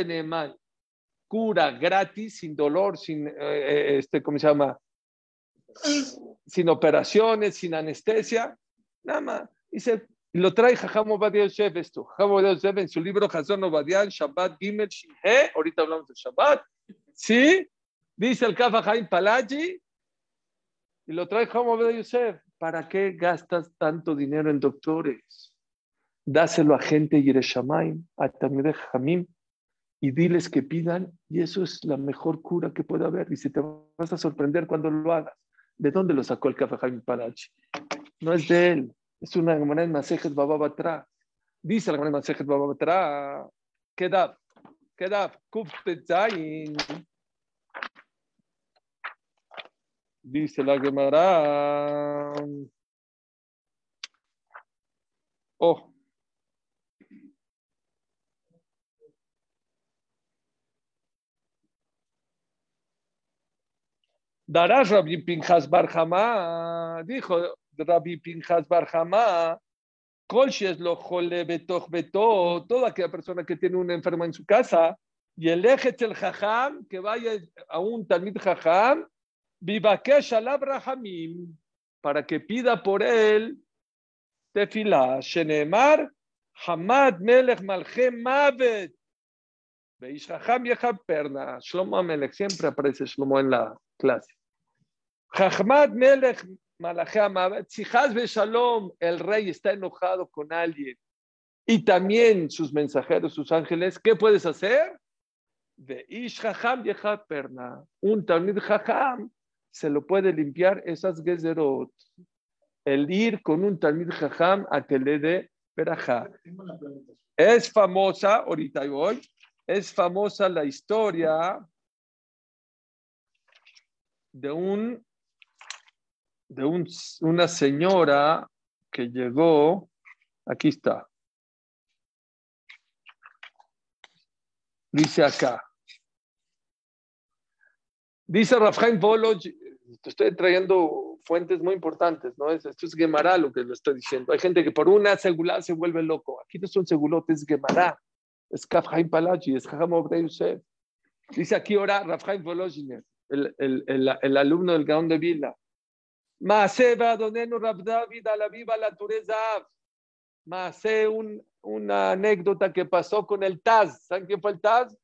Cura 1.26 1.72
gratis, 1.72 2.38
sin 2.38 2.54
dolor, 2.54 2.96
sin, 2.96 3.26
eh, 3.26 3.32
eh, 3.40 3.98
este, 3.98 4.22
¿cómo 4.22 4.38
se 4.38 4.46
llama? 4.46 4.78
Sin 6.46 6.68
operaciones, 6.68 7.56
sin 7.56 7.74
anestesia. 7.74 8.56
Nada 9.02 9.20
más. 9.20 9.50
Dice, 9.68 10.06
lo 10.32 10.54
trae 10.54 10.76
Jajam 10.76 11.10
Obadia 11.10 11.42
Yosef 11.42 11.74
esto. 11.74 12.04
Jajam 12.04 12.30
Obadia 12.30 12.52
Yosef 12.52 12.76
en 12.78 12.88
su 12.88 13.00
libro 13.00 13.26
Hazon 13.28 13.64
Obadia, 13.64 14.04
Shabbat 14.04 14.58
Gimel 14.60 14.88
Shinhe, 14.88 15.50
ahorita 15.56 15.82
hablamos 15.82 16.06
de 16.06 16.14
Shabbat. 16.14 16.62
Sí, 17.14 17.68
dice 18.14 18.46
el 18.46 18.54
Kafa 18.54 18.80
Jaim 18.80 19.08
Palaji, 19.08 19.80
y 21.10 21.12
lo 21.12 21.26
trae 21.26 21.46
Jajam 21.46 21.66
Obadia 21.66 21.98
Yosef. 21.98 22.40
¿Para 22.56 22.88
qué 22.88 23.12
gastas 23.12 23.72
tanto 23.76 24.14
dinero 24.14 24.48
en 24.48 24.60
doctores? 24.60 25.52
Dáselo 26.24 26.76
a 26.76 26.78
gente 26.78 27.20
Yereshamaim, 27.20 28.06
a 28.16 28.28
Tamir 28.28 28.72
Jamim, 28.72 29.26
y 30.00 30.12
diles 30.12 30.48
que 30.48 30.62
pidan, 30.62 31.10
y 31.28 31.40
eso 31.40 31.64
es 31.64 31.84
la 31.84 31.96
mejor 31.96 32.42
cura 32.42 32.72
que 32.72 32.84
puede 32.84 33.06
haber. 33.06 33.26
Y 33.32 33.36
si 33.36 33.50
te 33.50 33.60
vas 33.98 34.12
a 34.12 34.18
sorprender 34.18 34.68
cuando 34.68 34.88
lo 34.88 35.12
hagas. 35.12 35.34
¿De 35.76 35.90
dónde 35.90 36.14
lo 36.14 36.22
sacó 36.22 36.48
el 36.48 36.54
Kafa 36.54 36.78
Jaim 36.78 37.00
Palaji? 37.00 37.50
No 38.20 38.32
es 38.32 38.46
de 38.46 38.68
él 38.68 38.94
es 39.20 39.34
una 39.34 39.58
Gemara 39.58 39.82
en 39.82 39.90
Masejet 39.90 40.32
Bababatra. 40.32 41.06
Dice 41.60 41.90
la 41.90 41.98
Gemara 41.98 42.08
en 42.08 42.12
Masejet 42.12 42.46
Bababatra, 42.46 43.48
Kedab, 43.96 44.36
Kedab, 44.96 45.32
Tetzain. 45.84 46.76
Dice 50.30 50.62
la 50.62 50.78
Gemara. 50.78 52.32
Oh. 55.58 55.92
Dará 64.46 64.84
Rabbi 64.84 65.18
Pinchas 65.24 65.68
Barjama, 65.68 67.02
dijo 67.04 67.56
Rabbi 67.76 68.18
Pinchas 68.18 68.68
Barjama, 68.68 69.58
es 70.60 70.78
lo 70.78 70.94
jole 70.94 71.44
betoch 71.44 71.90
beto, 71.90 72.64
toda 72.68 72.90
aquella 72.90 73.10
persona 73.10 73.44
que 73.44 73.56
tiene 73.56 73.76
un 73.76 73.90
enfermo 73.90 74.24
en 74.24 74.32
su 74.32 74.44
casa, 74.44 74.96
y 75.36 75.48
el 75.48 75.64
eje 75.64 75.96
el 75.98 76.14
jajam, 76.14 76.86
que 76.86 77.00
vaya 77.00 77.32
a 77.68 77.80
un 77.80 78.06
talmid 78.06 78.38
jajam, 78.38 79.08
vivakesh 79.62 80.32
alab 80.32 80.62
rahamim, 80.62 81.56
para 82.02 82.26
que 82.26 82.40
pida 82.40 82.82
por 82.82 83.02
él 83.02 83.58
tefila, 84.54 85.20
shenemar, 85.20 86.08
hamad 86.66 87.18
melech 87.20 87.60
malchem 87.60 88.22
mavet, 88.22 88.92
jajam 90.00 90.66
yechab 90.66 90.98
perna, 91.06 91.58
Shlomo 91.60 91.98
Amelech, 91.98 92.32
siempre 92.32 92.68
aparece 92.68 93.04
Shlomo 93.04 93.38
en 93.38 93.50
la 93.50 93.76
clase. 93.98 94.32
Hamad 95.32 95.90
melech 95.90 96.44
si 97.68 97.84
Hazbe 97.84 98.26
Shalom, 98.26 98.90
el 98.98 99.18
rey 99.18 99.50
está 99.50 99.72
enojado 99.72 100.26
con 100.28 100.50
alguien 100.52 100.96
y 101.66 101.84
también 101.84 102.50
sus 102.50 102.72
mensajeros, 102.72 103.34
sus 103.34 103.52
ángeles, 103.52 103.98
¿qué 103.98 104.16
puedes 104.16 104.46
hacer? 104.46 104.98
De 105.76 106.06
Ish 106.08 106.44
Hacham 106.44 106.82
Perna, 107.28 107.84
un 108.00 108.24
Talmid 108.24 108.58
Hacham 108.66 109.30
se 109.70 109.88
lo 109.90 110.06
puede 110.06 110.32
limpiar 110.32 110.82
esas 110.86 111.22
gezerot. 111.22 111.90
El 112.84 113.10
ir 113.10 113.42
con 113.42 113.64
un 113.64 113.78
Talmid 113.78 114.10
Hacham 114.10 114.66
a 114.70 114.86
que 114.86 114.98
le 114.98 115.18
dé 115.18 115.50
perajá. 115.74 116.28
Es 117.36 117.70
famosa, 117.72 118.36
ahorita 118.36 118.86
voy, 118.86 119.20
es 119.66 119.92
famosa 119.92 120.48
la 120.48 120.64
historia 120.64 121.58
de 124.32 124.50
un 124.50 125.04
de 126.48 126.64
una 127.20 127.46
señora 127.46 128.50
que 128.90 129.06
llegó, 129.06 129.88
aquí 130.44 130.68
está, 130.68 131.08
dice 134.90 135.24
acá, 135.24 135.62
dice 138.30 138.58
Rafael 138.58 138.98
Bolo, 138.98 139.38
te 139.38 140.10
estoy 140.10 140.34
trayendo 140.36 141.18
fuentes 141.24 141.60
muy 141.60 141.74
importantes, 141.74 142.38
¿no? 142.38 142.50
Esto 142.50 142.70
es 142.70 142.94
Gemara 142.94 143.36
lo 143.36 143.52
que 143.52 143.64
le 143.64 143.72
estoy 143.72 143.94
diciendo. 143.94 144.32
Hay 144.32 144.38
gente 144.38 144.62
que 144.62 144.70
por 144.70 144.88
una 144.88 145.16
segulá 145.16 145.60
se 145.62 145.72
vuelve 145.72 146.02
loco. 146.02 146.40
Aquí 146.40 146.58
no 146.58 146.68
son 146.68 146.86
segulotes, 146.86 147.42
es 147.42 147.46
Gemara. 147.46 147.98
Es 148.48 148.66
Kafhaim 148.66 149.10
Palachi, 149.10 149.56
es 149.56 149.66
Jajam 149.66 149.90
Yosef. 150.10 150.62
Dice 151.30 151.54
aquí 151.54 151.74
ahora 151.74 152.02
Rafael 152.02 152.42
Volozhiner, 152.42 153.04
el, 153.28 153.54
el, 153.58 153.84
el, 153.86 154.18
el, 154.22 154.36
alumno 154.36 154.72
del 154.72 154.84
Gaón 154.84 155.08
de 155.08 155.18
Vila. 155.18 155.56
Maase 156.40 156.96
Adonenu 157.00 157.58
Rab 157.58 157.84
David 157.84 158.26
a 158.26 158.36
la 158.36 158.48
viva 158.48 158.76
la 158.76 158.94
Tureza. 158.96 159.34
Maase 160.46 161.06
un, 161.06 161.40
una 161.62 162.12
anécdota 162.12 162.72
que 162.72 162.84
pasó 162.84 163.26
con 163.26 163.42
el 163.42 163.60
Taz. 163.60 164.06
¿Saben 164.06 164.26
quién 164.26 164.40
fue 164.40 164.52
el 164.52 164.60
Taz? 164.60 164.96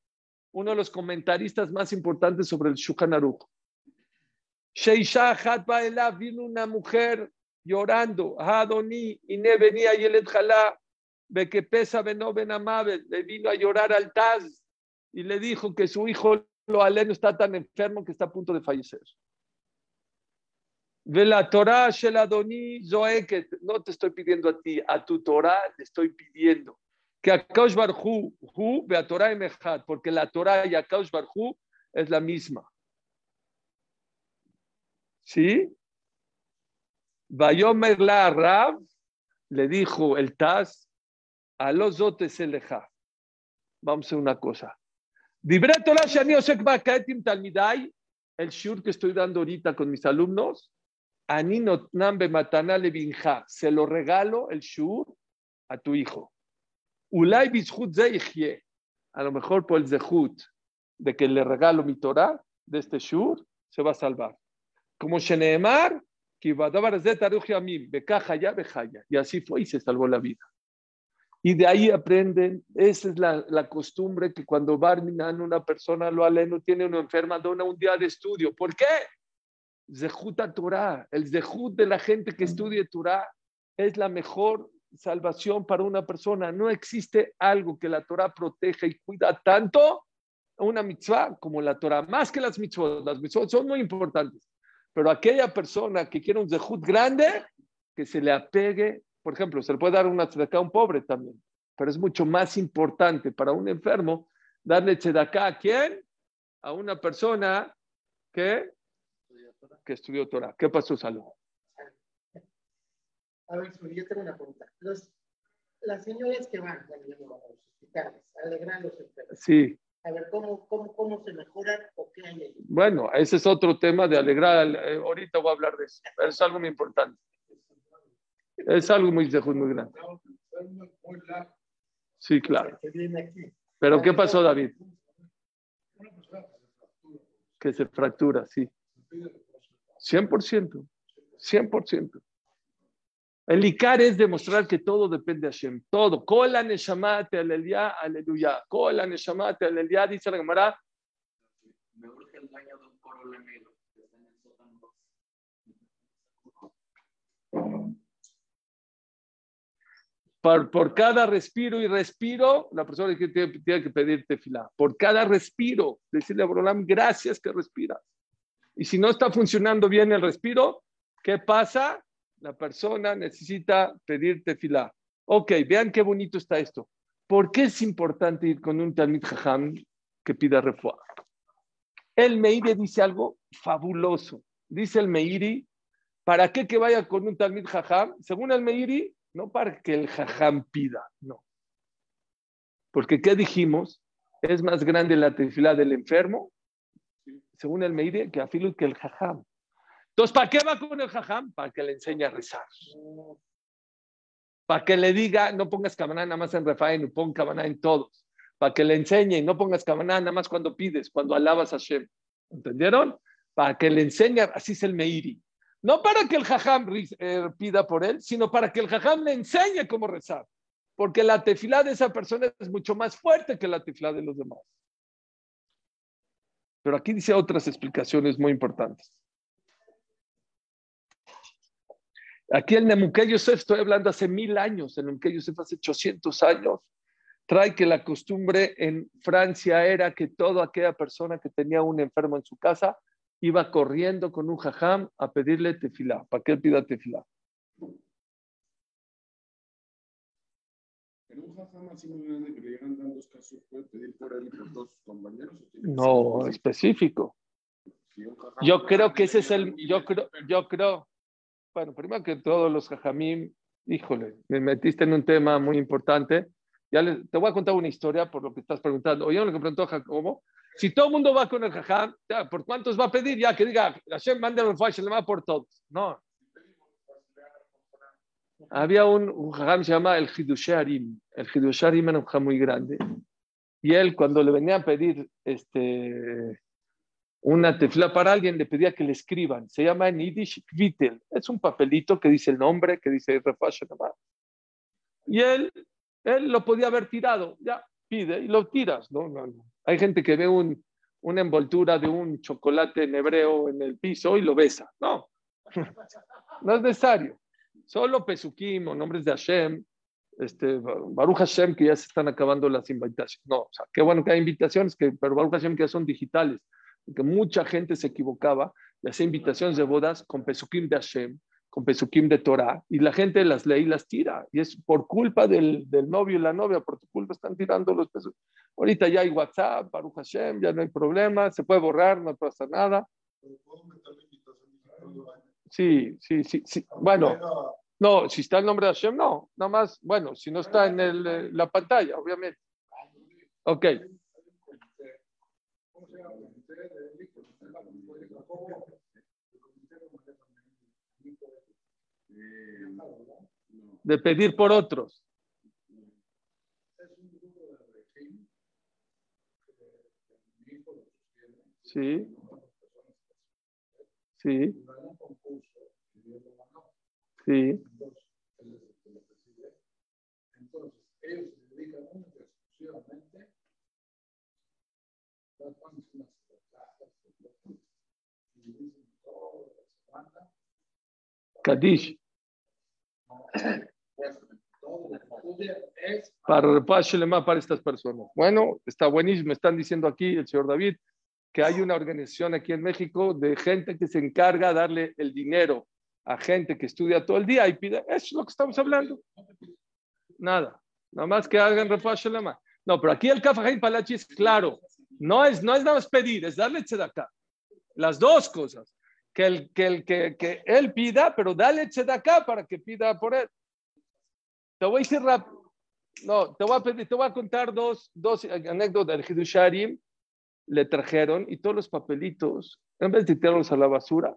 Uno 0.56 0.70
de 0.70 0.76
los 0.76 0.88
comentaristas 0.88 1.70
más 1.70 1.92
importantes 1.92 2.48
sobre 2.48 2.70
el 2.70 2.76
Shulchan 2.76 3.12
Aruch. 3.12 3.44
Sheisha 4.74 5.32
Hatba 5.32 6.10
vino 6.12 6.44
una 6.44 6.66
mujer 6.66 7.30
llorando. 7.62 8.40
Adoni 8.40 9.20
y 9.28 9.36
ne 9.36 9.58
venía 9.58 9.92
Yelet 9.92 10.26
Jalá. 10.26 10.80
Ve 11.28 11.50
que 11.50 11.62
pesa 11.62 12.00
Beno 12.00 12.32
Ben 12.32 12.48
Le 12.48 13.22
vino 13.24 13.50
a 13.50 13.54
llorar 13.54 13.92
al 13.92 14.10
Taz 14.14 14.64
y 15.12 15.24
le 15.24 15.38
dijo 15.38 15.74
que 15.74 15.86
su 15.86 16.08
hijo 16.08 16.46
lo 16.66 16.82
aleno 16.82 17.12
está 17.12 17.36
tan 17.36 17.54
enfermo 17.54 18.02
que 18.02 18.12
está 18.12 18.24
a 18.24 18.32
punto 18.32 18.54
de 18.54 18.62
fallecer. 18.62 19.02
Ve 21.04 21.26
la 21.26 21.50
Torah 21.50 21.90
Sheladoni 21.90 22.82
Zoeket. 22.82 23.60
No 23.60 23.82
te 23.82 23.90
estoy 23.90 24.08
pidiendo 24.08 24.48
a 24.48 24.58
ti, 24.58 24.80
a 24.88 25.04
tu 25.04 25.22
Torah 25.22 25.60
le 25.76 25.84
estoy 25.84 26.08
pidiendo. 26.14 26.78
Que 27.26 27.32
a 27.32 27.44
Kaush 27.44 27.74
Barhu, 27.74 28.32
Hu, 28.54 28.86
ve 28.86 28.96
a 28.96 29.04
Torah 29.04 29.32
Emechat, 29.32 29.84
porque 29.84 30.12
la 30.12 30.30
Torah 30.30 30.64
y 30.64 30.76
a 30.76 30.84
Kaush 30.84 31.10
Barhu 31.10 31.58
es 31.92 32.08
la 32.08 32.20
misma. 32.20 32.64
¿Sí? 35.24 35.76
Vayomer 37.28 37.98
la 37.98 38.30
Rab, 38.30 38.78
le 39.48 39.66
dijo 39.66 40.16
el 40.16 40.36
Taz, 40.36 40.88
a 41.58 41.72
los 41.72 41.98
dotes 41.98 42.38
eleja. 42.38 42.88
Vamos 43.82 44.12
a 44.12 44.16
una 44.16 44.38
cosa. 44.38 44.78
El 48.38 48.50
shur 48.50 48.82
que 48.84 48.90
estoy 48.90 49.12
dando 49.12 49.40
ahorita 49.40 49.74
con 49.74 49.90
mis 49.90 50.06
alumnos, 50.06 50.72
se 53.48 53.70
lo 53.72 53.86
regalo 53.86 54.48
el 54.50 54.60
shur 54.60 55.12
a 55.68 55.78
tu 55.78 55.96
hijo. 55.96 56.32
Ulay 57.16 57.48
Bishut 57.48 57.98
a 59.14 59.22
lo 59.22 59.32
mejor 59.32 59.66
por 59.66 59.80
el 59.80 59.88
zehut 59.88 60.38
de 60.98 61.16
que 61.16 61.26
le 61.26 61.44
regalo 61.44 61.82
mi 61.82 61.94
Torah 61.98 62.38
de 62.66 62.78
este 62.78 62.98
shur, 62.98 63.42
se 63.70 63.80
va 63.80 63.92
a 63.92 63.94
salvar. 63.94 64.36
Como 64.98 65.18
Sheneemar, 65.18 66.02
y 69.08 69.16
así 69.16 69.40
fue 69.40 69.62
y 69.62 69.66
se 69.66 69.80
salvó 69.80 70.06
la 70.06 70.18
vida. 70.18 70.44
Y 71.42 71.54
de 71.54 71.66
ahí 71.66 71.90
aprenden, 71.90 72.62
esa 72.74 73.08
es 73.08 73.18
la, 73.18 73.42
la 73.48 73.66
costumbre 73.66 74.34
que 74.34 74.44
cuando 74.44 74.76
Barminan 74.76 75.40
una 75.40 75.64
persona 75.64 76.10
lo 76.10 76.22
aleno 76.22 76.60
tiene 76.60 76.84
una 76.84 76.98
enferma, 76.98 77.38
dona 77.38 77.64
un 77.64 77.78
día 77.78 77.96
de 77.96 78.04
estudio. 78.04 78.54
¿Por 78.54 78.76
qué? 78.76 78.84
Zehut 79.90 80.38
Torah, 80.54 81.08
el 81.10 81.26
Zehut 81.28 81.74
de 81.76 81.86
la 81.86 81.98
gente 81.98 82.36
que 82.36 82.44
estudie 82.44 82.84
Torah 82.84 83.26
es 83.74 83.96
la 83.96 84.10
mejor 84.10 84.70
salvación 84.96 85.66
para 85.66 85.82
una 85.82 86.04
persona. 86.04 86.52
No 86.52 86.70
existe 86.70 87.34
algo 87.38 87.78
que 87.78 87.88
la 87.88 88.04
Torah 88.04 88.32
proteja 88.32 88.86
y 88.86 88.98
cuida 88.98 89.40
tanto 89.44 90.04
una 90.58 90.82
mitzvah 90.82 91.36
como 91.38 91.60
la 91.60 91.78
Torah, 91.78 92.02
más 92.02 92.32
que 92.32 92.40
las 92.40 92.58
mitzvot. 92.58 93.04
Las 93.04 93.20
mitzvot 93.20 93.48
son 93.48 93.66
muy 93.66 93.80
importantes, 93.80 94.48
pero 94.92 95.10
aquella 95.10 95.52
persona 95.52 96.08
que 96.08 96.20
quiere 96.20 96.40
un 96.40 96.48
Zehut 96.48 96.84
grande, 96.84 97.44
que 97.94 98.06
se 98.06 98.20
le 98.20 98.32
apegue, 98.32 99.02
por 99.22 99.34
ejemplo, 99.34 99.62
se 99.62 99.72
le 99.72 99.78
puede 99.78 99.94
dar 99.94 100.06
una 100.06 100.28
tzedakah 100.28 100.58
a 100.58 100.62
un 100.62 100.70
pobre 100.70 101.02
también, 101.02 101.42
pero 101.76 101.90
es 101.90 101.98
mucho 101.98 102.24
más 102.24 102.56
importante 102.56 103.32
para 103.32 103.52
un 103.52 103.68
enfermo 103.68 104.30
darle 104.62 104.96
tzedakah 104.96 105.46
a 105.46 105.58
quién? 105.58 106.02
A 106.62 106.72
una 106.72 107.00
persona 107.00 107.72
que 108.32 108.76
que 109.86 109.92
estudió 109.92 110.28
Torah. 110.28 110.54
¿Qué 110.58 110.68
pasó, 110.68 110.96
Salud? 110.96 111.22
A 113.48 113.56
ver, 113.56 113.72
yo 113.94 114.06
tengo 114.06 114.22
una 114.22 114.36
pregunta. 114.36 114.66
las 115.82 116.04
señoras 116.04 116.48
que 116.48 116.58
van 116.58 116.78
a 116.78 116.86
los 117.18 117.20
hospitales, 117.74 118.22
alegran 118.44 118.82
los 118.82 118.98
enfermos. 118.98 119.38
Sí. 119.38 119.78
A 120.04 120.12
ver, 120.12 120.28
¿cómo, 120.30 120.66
cómo, 120.68 120.94
cómo 120.94 121.24
se 121.24 121.32
mejoran 121.32 121.80
o 121.96 122.10
qué 122.12 122.22
hay 122.26 122.42
ahí? 122.42 122.54
Bueno, 122.68 123.10
ese 123.12 123.36
es 123.36 123.46
otro 123.46 123.78
tema 123.78 124.06
de 124.06 124.16
alegrar. 124.16 124.66
Eh, 124.68 124.96
ahorita 124.96 125.38
voy 125.38 125.50
a 125.50 125.52
hablar 125.52 125.76
de 125.76 125.84
eso. 125.84 126.00
Pero 126.16 126.28
es 126.28 126.40
algo 126.40 126.60
muy 126.60 126.68
importante. 126.68 127.20
Es 128.56 128.90
algo 128.90 129.10
muy, 129.10 129.28
muy 129.28 129.74
grande. 129.74 129.92
Sí, 132.18 132.40
claro. 132.40 132.78
Pero 133.78 134.00
¿qué 134.00 134.12
pasó, 134.12 134.42
David? 134.42 134.72
Que 137.58 137.72
se 137.72 137.86
fractura, 137.86 138.46
sí. 138.46 138.68
100%, 139.98 140.88
100%. 141.38 142.22
El 143.46 143.64
Icar 143.64 144.00
es 144.00 144.16
demostrar 144.16 144.66
que 144.66 144.80
todo 144.80 145.08
depende 145.08 145.46
de 145.46 145.52
Hashem, 145.52 145.82
todo. 145.88 146.24
Kola 146.24 146.64
neshamate 146.64 147.38
aleluya, 147.38 147.90
aleluya. 147.90 148.64
Kola 148.68 149.06
neshamate 149.06 149.66
aleluya, 149.66 150.08
dice 150.08 150.32
la 150.32 150.38
Gemara. 150.38 150.76
Me 151.94 152.08
urge 152.08 152.38
el 152.38 152.48
baño 152.48 152.76
de 152.76 152.86
un 152.88 152.98
coro 152.98 153.30
negro 153.30 153.72
que 153.94 154.02
está 154.02 154.16
en 154.16 154.26
el 154.26 154.36
sótano. 154.36 154.80
Por, 160.40 160.70
por, 160.70 160.94
cada 160.94 161.26
respiro 161.26 161.80
y 161.80 161.86
respiro, 161.86 162.68
la 162.72 162.84
persona 162.84 163.16
tiene, 163.16 163.60
tiene 163.60 163.82
que 163.82 163.90
pedirte 163.90 164.38
fila. 164.38 164.68
Por 164.74 164.96
cada 164.96 165.24
respiro, 165.24 166.00
decirle 166.10 166.42
a 166.42 166.46
Borolam, 166.46 166.84
gracias 166.84 167.38
que 167.38 167.52
respiras. 167.52 168.00
Y 168.74 168.84
si 168.84 168.98
no 168.98 169.08
está 169.08 169.30
funcionando 169.30 169.88
bien 169.88 170.10
el 170.10 170.20
respiro, 170.20 170.82
¿qué 171.22 171.38
pasa? 171.38 172.04
La 172.40 172.52
persona 172.52 173.14
necesita 173.14 173.94
pedirte 174.04 174.56
fila. 174.56 174.92
Ok, 175.24 175.52
vean 175.68 175.90
qué 175.90 176.02
bonito 176.02 176.38
está 176.38 176.58
esto. 176.58 176.88
¿Por 177.26 177.50
qué 177.50 177.64
es 177.64 177.82
importante 177.82 178.46
ir 178.46 178.60
con 178.60 178.80
un 178.80 178.94
Talmid 178.94 179.24
Jajam 179.24 179.74
que 180.24 180.34
pida 180.34 180.60
refuerzo? 180.60 181.02
El 182.14 182.38
Meiri 182.38 182.74
dice 182.74 183.02
algo 183.02 183.38
fabuloso. 183.50 184.42
Dice 184.68 185.00
el 185.00 185.08
Meiri, 185.08 185.66
¿para 186.24 186.52
qué 186.52 186.66
que 186.66 186.78
vaya 186.78 187.06
con 187.06 187.26
un 187.26 187.36
Talmid 187.36 187.66
Jajam? 187.66 188.14
Según 188.20 188.52
el 188.52 188.62
Meiri, 188.62 189.14
no 189.34 189.50
para 189.50 189.82
que 189.82 189.94
el 189.94 190.08
Jajam 190.08 190.64
pida, 190.70 191.02
no. 191.20 191.42
Porque, 192.90 193.20
¿qué 193.20 193.34
dijimos? 193.36 194.02
Es 194.40 194.62
más 194.62 194.84
grande 194.84 195.16
la 195.16 195.34
tefila 195.34 195.74
del 195.74 195.92
enfermo, 195.92 196.50
según 197.58 197.82
el 197.82 197.92
Meiri, 197.92 198.30
que 198.30 198.42
que 198.76 198.84
el 198.84 198.94
Jajam. 198.94 199.44
Entonces, 200.16 200.32
¿para 200.32 200.48
qué 200.48 200.60
va 200.66 200.78
con 200.78 200.98
el 200.98 201.10
jajam? 201.10 201.52
Para 201.52 201.70
que 201.70 201.82
le 201.82 201.92
enseñe 201.92 202.24
a 202.24 202.30
rezar. 202.30 202.64
Para 204.64 204.82
que 204.82 204.96
le 204.96 205.12
diga, 205.12 205.52
no 205.52 205.68
pongas 205.68 205.94
camaná 205.94 206.24
nada 206.24 206.38
más 206.38 206.54
en 206.54 206.64
Refaen, 206.64 207.12
pon 207.12 207.34
camaná 207.34 207.66
en 207.66 207.78
todos. 207.78 208.26
Para 208.56 208.72
que 208.72 208.82
le 208.82 208.94
enseñe, 208.94 209.42
no 209.42 209.58
pongas 209.58 209.84
camaná 209.84 210.18
nada 210.18 210.32
más 210.32 210.48
cuando 210.48 210.74
pides, 210.74 211.10
cuando 211.10 211.34
alabas 211.34 211.74
a 211.74 211.76
Hashem. 211.76 212.08
¿Entendieron? 212.48 213.14
Para 213.52 213.76
que 213.76 213.90
le 213.90 214.00
enseñe, 214.00 214.40
así 214.40 214.72
es 214.72 214.82
el 214.84 214.94
Meiri. 214.94 215.38
No 215.82 216.00
para 216.00 216.26
que 216.26 216.36
el 216.36 216.44
jajam 216.44 216.88
eh, 217.18 217.50
pida 217.58 217.86
por 217.86 218.02
él, 218.02 218.22
sino 218.22 218.50
para 218.50 218.72
que 218.72 218.80
el 218.80 218.88
jajam 218.88 219.22
le 219.22 219.34
enseñe 219.34 219.86
cómo 219.86 220.06
rezar. 220.06 220.46
Porque 220.94 221.22
la 221.24 221.44
tefilá 221.44 221.82
de 221.82 221.90
esa 221.90 222.10
persona 222.10 222.50
es 222.58 222.70
mucho 222.70 222.94
más 222.94 223.18
fuerte 223.18 223.58
que 223.58 223.68
la 223.68 223.84
tefilá 223.84 224.14
de 224.14 224.22
los 224.22 224.38
demás. 224.38 224.60
Pero 226.82 226.96
aquí 226.96 227.12
dice 227.12 227.34
otras 227.34 227.68
explicaciones 227.68 228.38
muy 228.38 228.50
importantes. 228.50 229.12
Aquí 232.52 232.76
el 232.76 232.86
Nemuke 232.86 233.26
Yosef, 233.26 233.60
estoy 233.60 233.80
hablando 233.80 234.10
hace 234.10 234.28
mil 234.28 234.56
años, 234.56 234.96
el 234.98 235.06
Nemuke 235.06 235.32
Yosef 235.32 235.58
hace 235.58 235.76
800 235.76 236.42
años, 236.42 236.80
trae 237.46 237.74
que 237.74 237.86
la 237.86 238.04
costumbre 238.04 238.74
en 238.76 239.10
Francia 239.20 239.86
era 239.86 240.14
que 240.14 240.28
toda 240.28 240.64
aquella 240.64 240.92
persona 240.92 241.38
que 241.38 241.50
tenía 241.50 241.82
un 241.82 242.00
enfermo 242.00 242.36
en 242.36 242.44
su 242.44 242.56
casa 242.56 242.96
iba 243.40 243.70
corriendo 243.70 244.32
con 244.32 244.48
un 244.48 244.56
jajam 244.56 245.08
a 245.18 245.32
pedirle 245.32 245.74
tefilá, 245.74 246.24
para 246.24 246.42
que 246.42 246.52
él 246.52 246.60
pida 246.60 246.86
tefilá. 246.86 247.24
No, 255.74 256.46
específico. 256.46 257.36
Yo 258.62 258.86
creo 258.86 259.12
que 259.12 259.24
ese 259.24 259.40
es 259.40 259.50
el, 259.50 259.74
yo 259.76 260.04
creo, 260.04 260.30
yo 260.48 260.66
creo, 260.66 261.08
bueno, 261.76 261.92
primero 261.92 262.24
que 262.24 262.36
todos 262.36 262.72
los 262.72 262.88
jajamim, 262.88 263.52
híjole, 263.84 264.36
me 264.48 264.60
metiste 264.60 265.04
en 265.04 265.12
un 265.12 265.22
tema 265.22 265.58
muy 265.58 265.76
importante. 265.76 266.46
Ya 266.90 267.04
te 267.04 267.36
voy 267.36 267.50
a 267.50 267.52
contar 267.52 267.74
una 267.74 267.86
historia 267.86 268.30
por 268.30 268.42
lo 268.42 268.54
que 268.54 268.60
estás 268.60 268.80
preguntando. 268.80 269.26
Oye, 269.26 269.44
lo 269.44 269.52
que 269.52 269.60
preguntó 269.60 269.86
Jacobo. 269.86 270.42
Si 270.76 270.94
todo 270.94 271.06
el 271.06 271.12
mundo 271.12 271.34
va 271.34 271.46
con 271.50 271.62
el 271.64 271.70
jajam, 271.70 272.14
¿por 272.50 272.64
cuántos 272.64 272.98
va 272.98 273.04
a 273.04 273.10
pedir? 273.10 273.36
Ya 273.36 273.54
que 273.54 273.66
diga, 273.66 273.94
Hashem 274.08 274.40
manda 274.40 274.62
el 274.62 274.74
va 274.74 275.26
por 275.26 275.44
todos. 275.44 275.84
No. 275.90 276.18
Había 278.70 279.04
un, 279.04 279.28
un 279.28 279.50
jajam 279.50 279.80
que 279.80 279.84
se 279.84 279.92
llama 279.92 280.16
el 280.16 280.30
Hidusharim. 280.34 281.20
El 281.34 281.46
Hidusharim 281.54 282.08
era 282.08 282.20
un 282.20 282.24
jajam 282.24 282.44
muy 282.44 282.58
grande. 282.58 282.96
Y 283.82 283.92
él, 283.92 284.16
cuando 284.16 284.42
le 284.42 284.50
venía 284.50 284.76
a 284.76 284.84
pedir 284.84 285.28
este, 285.44 286.58
una 287.46 287.78
tefla 287.78 288.12
para 288.12 288.32
alguien, 288.32 288.58
le 288.58 288.66
pedía 288.66 288.92
que 288.92 289.04
le 289.04 289.12
escriban. 289.12 289.68
Se 289.68 289.84
llama 289.84 290.08
en 290.08 290.18
Yiddish 290.18 290.64
Kvitel. 290.66 291.22
Es 291.30 291.48
un 291.48 291.60
papelito 291.60 292.18
que 292.18 292.28
dice 292.28 292.50
el 292.50 292.58
nombre, 292.58 292.98
que 292.98 293.08
dice 293.08 293.40
Y 295.26 295.40
él, 295.40 295.72
él 296.24 296.48
lo 296.50 296.64
podía 296.64 296.88
haber 296.88 297.08
tirado. 297.08 297.56
Ya, 297.60 297.86
pide 298.08 298.40
y 298.40 298.48
lo 298.48 298.66
tiras. 298.66 299.12
¿no? 299.12 299.32
Hay 299.84 299.96
gente 299.96 300.24
que 300.24 300.34
ve 300.34 300.48
un, 300.48 300.84
una 301.20 301.40
envoltura 301.40 302.00
de 302.00 302.08
un 302.08 302.40
chocolate 302.40 303.04
en 303.04 303.14
hebreo 303.14 303.68
en 303.68 303.80
el 303.80 303.96
piso 303.96 304.36
y 304.36 304.42
lo 304.42 304.56
besa. 304.56 304.90
No, 304.98 305.28
no 306.62 306.74
es 306.74 306.82
necesario. 306.82 307.38
Solo 307.86 308.26
Pesukim 308.26 308.88
o 308.88 308.94
nombres 308.96 309.24
de 309.24 309.30
Hashem, 309.30 309.84
este, 310.40 310.80
Baruch 310.80 311.36
Hashem, 311.38 311.76
que 311.76 311.84
ya 311.84 311.94
se 311.94 312.08
están 312.08 312.26
acabando 312.26 312.68
las 312.68 312.90
invitaciones. 312.90 313.46
No, 313.46 313.60
o 313.60 313.68
sea, 313.70 313.86
qué 313.92 314.02
bueno 314.02 314.24
que 314.24 314.32
hay 314.32 314.40
invitaciones, 314.40 314.96
que, 314.96 315.12
pero 315.12 315.36
Baruch 315.36 315.52
Hashem 315.52 315.76
que 315.76 315.84
ya 315.84 315.88
son 315.88 316.04
digitales 316.04 316.60
porque 317.06 317.22
mucha 317.22 317.64
gente 317.64 317.96
se 317.96 318.08
equivocaba 318.08 318.72
y 319.02 319.08
hacía 319.08 319.24
invitaciones 319.24 319.76
de 319.76 319.84
bodas 319.84 320.24
con 320.24 320.44
Pesukim 320.44 320.88
de 320.88 320.96
Hashem, 320.96 321.38
con 321.70 321.84
Pesukim 321.84 322.28
de 322.28 322.38
Torah, 322.38 322.82
y 322.88 322.98
la 322.98 323.12
gente 323.12 323.44
las 323.44 323.64
lee 323.64 323.82
y 323.82 323.84
las 323.84 324.08
tira. 324.08 324.46
Y 324.52 324.60
es 324.60 324.76
por 324.84 325.06
culpa 325.06 325.46
del, 325.46 325.88
del 325.88 326.10
novio 326.10 326.38
y 326.38 326.42
la 326.42 326.52
novia, 326.52 326.80
por 326.80 326.98
tu 326.98 327.06
culpa 327.08 327.34
están 327.34 327.56
tirando 327.56 327.94
los 327.94 328.10
Pesukim. 328.10 328.38
Ahorita 328.76 329.08
ya 329.08 329.20
hay 329.20 329.30
WhatsApp, 329.30 329.90
Baruch 329.90 330.14
Hashem, 330.16 330.60
ya 330.60 330.72
no 330.72 330.82
hay 330.82 330.88
problema, 330.88 331.50
se 331.50 331.64
puede 331.64 331.80
borrar, 331.80 332.20
no 332.20 332.34
pasa 332.36 332.66
nada. 332.66 333.06
Sí, 335.70 336.16
sí, 336.20 336.44
sí, 336.44 336.62
sí. 336.64 336.86
Bueno, 337.00 337.38
no, 337.98 338.28
si 338.28 338.42
está 338.42 338.58
el 338.58 338.66
nombre 338.66 338.86
de 338.86 338.92
Hashem, 338.92 339.16
no. 339.16 339.50
Nada 339.56 339.68
más, 339.68 339.98
bueno, 340.02 340.34
si 340.34 340.50
no 340.50 340.60
está 340.60 340.86
en 340.86 341.00
el, 341.00 341.56
la 341.56 341.68
pantalla, 341.68 342.18
obviamente. 342.18 342.58
Ok. 343.64 343.86
De 354.02 354.18
pedir 354.18 354.56
por 354.56 354.72
otros. 354.72 355.22
Sí. 361.82 362.26
Sí. 364.42 364.74
Sí. 367.44 367.80
Entonces, 370.62 371.00
ellos 371.24 371.54
se 371.54 371.76
dedican 371.76 372.02
única 372.16 372.78
exclusivamente 372.78 373.56
Kadish. 381.66 382.16
Para 386.46 386.84
para 387.44 387.58
estas 387.58 387.80
personas. 387.80 388.28
Bueno, 388.36 388.80
está 388.86 389.08
buenísimo. 389.08 389.48
Me 389.48 389.54
están 389.54 389.76
diciendo 389.76 390.06
aquí 390.06 390.36
el 390.36 390.46
señor 390.46 390.68
David 390.68 390.96
que 391.52 391.64
hay 391.64 391.80
una 391.80 391.96
organización 391.96 392.54
aquí 392.54 392.72
en 392.72 392.82
México 392.82 393.34
de 393.34 393.56
gente 393.56 393.98
que 393.98 394.06
se 394.06 394.18
encarga 394.18 394.68
de 394.68 394.74
darle 394.74 395.14
el 395.16 395.32
dinero 395.32 395.88
a 396.24 396.38
gente 396.38 396.78
que 396.78 396.86
estudia 396.86 397.26
todo 397.26 397.38
el 397.38 397.46
día 397.46 397.66
y 397.66 397.72
pide. 397.74 398.04
Eso 398.08 398.26
es 398.26 398.32
lo 398.32 398.44
que 398.44 398.50
estamos 398.50 398.78
hablando. 398.78 399.18
Nada. 400.38 400.80
Nada 401.10 401.26
más 401.26 401.48
que 401.48 401.58
hagan 401.58 401.88
refuash 401.88 402.28
No, 402.84 403.00
pero 403.00 403.12
aquí 403.12 403.28
el 403.28 403.42
Kafajín 403.42 403.80
Palachi 403.80 404.14
es 404.14 404.26
claro. 404.26 404.78
No 405.18 405.44
es, 405.44 405.64
no 405.64 405.74
es 405.74 405.82
nada 405.82 405.96
más 405.96 406.08
pedir, 406.08 406.44
es 406.44 406.54
darle 406.54 406.84
acá 407.02 407.28
Las 407.96 408.20
dos 408.20 408.48
cosas. 408.50 408.95
Que, 409.36 409.44
el, 409.44 409.70
que, 409.74 409.86
el, 409.86 410.04
que, 410.06 410.34
que 410.38 410.62
él 410.64 410.94
pida, 410.94 411.36
pero 411.36 411.54
dale 411.54 411.90
acá 412.08 412.46
para 412.46 412.64
que 412.64 412.78
pida 412.78 413.20
por 413.20 413.34
él. 413.34 413.46
Te 414.78 414.86
voy 414.86 414.96
a 414.96 414.98
decir 415.00 415.20
rápido. 415.20 415.72
No, 416.24 416.54
te 416.54 416.64
voy 416.64 416.74
a 416.74 416.80
pedir, 416.80 417.06
te 417.06 417.14
voy 417.14 417.26
a 417.26 417.34
contar 417.34 417.74
dos, 417.74 418.10
dos 418.14 418.46
anécdotas 418.46 419.18
del 419.18 419.26
Hidusharim. 419.28 419.98
Le 420.68 420.86
trajeron 420.86 421.44
y 421.50 421.58
todos 421.58 421.76
los 421.76 421.88
papelitos, 421.90 422.80
en 422.98 423.12
vez 423.12 423.26
de 423.26 423.36
tirarlos 423.36 423.70
a 423.70 423.76
la 423.76 423.86
basura, 423.86 424.34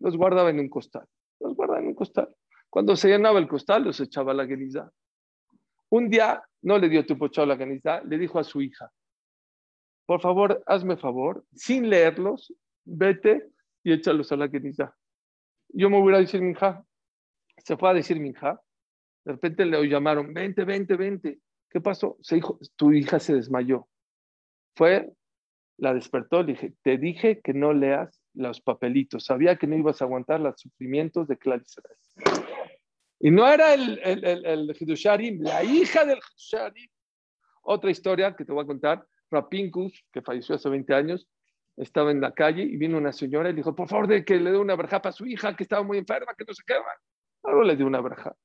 los 0.00 0.16
guardaba 0.16 0.50
en 0.50 0.58
un 0.58 0.68
costal. 0.68 1.06
Los 1.38 1.54
guardaba 1.54 1.78
en 1.78 1.86
un 1.86 1.94
costal. 1.94 2.34
Cuando 2.68 2.96
se 2.96 3.06
llenaba 3.06 3.38
el 3.38 3.46
costal, 3.46 3.84
los 3.84 4.00
echaba 4.00 4.32
a 4.32 4.34
la 4.34 4.48
geniza. 4.48 4.90
Un 5.90 6.10
día 6.10 6.42
no 6.62 6.76
le 6.76 6.88
dio 6.88 7.06
tiempo 7.06 7.26
echar 7.26 7.46
la 7.46 7.56
geniza, 7.56 8.02
le 8.02 8.18
dijo 8.18 8.40
a 8.40 8.44
su 8.44 8.60
hija, 8.60 8.90
por 10.06 10.20
favor, 10.20 10.60
hazme 10.66 10.96
favor, 10.96 11.44
sin 11.54 11.88
leerlos, 11.88 12.52
vete 12.84 13.48
y 13.82 13.92
échalos 13.92 14.30
a 14.32 14.36
la 14.36 14.48
queniza. 14.48 14.94
Yo 15.68 15.90
me 15.90 16.00
voy 16.00 16.14
a 16.14 16.18
decir, 16.18 16.40
mi 16.40 16.52
hija, 16.52 16.84
Se 17.58 17.76
fue 17.76 17.90
a 17.90 17.94
decir 17.94 18.18
mi 18.18 18.30
hija. 18.30 18.60
De 19.24 19.32
repente 19.32 19.64
le 19.66 19.86
llamaron, 19.86 20.32
vente, 20.32 20.64
vente, 20.64 20.96
vente. 20.96 21.40
¿Qué 21.68 21.80
pasó? 21.80 22.16
Se 22.20 22.36
dijo, 22.36 22.58
tu 22.76 22.92
hija 22.92 23.20
se 23.20 23.34
desmayó. 23.34 23.86
Fue, 24.74 25.12
la 25.76 25.94
despertó, 25.94 26.42
le 26.42 26.54
dije, 26.54 26.74
te 26.82 26.98
dije 26.98 27.40
que 27.40 27.52
no 27.52 27.72
leas 27.72 28.22
los 28.34 28.60
papelitos. 28.60 29.24
Sabía 29.24 29.56
que 29.56 29.66
no 29.66 29.76
ibas 29.76 30.00
a 30.00 30.06
aguantar 30.06 30.40
los 30.40 30.60
sufrimientos 30.60 31.28
de 31.28 31.36
Clarice. 31.36 31.80
Y 33.20 33.30
no 33.30 33.46
era 33.46 33.74
el, 33.74 34.00
el, 34.02 34.24
el, 34.24 34.46
el 34.46 34.66
la 34.66 35.62
hija 35.62 36.04
del 36.04 36.18
Hidusharim. 36.18 36.90
Otra 37.62 37.90
historia 37.90 38.34
que 38.34 38.44
te 38.44 38.52
voy 38.52 38.64
a 38.64 38.66
contar. 38.66 39.06
Rapinkus, 39.30 40.04
que 40.12 40.22
falleció 40.22 40.56
hace 40.56 40.68
20 40.68 40.92
años, 40.94 41.28
estaba 41.80 42.10
en 42.10 42.20
la 42.20 42.32
calle 42.32 42.62
y 42.62 42.76
vino 42.76 42.98
una 42.98 43.12
señora 43.12 43.50
y 43.50 43.54
dijo, 43.54 43.74
por 43.74 43.88
favor, 43.88 44.24
que 44.24 44.36
le 44.36 44.52
dé 44.52 44.58
una 44.58 44.76
verja 44.76 44.98
a 44.98 45.12
su 45.12 45.26
hija 45.26 45.56
que 45.56 45.62
estaba 45.62 45.82
muy 45.82 45.98
enferma, 45.98 46.34
que 46.36 46.44
no 46.46 46.52
se 46.52 46.62
quema. 46.64 46.92
Ahora 47.42 47.66
le 47.66 47.76
dio 47.76 47.86
una 47.86 48.00
verja. 48.00 48.36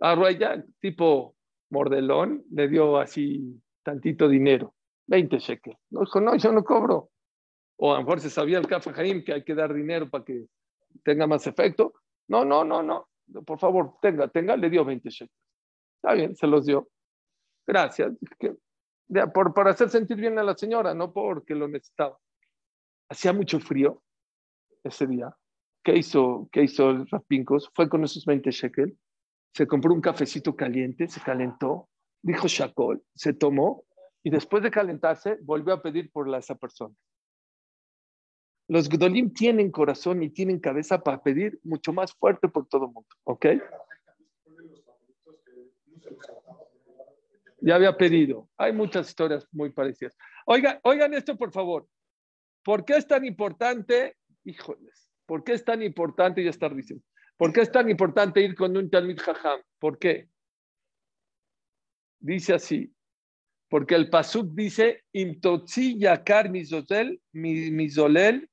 A 0.00 0.14
ella, 0.28 0.64
tipo 0.80 1.34
mordelón, 1.70 2.44
le 2.50 2.68
dio 2.68 2.98
así 2.98 3.60
tantito 3.82 4.28
dinero, 4.28 4.74
20 5.08 5.38
shekels. 5.38 5.76
No 5.90 6.00
dijo, 6.00 6.20
no, 6.20 6.36
yo 6.36 6.52
no 6.52 6.62
cobro. 6.62 7.10
O 7.76 7.92
a 7.92 7.96
lo 7.96 8.04
mejor 8.04 8.20
se 8.20 8.30
sabía 8.30 8.58
el 8.58 8.68
Café 8.68 8.92
Jaim 8.92 9.24
que 9.24 9.32
hay 9.32 9.44
que 9.44 9.54
dar 9.54 9.74
dinero 9.74 10.08
para 10.08 10.24
que 10.24 10.46
tenga 11.02 11.26
más 11.26 11.46
efecto. 11.46 11.94
No, 12.28 12.44
no, 12.44 12.64
no, 12.64 12.82
no. 12.82 13.08
Por 13.44 13.58
favor, 13.58 13.96
tenga, 14.00 14.28
tenga, 14.28 14.56
le 14.56 14.70
dio 14.70 14.84
20 14.84 15.08
shekels. 15.08 15.38
Está 15.96 16.14
bien, 16.14 16.36
se 16.36 16.46
los 16.46 16.66
dio. 16.66 16.88
Gracias. 17.66 18.12
Por, 19.34 19.52
por 19.52 19.68
hacer 19.68 19.90
sentir 19.90 20.16
bien 20.16 20.38
a 20.38 20.42
la 20.42 20.56
señora, 20.56 20.94
no 20.94 21.12
porque 21.12 21.54
lo 21.54 21.68
necesitaba. 21.68 22.18
Hacía 23.08 23.32
mucho 23.32 23.60
frío 23.60 24.02
ese 24.84 25.06
día. 25.06 25.36
¿Qué 25.84 25.96
hizo, 25.96 26.48
qué 26.52 26.62
hizo 26.62 26.90
el 26.90 27.06
Rapincos? 27.08 27.70
Fue 27.74 27.88
con 27.88 28.04
esos 28.04 28.24
20 28.24 28.50
shekels, 28.50 28.94
se 29.52 29.66
compró 29.66 29.92
un 29.92 30.00
cafecito 30.00 30.54
caliente, 30.56 31.08
se 31.08 31.20
calentó, 31.20 31.88
dijo 32.22 32.46
Shakol, 32.46 33.02
se 33.14 33.32
tomó 33.34 33.84
y 34.22 34.30
después 34.30 34.62
de 34.62 34.70
calentarse 34.70 35.38
volvió 35.42 35.74
a 35.74 35.82
pedir 35.82 36.10
por 36.10 36.32
esa 36.34 36.54
persona. 36.54 36.94
Los 38.68 38.88
Gdolim 38.88 39.34
tienen 39.34 39.70
corazón 39.70 40.22
y 40.22 40.30
tienen 40.30 40.60
cabeza 40.60 41.02
para 41.02 41.22
pedir 41.22 41.60
mucho 41.64 41.92
más 41.92 42.14
fuerte 42.14 42.48
por 42.48 42.66
todo 42.68 42.86
el 42.86 42.92
mundo, 42.92 43.08
¿ok? 43.24 43.46
Ya 47.62 47.76
había 47.76 47.96
pedido. 47.96 48.48
Hay 48.56 48.72
muchas 48.72 49.08
historias 49.08 49.46
muy 49.52 49.70
parecidas. 49.70 50.16
Oigan, 50.46 50.80
oigan 50.82 51.14
esto, 51.14 51.36
por 51.36 51.52
favor. 51.52 51.88
¿Por 52.64 52.84
qué 52.84 52.96
es 52.96 53.06
tan 53.06 53.24
importante? 53.24 54.16
Híjoles, 54.44 55.10
¿por 55.26 55.44
qué 55.44 55.52
es 55.52 55.64
tan 55.64 55.82
importante? 55.82 56.42
Ya 56.42 56.50
estar 56.50 56.74
diciendo. 56.74 57.04
¿Por 57.36 57.52
qué 57.52 57.60
es 57.60 57.72
tan 57.72 57.88
importante 57.88 58.40
ir 58.40 58.54
con 58.54 58.76
un 58.76 58.90
Jajam? 58.90 59.60
¿Por 59.78 59.98
qué? 59.98 60.28
Dice 62.20 62.54
así. 62.54 62.92
Porque 63.68 63.94
el 63.94 64.10
Pasuk 64.10 64.52
dice, 64.54 65.04
yakar 65.12 66.50
mizolel, 66.50 67.20
mizolel 67.32 68.50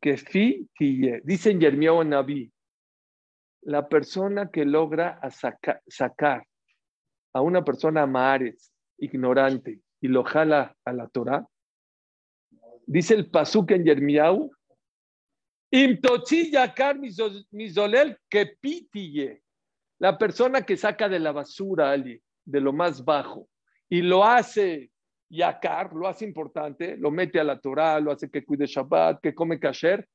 que 0.00 0.16
fi 0.16 0.68
Dice 1.24 1.50
en 1.50 1.60
Yermiao 1.60 2.04
Naví, 2.04 2.52
la 3.62 3.88
persona 3.88 4.50
que 4.50 4.64
logra 4.64 5.20
sacar 5.88 6.46
a 7.32 7.40
una 7.40 7.64
persona 7.64 8.06
mares, 8.06 8.72
ignorante, 8.98 9.80
y 10.00 10.08
lo 10.08 10.24
jala 10.24 10.76
a 10.84 10.92
la 10.92 11.08
Torah, 11.08 11.46
dice 12.86 13.14
el 13.14 13.30
Pasuk 13.30 13.70
en 13.72 13.84
Yermiau, 13.84 14.50
yakar 15.70 16.98
mizolel 17.50 18.18
que 18.28 18.46
pitiye. 18.46 19.42
La 19.98 20.16
persona 20.16 20.62
que 20.62 20.76
saca 20.76 21.08
de 21.08 21.20
la 21.20 21.32
basura, 21.32 21.90
Ali, 21.90 22.20
de 22.44 22.60
lo 22.60 22.72
más 22.72 23.04
bajo, 23.04 23.48
y 23.88 24.02
lo 24.02 24.24
hace 24.24 24.90
yakar, 25.28 25.92
lo 25.92 26.08
hace 26.08 26.24
importante, 26.24 26.96
lo 26.96 27.10
mete 27.10 27.38
a 27.38 27.44
la 27.44 27.60
Torah, 27.60 28.00
lo 28.00 28.10
hace 28.10 28.30
que 28.30 28.44
cuide 28.44 28.66
Shabbat, 28.66 29.20
que 29.20 29.34
come 29.34 29.60
kasher, 29.60 30.08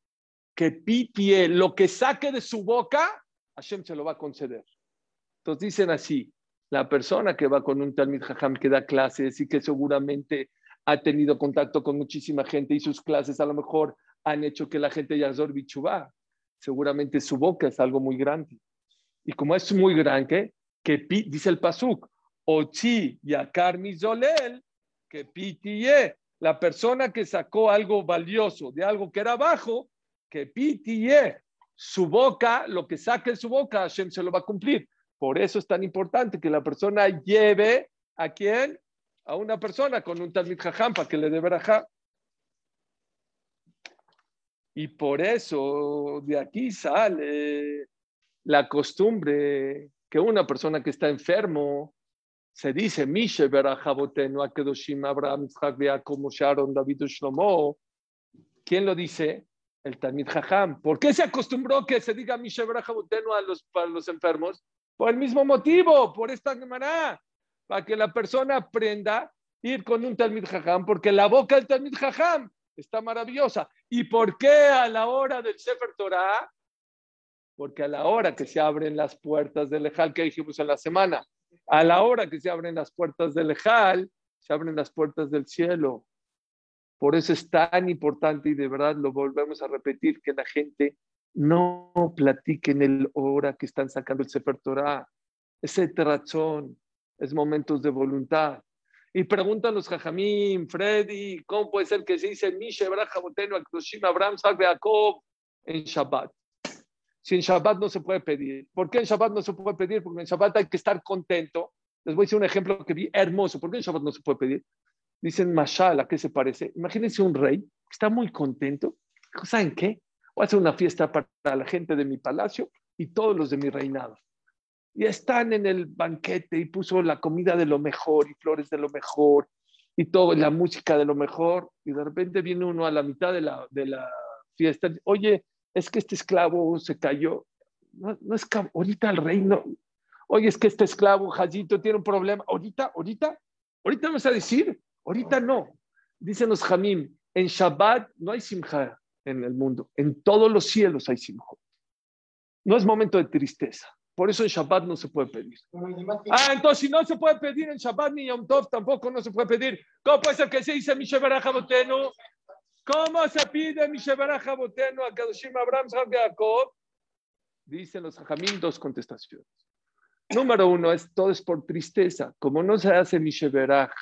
que 0.56 0.72
pitie, 0.72 1.48
lo 1.48 1.76
que 1.76 1.88
saque 1.88 2.32
de 2.32 2.42
su 2.42 2.64
boca, 2.64 3.24
Hashem 3.56 3.86
se 3.86 3.96
lo 3.96 4.04
va 4.04 4.14
a 4.14 4.18
conceder. 4.18 4.66
Entonces 5.40 5.60
dicen 5.68 5.92
así, 5.92 6.34
la 6.70 6.90
persona 6.90 7.36
que 7.36 7.48
va 7.48 7.64
con 7.64 7.82
un 7.82 7.94
Talmid 7.94 8.22
Jajam 8.22 8.56
que 8.56 8.70
da 8.70 8.86
clases 8.86 9.40
y 9.40 9.48
que 9.48 9.62
seguramente 9.62 10.50
ha 10.86 11.02
tenido 11.02 11.38
contacto 11.38 11.84
con 11.84 11.98
muchísima 11.98 12.44
gente 12.44 12.76
y 12.76 12.80
sus 12.80 13.02
clases 13.02 13.40
a 13.40 13.46
lo 13.46 13.54
mejor 13.54 13.96
han 14.24 14.44
hecho 14.44 14.70
que 14.70 14.80
la 14.80 14.90
gente 14.90 15.18
ya 15.18 15.32
bichubá. 15.32 16.12
Seguramente 16.60 17.20
su 17.22 17.38
boca 17.38 17.68
es 17.68 17.80
algo 17.80 18.00
muy 18.00 18.18
grande. 18.18 18.58
Y 19.24 19.34
como 19.34 19.56
es 19.56 19.72
muy 19.74 19.96
grande, 19.96 20.54
que 20.84 20.98
dice 21.08 21.50
el 21.50 21.60
Pasuk, 21.60 22.08
Ochi 22.46 23.20
yakar 23.24 23.78
mizolel, 23.78 24.64
que 25.10 25.26
pitiye, 25.26 26.16
la 26.40 26.60
persona 26.60 27.12
que 27.12 27.26
sacó 27.26 27.72
algo 27.72 28.04
valioso 28.04 28.72
de 28.72 28.84
algo 28.84 29.12
que 29.12 29.20
era 29.20 29.36
bajo, 29.36 29.90
que 30.30 30.46
pitiye, 30.46 31.38
su 31.76 32.08
boca, 32.08 32.66
lo 32.68 32.88
que 32.88 32.98
saque 32.98 33.32
de 33.32 33.36
su 33.36 33.50
boca, 33.50 33.80
Hashem 33.80 34.12
se 34.12 34.24
lo 34.24 34.32
va 34.32 34.40
a 34.40 34.44
cumplir. 34.44 34.88
Por 35.18 35.38
eso 35.38 35.60
es 35.60 35.68
tan 35.68 35.84
importante 35.84 36.40
que 36.40 36.50
la 36.50 36.64
persona 36.64 37.08
lleve 37.08 37.90
a 38.18 38.30
quién? 38.30 38.80
A 39.26 39.36
una 39.36 39.60
persona 39.60 40.02
con 40.02 40.22
un 40.22 40.32
Talmid 40.32 40.60
Jajam 40.60 40.94
para 40.94 41.08
que 41.08 41.18
le 41.18 41.30
dé 41.30 41.40
verajá. 41.40 41.88
Y 44.76 44.90
por 44.90 45.22
eso 45.22 46.22
de 46.24 46.38
aquí 46.38 46.70
sale 46.70 47.88
la 48.44 48.68
costumbre 48.68 49.92
que 50.10 50.20
una 50.20 50.46
persona 50.46 50.84
que 50.84 50.90
está 50.90 51.08
enfermo 51.10 51.96
se 52.54 52.72
dice 52.74 53.06
Mishe 53.06 53.48
Berajabotenu 53.48 54.42
Akedoshim 54.42 55.04
Abraham 55.06 55.48
como 56.04 56.30
Sharon 56.30 56.74
David 56.74 57.04
Shlomo. 57.04 57.78
¿Quién 58.64 58.86
lo 58.86 58.96
dice? 58.96 59.46
El 59.84 59.98
Talmid 59.98 60.28
Jajam. 60.28 60.82
¿Por 60.82 61.00
qué 61.00 61.14
se 61.14 61.24
acostumbró 61.24 61.86
que 61.86 62.02
se 62.02 62.14
diga 62.14 62.38
Mishe 62.38 62.66
Berajabotenu 62.66 63.34
a 63.34 63.42
los, 63.42 63.64
para 63.72 63.88
los 63.88 64.08
enfermos? 64.08 64.64
Por 64.98 65.10
el 65.10 65.18
mismo 65.18 65.44
motivo, 65.44 66.14
por 66.14 66.32
esta 66.32 66.56
Gemara, 66.56 67.22
para 67.68 67.86
que 67.86 67.96
la 67.96 68.12
persona 68.14 68.58
aprenda 68.58 69.18
a 69.20 69.32
ir 69.62 69.84
con 69.84 70.06
un 70.06 70.16
Talmid 70.16 70.46
Jajam, 70.46 70.86
porque 70.86 71.12
la 71.12 71.28
boca 71.28 71.56
del 71.56 71.68
Talmid 71.68 71.96
Jajam 71.96 72.50
está 72.76 73.02
maravillosa. 73.02 73.70
¿Y 73.90 74.06
por 74.06 74.38
qué 74.38 74.48
a 74.48 74.88
la 74.88 75.08
hora 75.08 75.42
del 75.42 75.58
Sefer 75.58 75.94
Torah? 75.98 76.50
Porque 77.56 77.84
a 77.84 77.88
la 77.88 78.06
hora 78.06 78.36
que 78.36 78.46
se 78.46 78.60
abren 78.60 78.96
las 78.96 79.18
puertas 79.18 79.70
del 79.70 79.86
Ejal, 79.86 80.14
que 80.14 80.24
dijimos 80.24 80.60
en 80.60 80.68
la 80.68 80.78
semana, 80.78 81.26
a 81.68 81.84
la 81.84 82.04
hora 82.04 82.30
que 82.30 82.40
se 82.40 82.50
abren 82.50 82.76
las 82.76 82.92
puertas 82.92 83.34
del 83.34 83.52
Ejal, 83.52 84.10
se 84.40 84.54
abren 84.54 84.76
las 84.76 84.92
puertas 84.92 85.32
del 85.32 85.48
cielo. 85.48 86.06
Por 86.98 87.16
eso 87.16 87.34
es 87.34 87.50
tan 87.50 87.90
importante 87.90 88.50
y 88.50 88.54
de 88.54 88.68
verdad 88.68 88.96
lo 88.96 89.12
volvemos 89.12 89.62
a 89.62 89.68
repetir 89.68 90.22
que 90.22 90.34
la 90.34 90.46
gente 90.46 90.98
no 91.36 92.14
platiquen 92.16 92.82
el 92.82 93.10
hora 93.14 93.56
que 93.56 93.66
están 93.66 93.90
sacando 93.90 94.24
el 94.24 94.30
Sefer 94.30 94.58
Torah. 94.58 95.08
Ese 95.62 95.92
razón 95.96 96.78
es 97.18 97.34
momentos 97.34 97.82
de 97.82 97.90
voluntad. 97.90 98.62
Y 99.14 99.24
preguntan 99.24 99.76
los 99.76 99.88
Freddy, 99.88 101.44
¿cómo 101.46 101.72
puede 101.72 101.86
ser 101.86 102.04
que 102.04 102.18
se 102.20 102.30
dice 102.30 102.52
Mishe, 102.52 102.88
Boteno, 103.22 103.56
Akdoshim, 103.56 104.04
Abraham, 104.04 104.36
Jacob 104.38 105.22
en 105.66 105.84
Shabbat? 105.84 106.32
Si 107.22 107.36
en 107.36 107.42
Shabbat 107.42 107.80
no 107.80 107.90
se 107.90 108.02
puede 108.02 108.20
pedir. 108.20 108.68
¿Por 108.74 108.90
qué 108.90 109.00
en 109.00 109.06
Shabbat 109.06 109.32
no 109.32 109.42
se 109.42 109.54
puede 109.54 109.78
pedir? 109.78 110.04
Porque 110.04 110.22
en 110.22 110.28
Shabbat 110.28 110.58
hay 110.58 110.68
que 110.68 110.78
estar 110.78 111.02
contento. 111.02 111.74
Les 112.04 112.14
voy 112.16 112.24
a 112.24 112.26
decir 112.26 112.38
un 112.38 112.44
ejemplo 112.44 112.86
que 112.86 112.94
vi 112.94 113.10
hermoso. 113.12 113.60
¿Por 113.60 113.72
qué 113.72 113.78
en 113.78 113.84
Shabbat 113.84 114.04
no 114.04 114.12
se 114.12 114.22
puede 114.22 114.38
pedir? 114.38 114.66
Dicen 115.22 115.54
Mashal, 115.54 116.00
¿a 116.00 116.08
qué 116.08 116.18
se 116.18 116.30
parece? 116.30 116.72
Imagínense 116.76 117.22
un 117.22 117.34
rey 117.34 117.60
que 117.62 117.92
está 117.92 118.10
muy 118.10 118.32
contento. 118.32 118.98
¿Saben 119.44 119.74
qué? 119.74 120.02
Voy 120.36 120.48
a 120.52 120.58
una 120.58 120.74
fiesta 120.74 121.12
para 121.12 121.28
la 121.44 121.66
gente 121.66 121.96
de 121.96 122.06
mi 122.06 122.18
palacio 122.18 122.70
y 122.98 123.08
todos 123.08 123.36
los 123.36 123.50
de 123.50 123.58
mi 123.58 123.70
reinado. 123.70 124.18
Y 124.94 125.06
están 125.06 125.54
en 125.54 125.66
el 125.66 125.86
banquete 125.86 126.58
y 126.58 126.66
puso 126.66 127.02
la 127.02 127.20
comida 127.20 127.56
de 127.56 127.66
lo 127.66 127.80
mejor 127.80 128.30
y 128.30 128.34
flores 128.36 128.70
de 128.70 128.78
lo 128.78 128.90
mejor 128.90 129.48
y 129.96 130.06
todo, 130.06 130.34
la 130.36 130.50
música 130.50 130.98
de 130.98 131.06
lo 131.06 131.16
mejor. 131.16 131.72
Y 131.86 131.92
de 131.92 132.04
repente 132.04 132.42
viene 132.42 132.66
uno 132.66 132.86
a 132.86 132.92
la 132.92 133.04
mitad 133.04 133.34
de 133.34 133.42
la, 133.42 133.66
de 133.72 133.86
la 133.86 134.10
fiesta, 134.56 134.90
oye, 135.04 135.46
es 135.74 135.90
que 135.90 136.00
este 136.00 136.16
esclavo 136.16 136.78
se 136.80 136.98
cayó. 136.98 137.46
No, 137.94 138.18
no 138.22 138.36
es 138.36 138.46
que 138.46 138.70
ahorita 138.74 139.10
el 139.10 139.18
reino, 139.18 139.64
oye, 140.28 140.48
es 140.48 140.58
que 140.58 140.68
este 140.68 140.84
esclavo, 140.84 141.30
Jayito, 141.30 141.82
tiene 141.82 141.98
un 141.98 142.04
problema. 142.04 142.44
Ahorita, 142.48 142.92
ahorita, 142.96 143.38
ahorita 143.84 144.08
vamos 144.08 144.26
a 144.26 144.32
decir, 144.32 144.80
ahorita 145.06 145.40
no. 145.40 145.78
Dicen 146.20 146.50
los 146.50 146.64
Jamim, 146.64 147.14
en 147.34 147.48
Shabbat 147.48 148.10
no 148.18 148.32
hay 148.32 148.42
simcha 148.42 148.98
en 149.26 149.44
el 149.44 149.54
mundo. 149.54 149.90
En 149.96 150.22
todos 150.22 150.52
los 150.52 150.66
cielos 150.66 151.10
hay 151.10 151.18
simjot. 151.18 151.60
No 152.64 152.78
es 152.78 152.86
momento 152.86 153.18
de 153.18 153.26
tristeza. 153.26 153.88
Por 154.16 154.30
eso 154.30 154.44
en 154.44 154.50
Shabbat 154.50 154.86
no 154.86 154.96
se 154.96 155.10
puede 155.10 155.28
pedir. 155.28 155.60
Ah, 156.32 156.54
entonces 156.54 156.80
si 156.80 156.90
no 156.90 157.04
se 157.04 157.18
puede 157.18 157.38
pedir 157.38 157.70
en 157.70 157.78
Shabbat 157.78 158.14
ni 158.14 158.28
Yom 158.28 158.48
Tov 158.48 158.70
tampoco 158.70 159.12
no 159.12 159.22
se 159.22 159.32
puede 159.32 159.48
pedir. 159.48 159.86
¿Cómo 160.04 160.22
puede 160.22 160.38
ser 160.38 160.50
que 160.50 160.64
se 160.64 160.74
dice 160.74 160.96
Misheberaja 160.96 161.52
Botenu? 161.52 162.12
¿Cómo 162.86 163.28
se 163.28 163.46
pide 163.48 163.88
Misheberaja 163.90 164.56
Botenu 164.56 165.04
a 165.04 165.14
Kadoshim 165.14 165.56
Abraham 165.58 165.88
Jacob? 165.90 166.72
dicen 167.66 168.04
los 168.04 168.18
Jajamín, 168.18 168.60
dos 168.60 168.80
contestaciones. 168.80 169.48
Número 170.34 170.68
uno 170.68 170.92
es 170.92 171.14
todo 171.14 171.32
es 171.32 171.42
por 171.42 171.66
tristeza. 171.66 172.34
Como 172.40 172.64
no 172.64 172.78
se 172.78 172.94
hace 172.94 173.20
Misheberach 173.20 173.94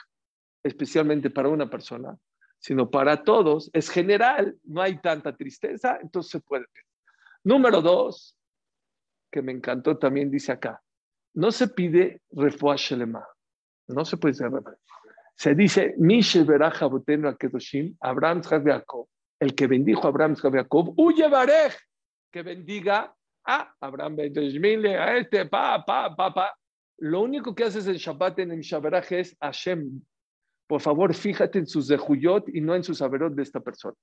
especialmente 0.63 1.29
para 1.29 1.49
una 1.49 1.69
persona, 1.69 2.17
sino 2.63 2.89
para 2.89 3.23
todos, 3.23 3.69
es 3.73 3.89
general, 3.89 4.57
no 4.63 4.81
hay 4.81 4.97
tanta 5.01 5.35
tristeza, 5.35 5.99
entonces 6.01 6.31
se 6.31 6.39
puede. 6.39 6.65
Número 7.43 7.81
dos, 7.81 8.37
que 9.29 9.41
me 9.41 9.51
encantó 9.51 9.97
también, 9.97 10.31
dice 10.31 10.53
acá, 10.53 10.81
no 11.33 11.51
se 11.51 11.67
pide 11.67 12.21
refuah 12.31 12.77
shelema, 12.77 13.27
no 13.89 14.05
se 14.05 14.15
puede 14.15 14.31
decir 14.31 14.49
Se 15.35 15.53
dice, 15.55 15.93
Misheberach 15.97 16.81
abotenu 16.81 17.27
akedoshim, 17.27 17.97
Abraham 17.99 18.41
Jacob, 18.41 19.09
el 19.41 19.53
que 19.53 19.67
bendijo 19.67 20.05
a 20.05 20.11
Abraham 20.11 20.35
Jacob, 20.35 20.93
huye 20.95 21.27
barej, 21.27 21.73
que 22.31 22.43
bendiga 22.43 23.13
a 23.45 23.75
Abraham 23.81 24.15
Ben 24.15 24.85
a 24.85 25.17
este, 25.17 25.45
pa, 25.47 25.83
pa, 25.83 26.15
pa, 26.15 26.33
pa. 26.33 26.57
Lo 26.99 27.23
único 27.23 27.53
que 27.53 27.65
haces 27.65 27.87
en 27.87 27.95
Shabbat 27.95 28.39
en 28.39 28.51
el 28.51 28.61
Shabbat 28.61 29.11
es 29.11 29.35
Hashem. 29.41 30.01
Por 30.67 30.81
favor, 30.81 31.13
fíjate 31.13 31.59
en 31.59 31.67
sus 31.67 31.87
dejuyot 31.87 32.49
y 32.49 32.61
no 32.61 32.75
en 32.75 32.83
sus 32.83 32.99
saberot 32.99 33.33
de 33.33 33.43
esta 33.43 33.59
persona. 33.59 33.95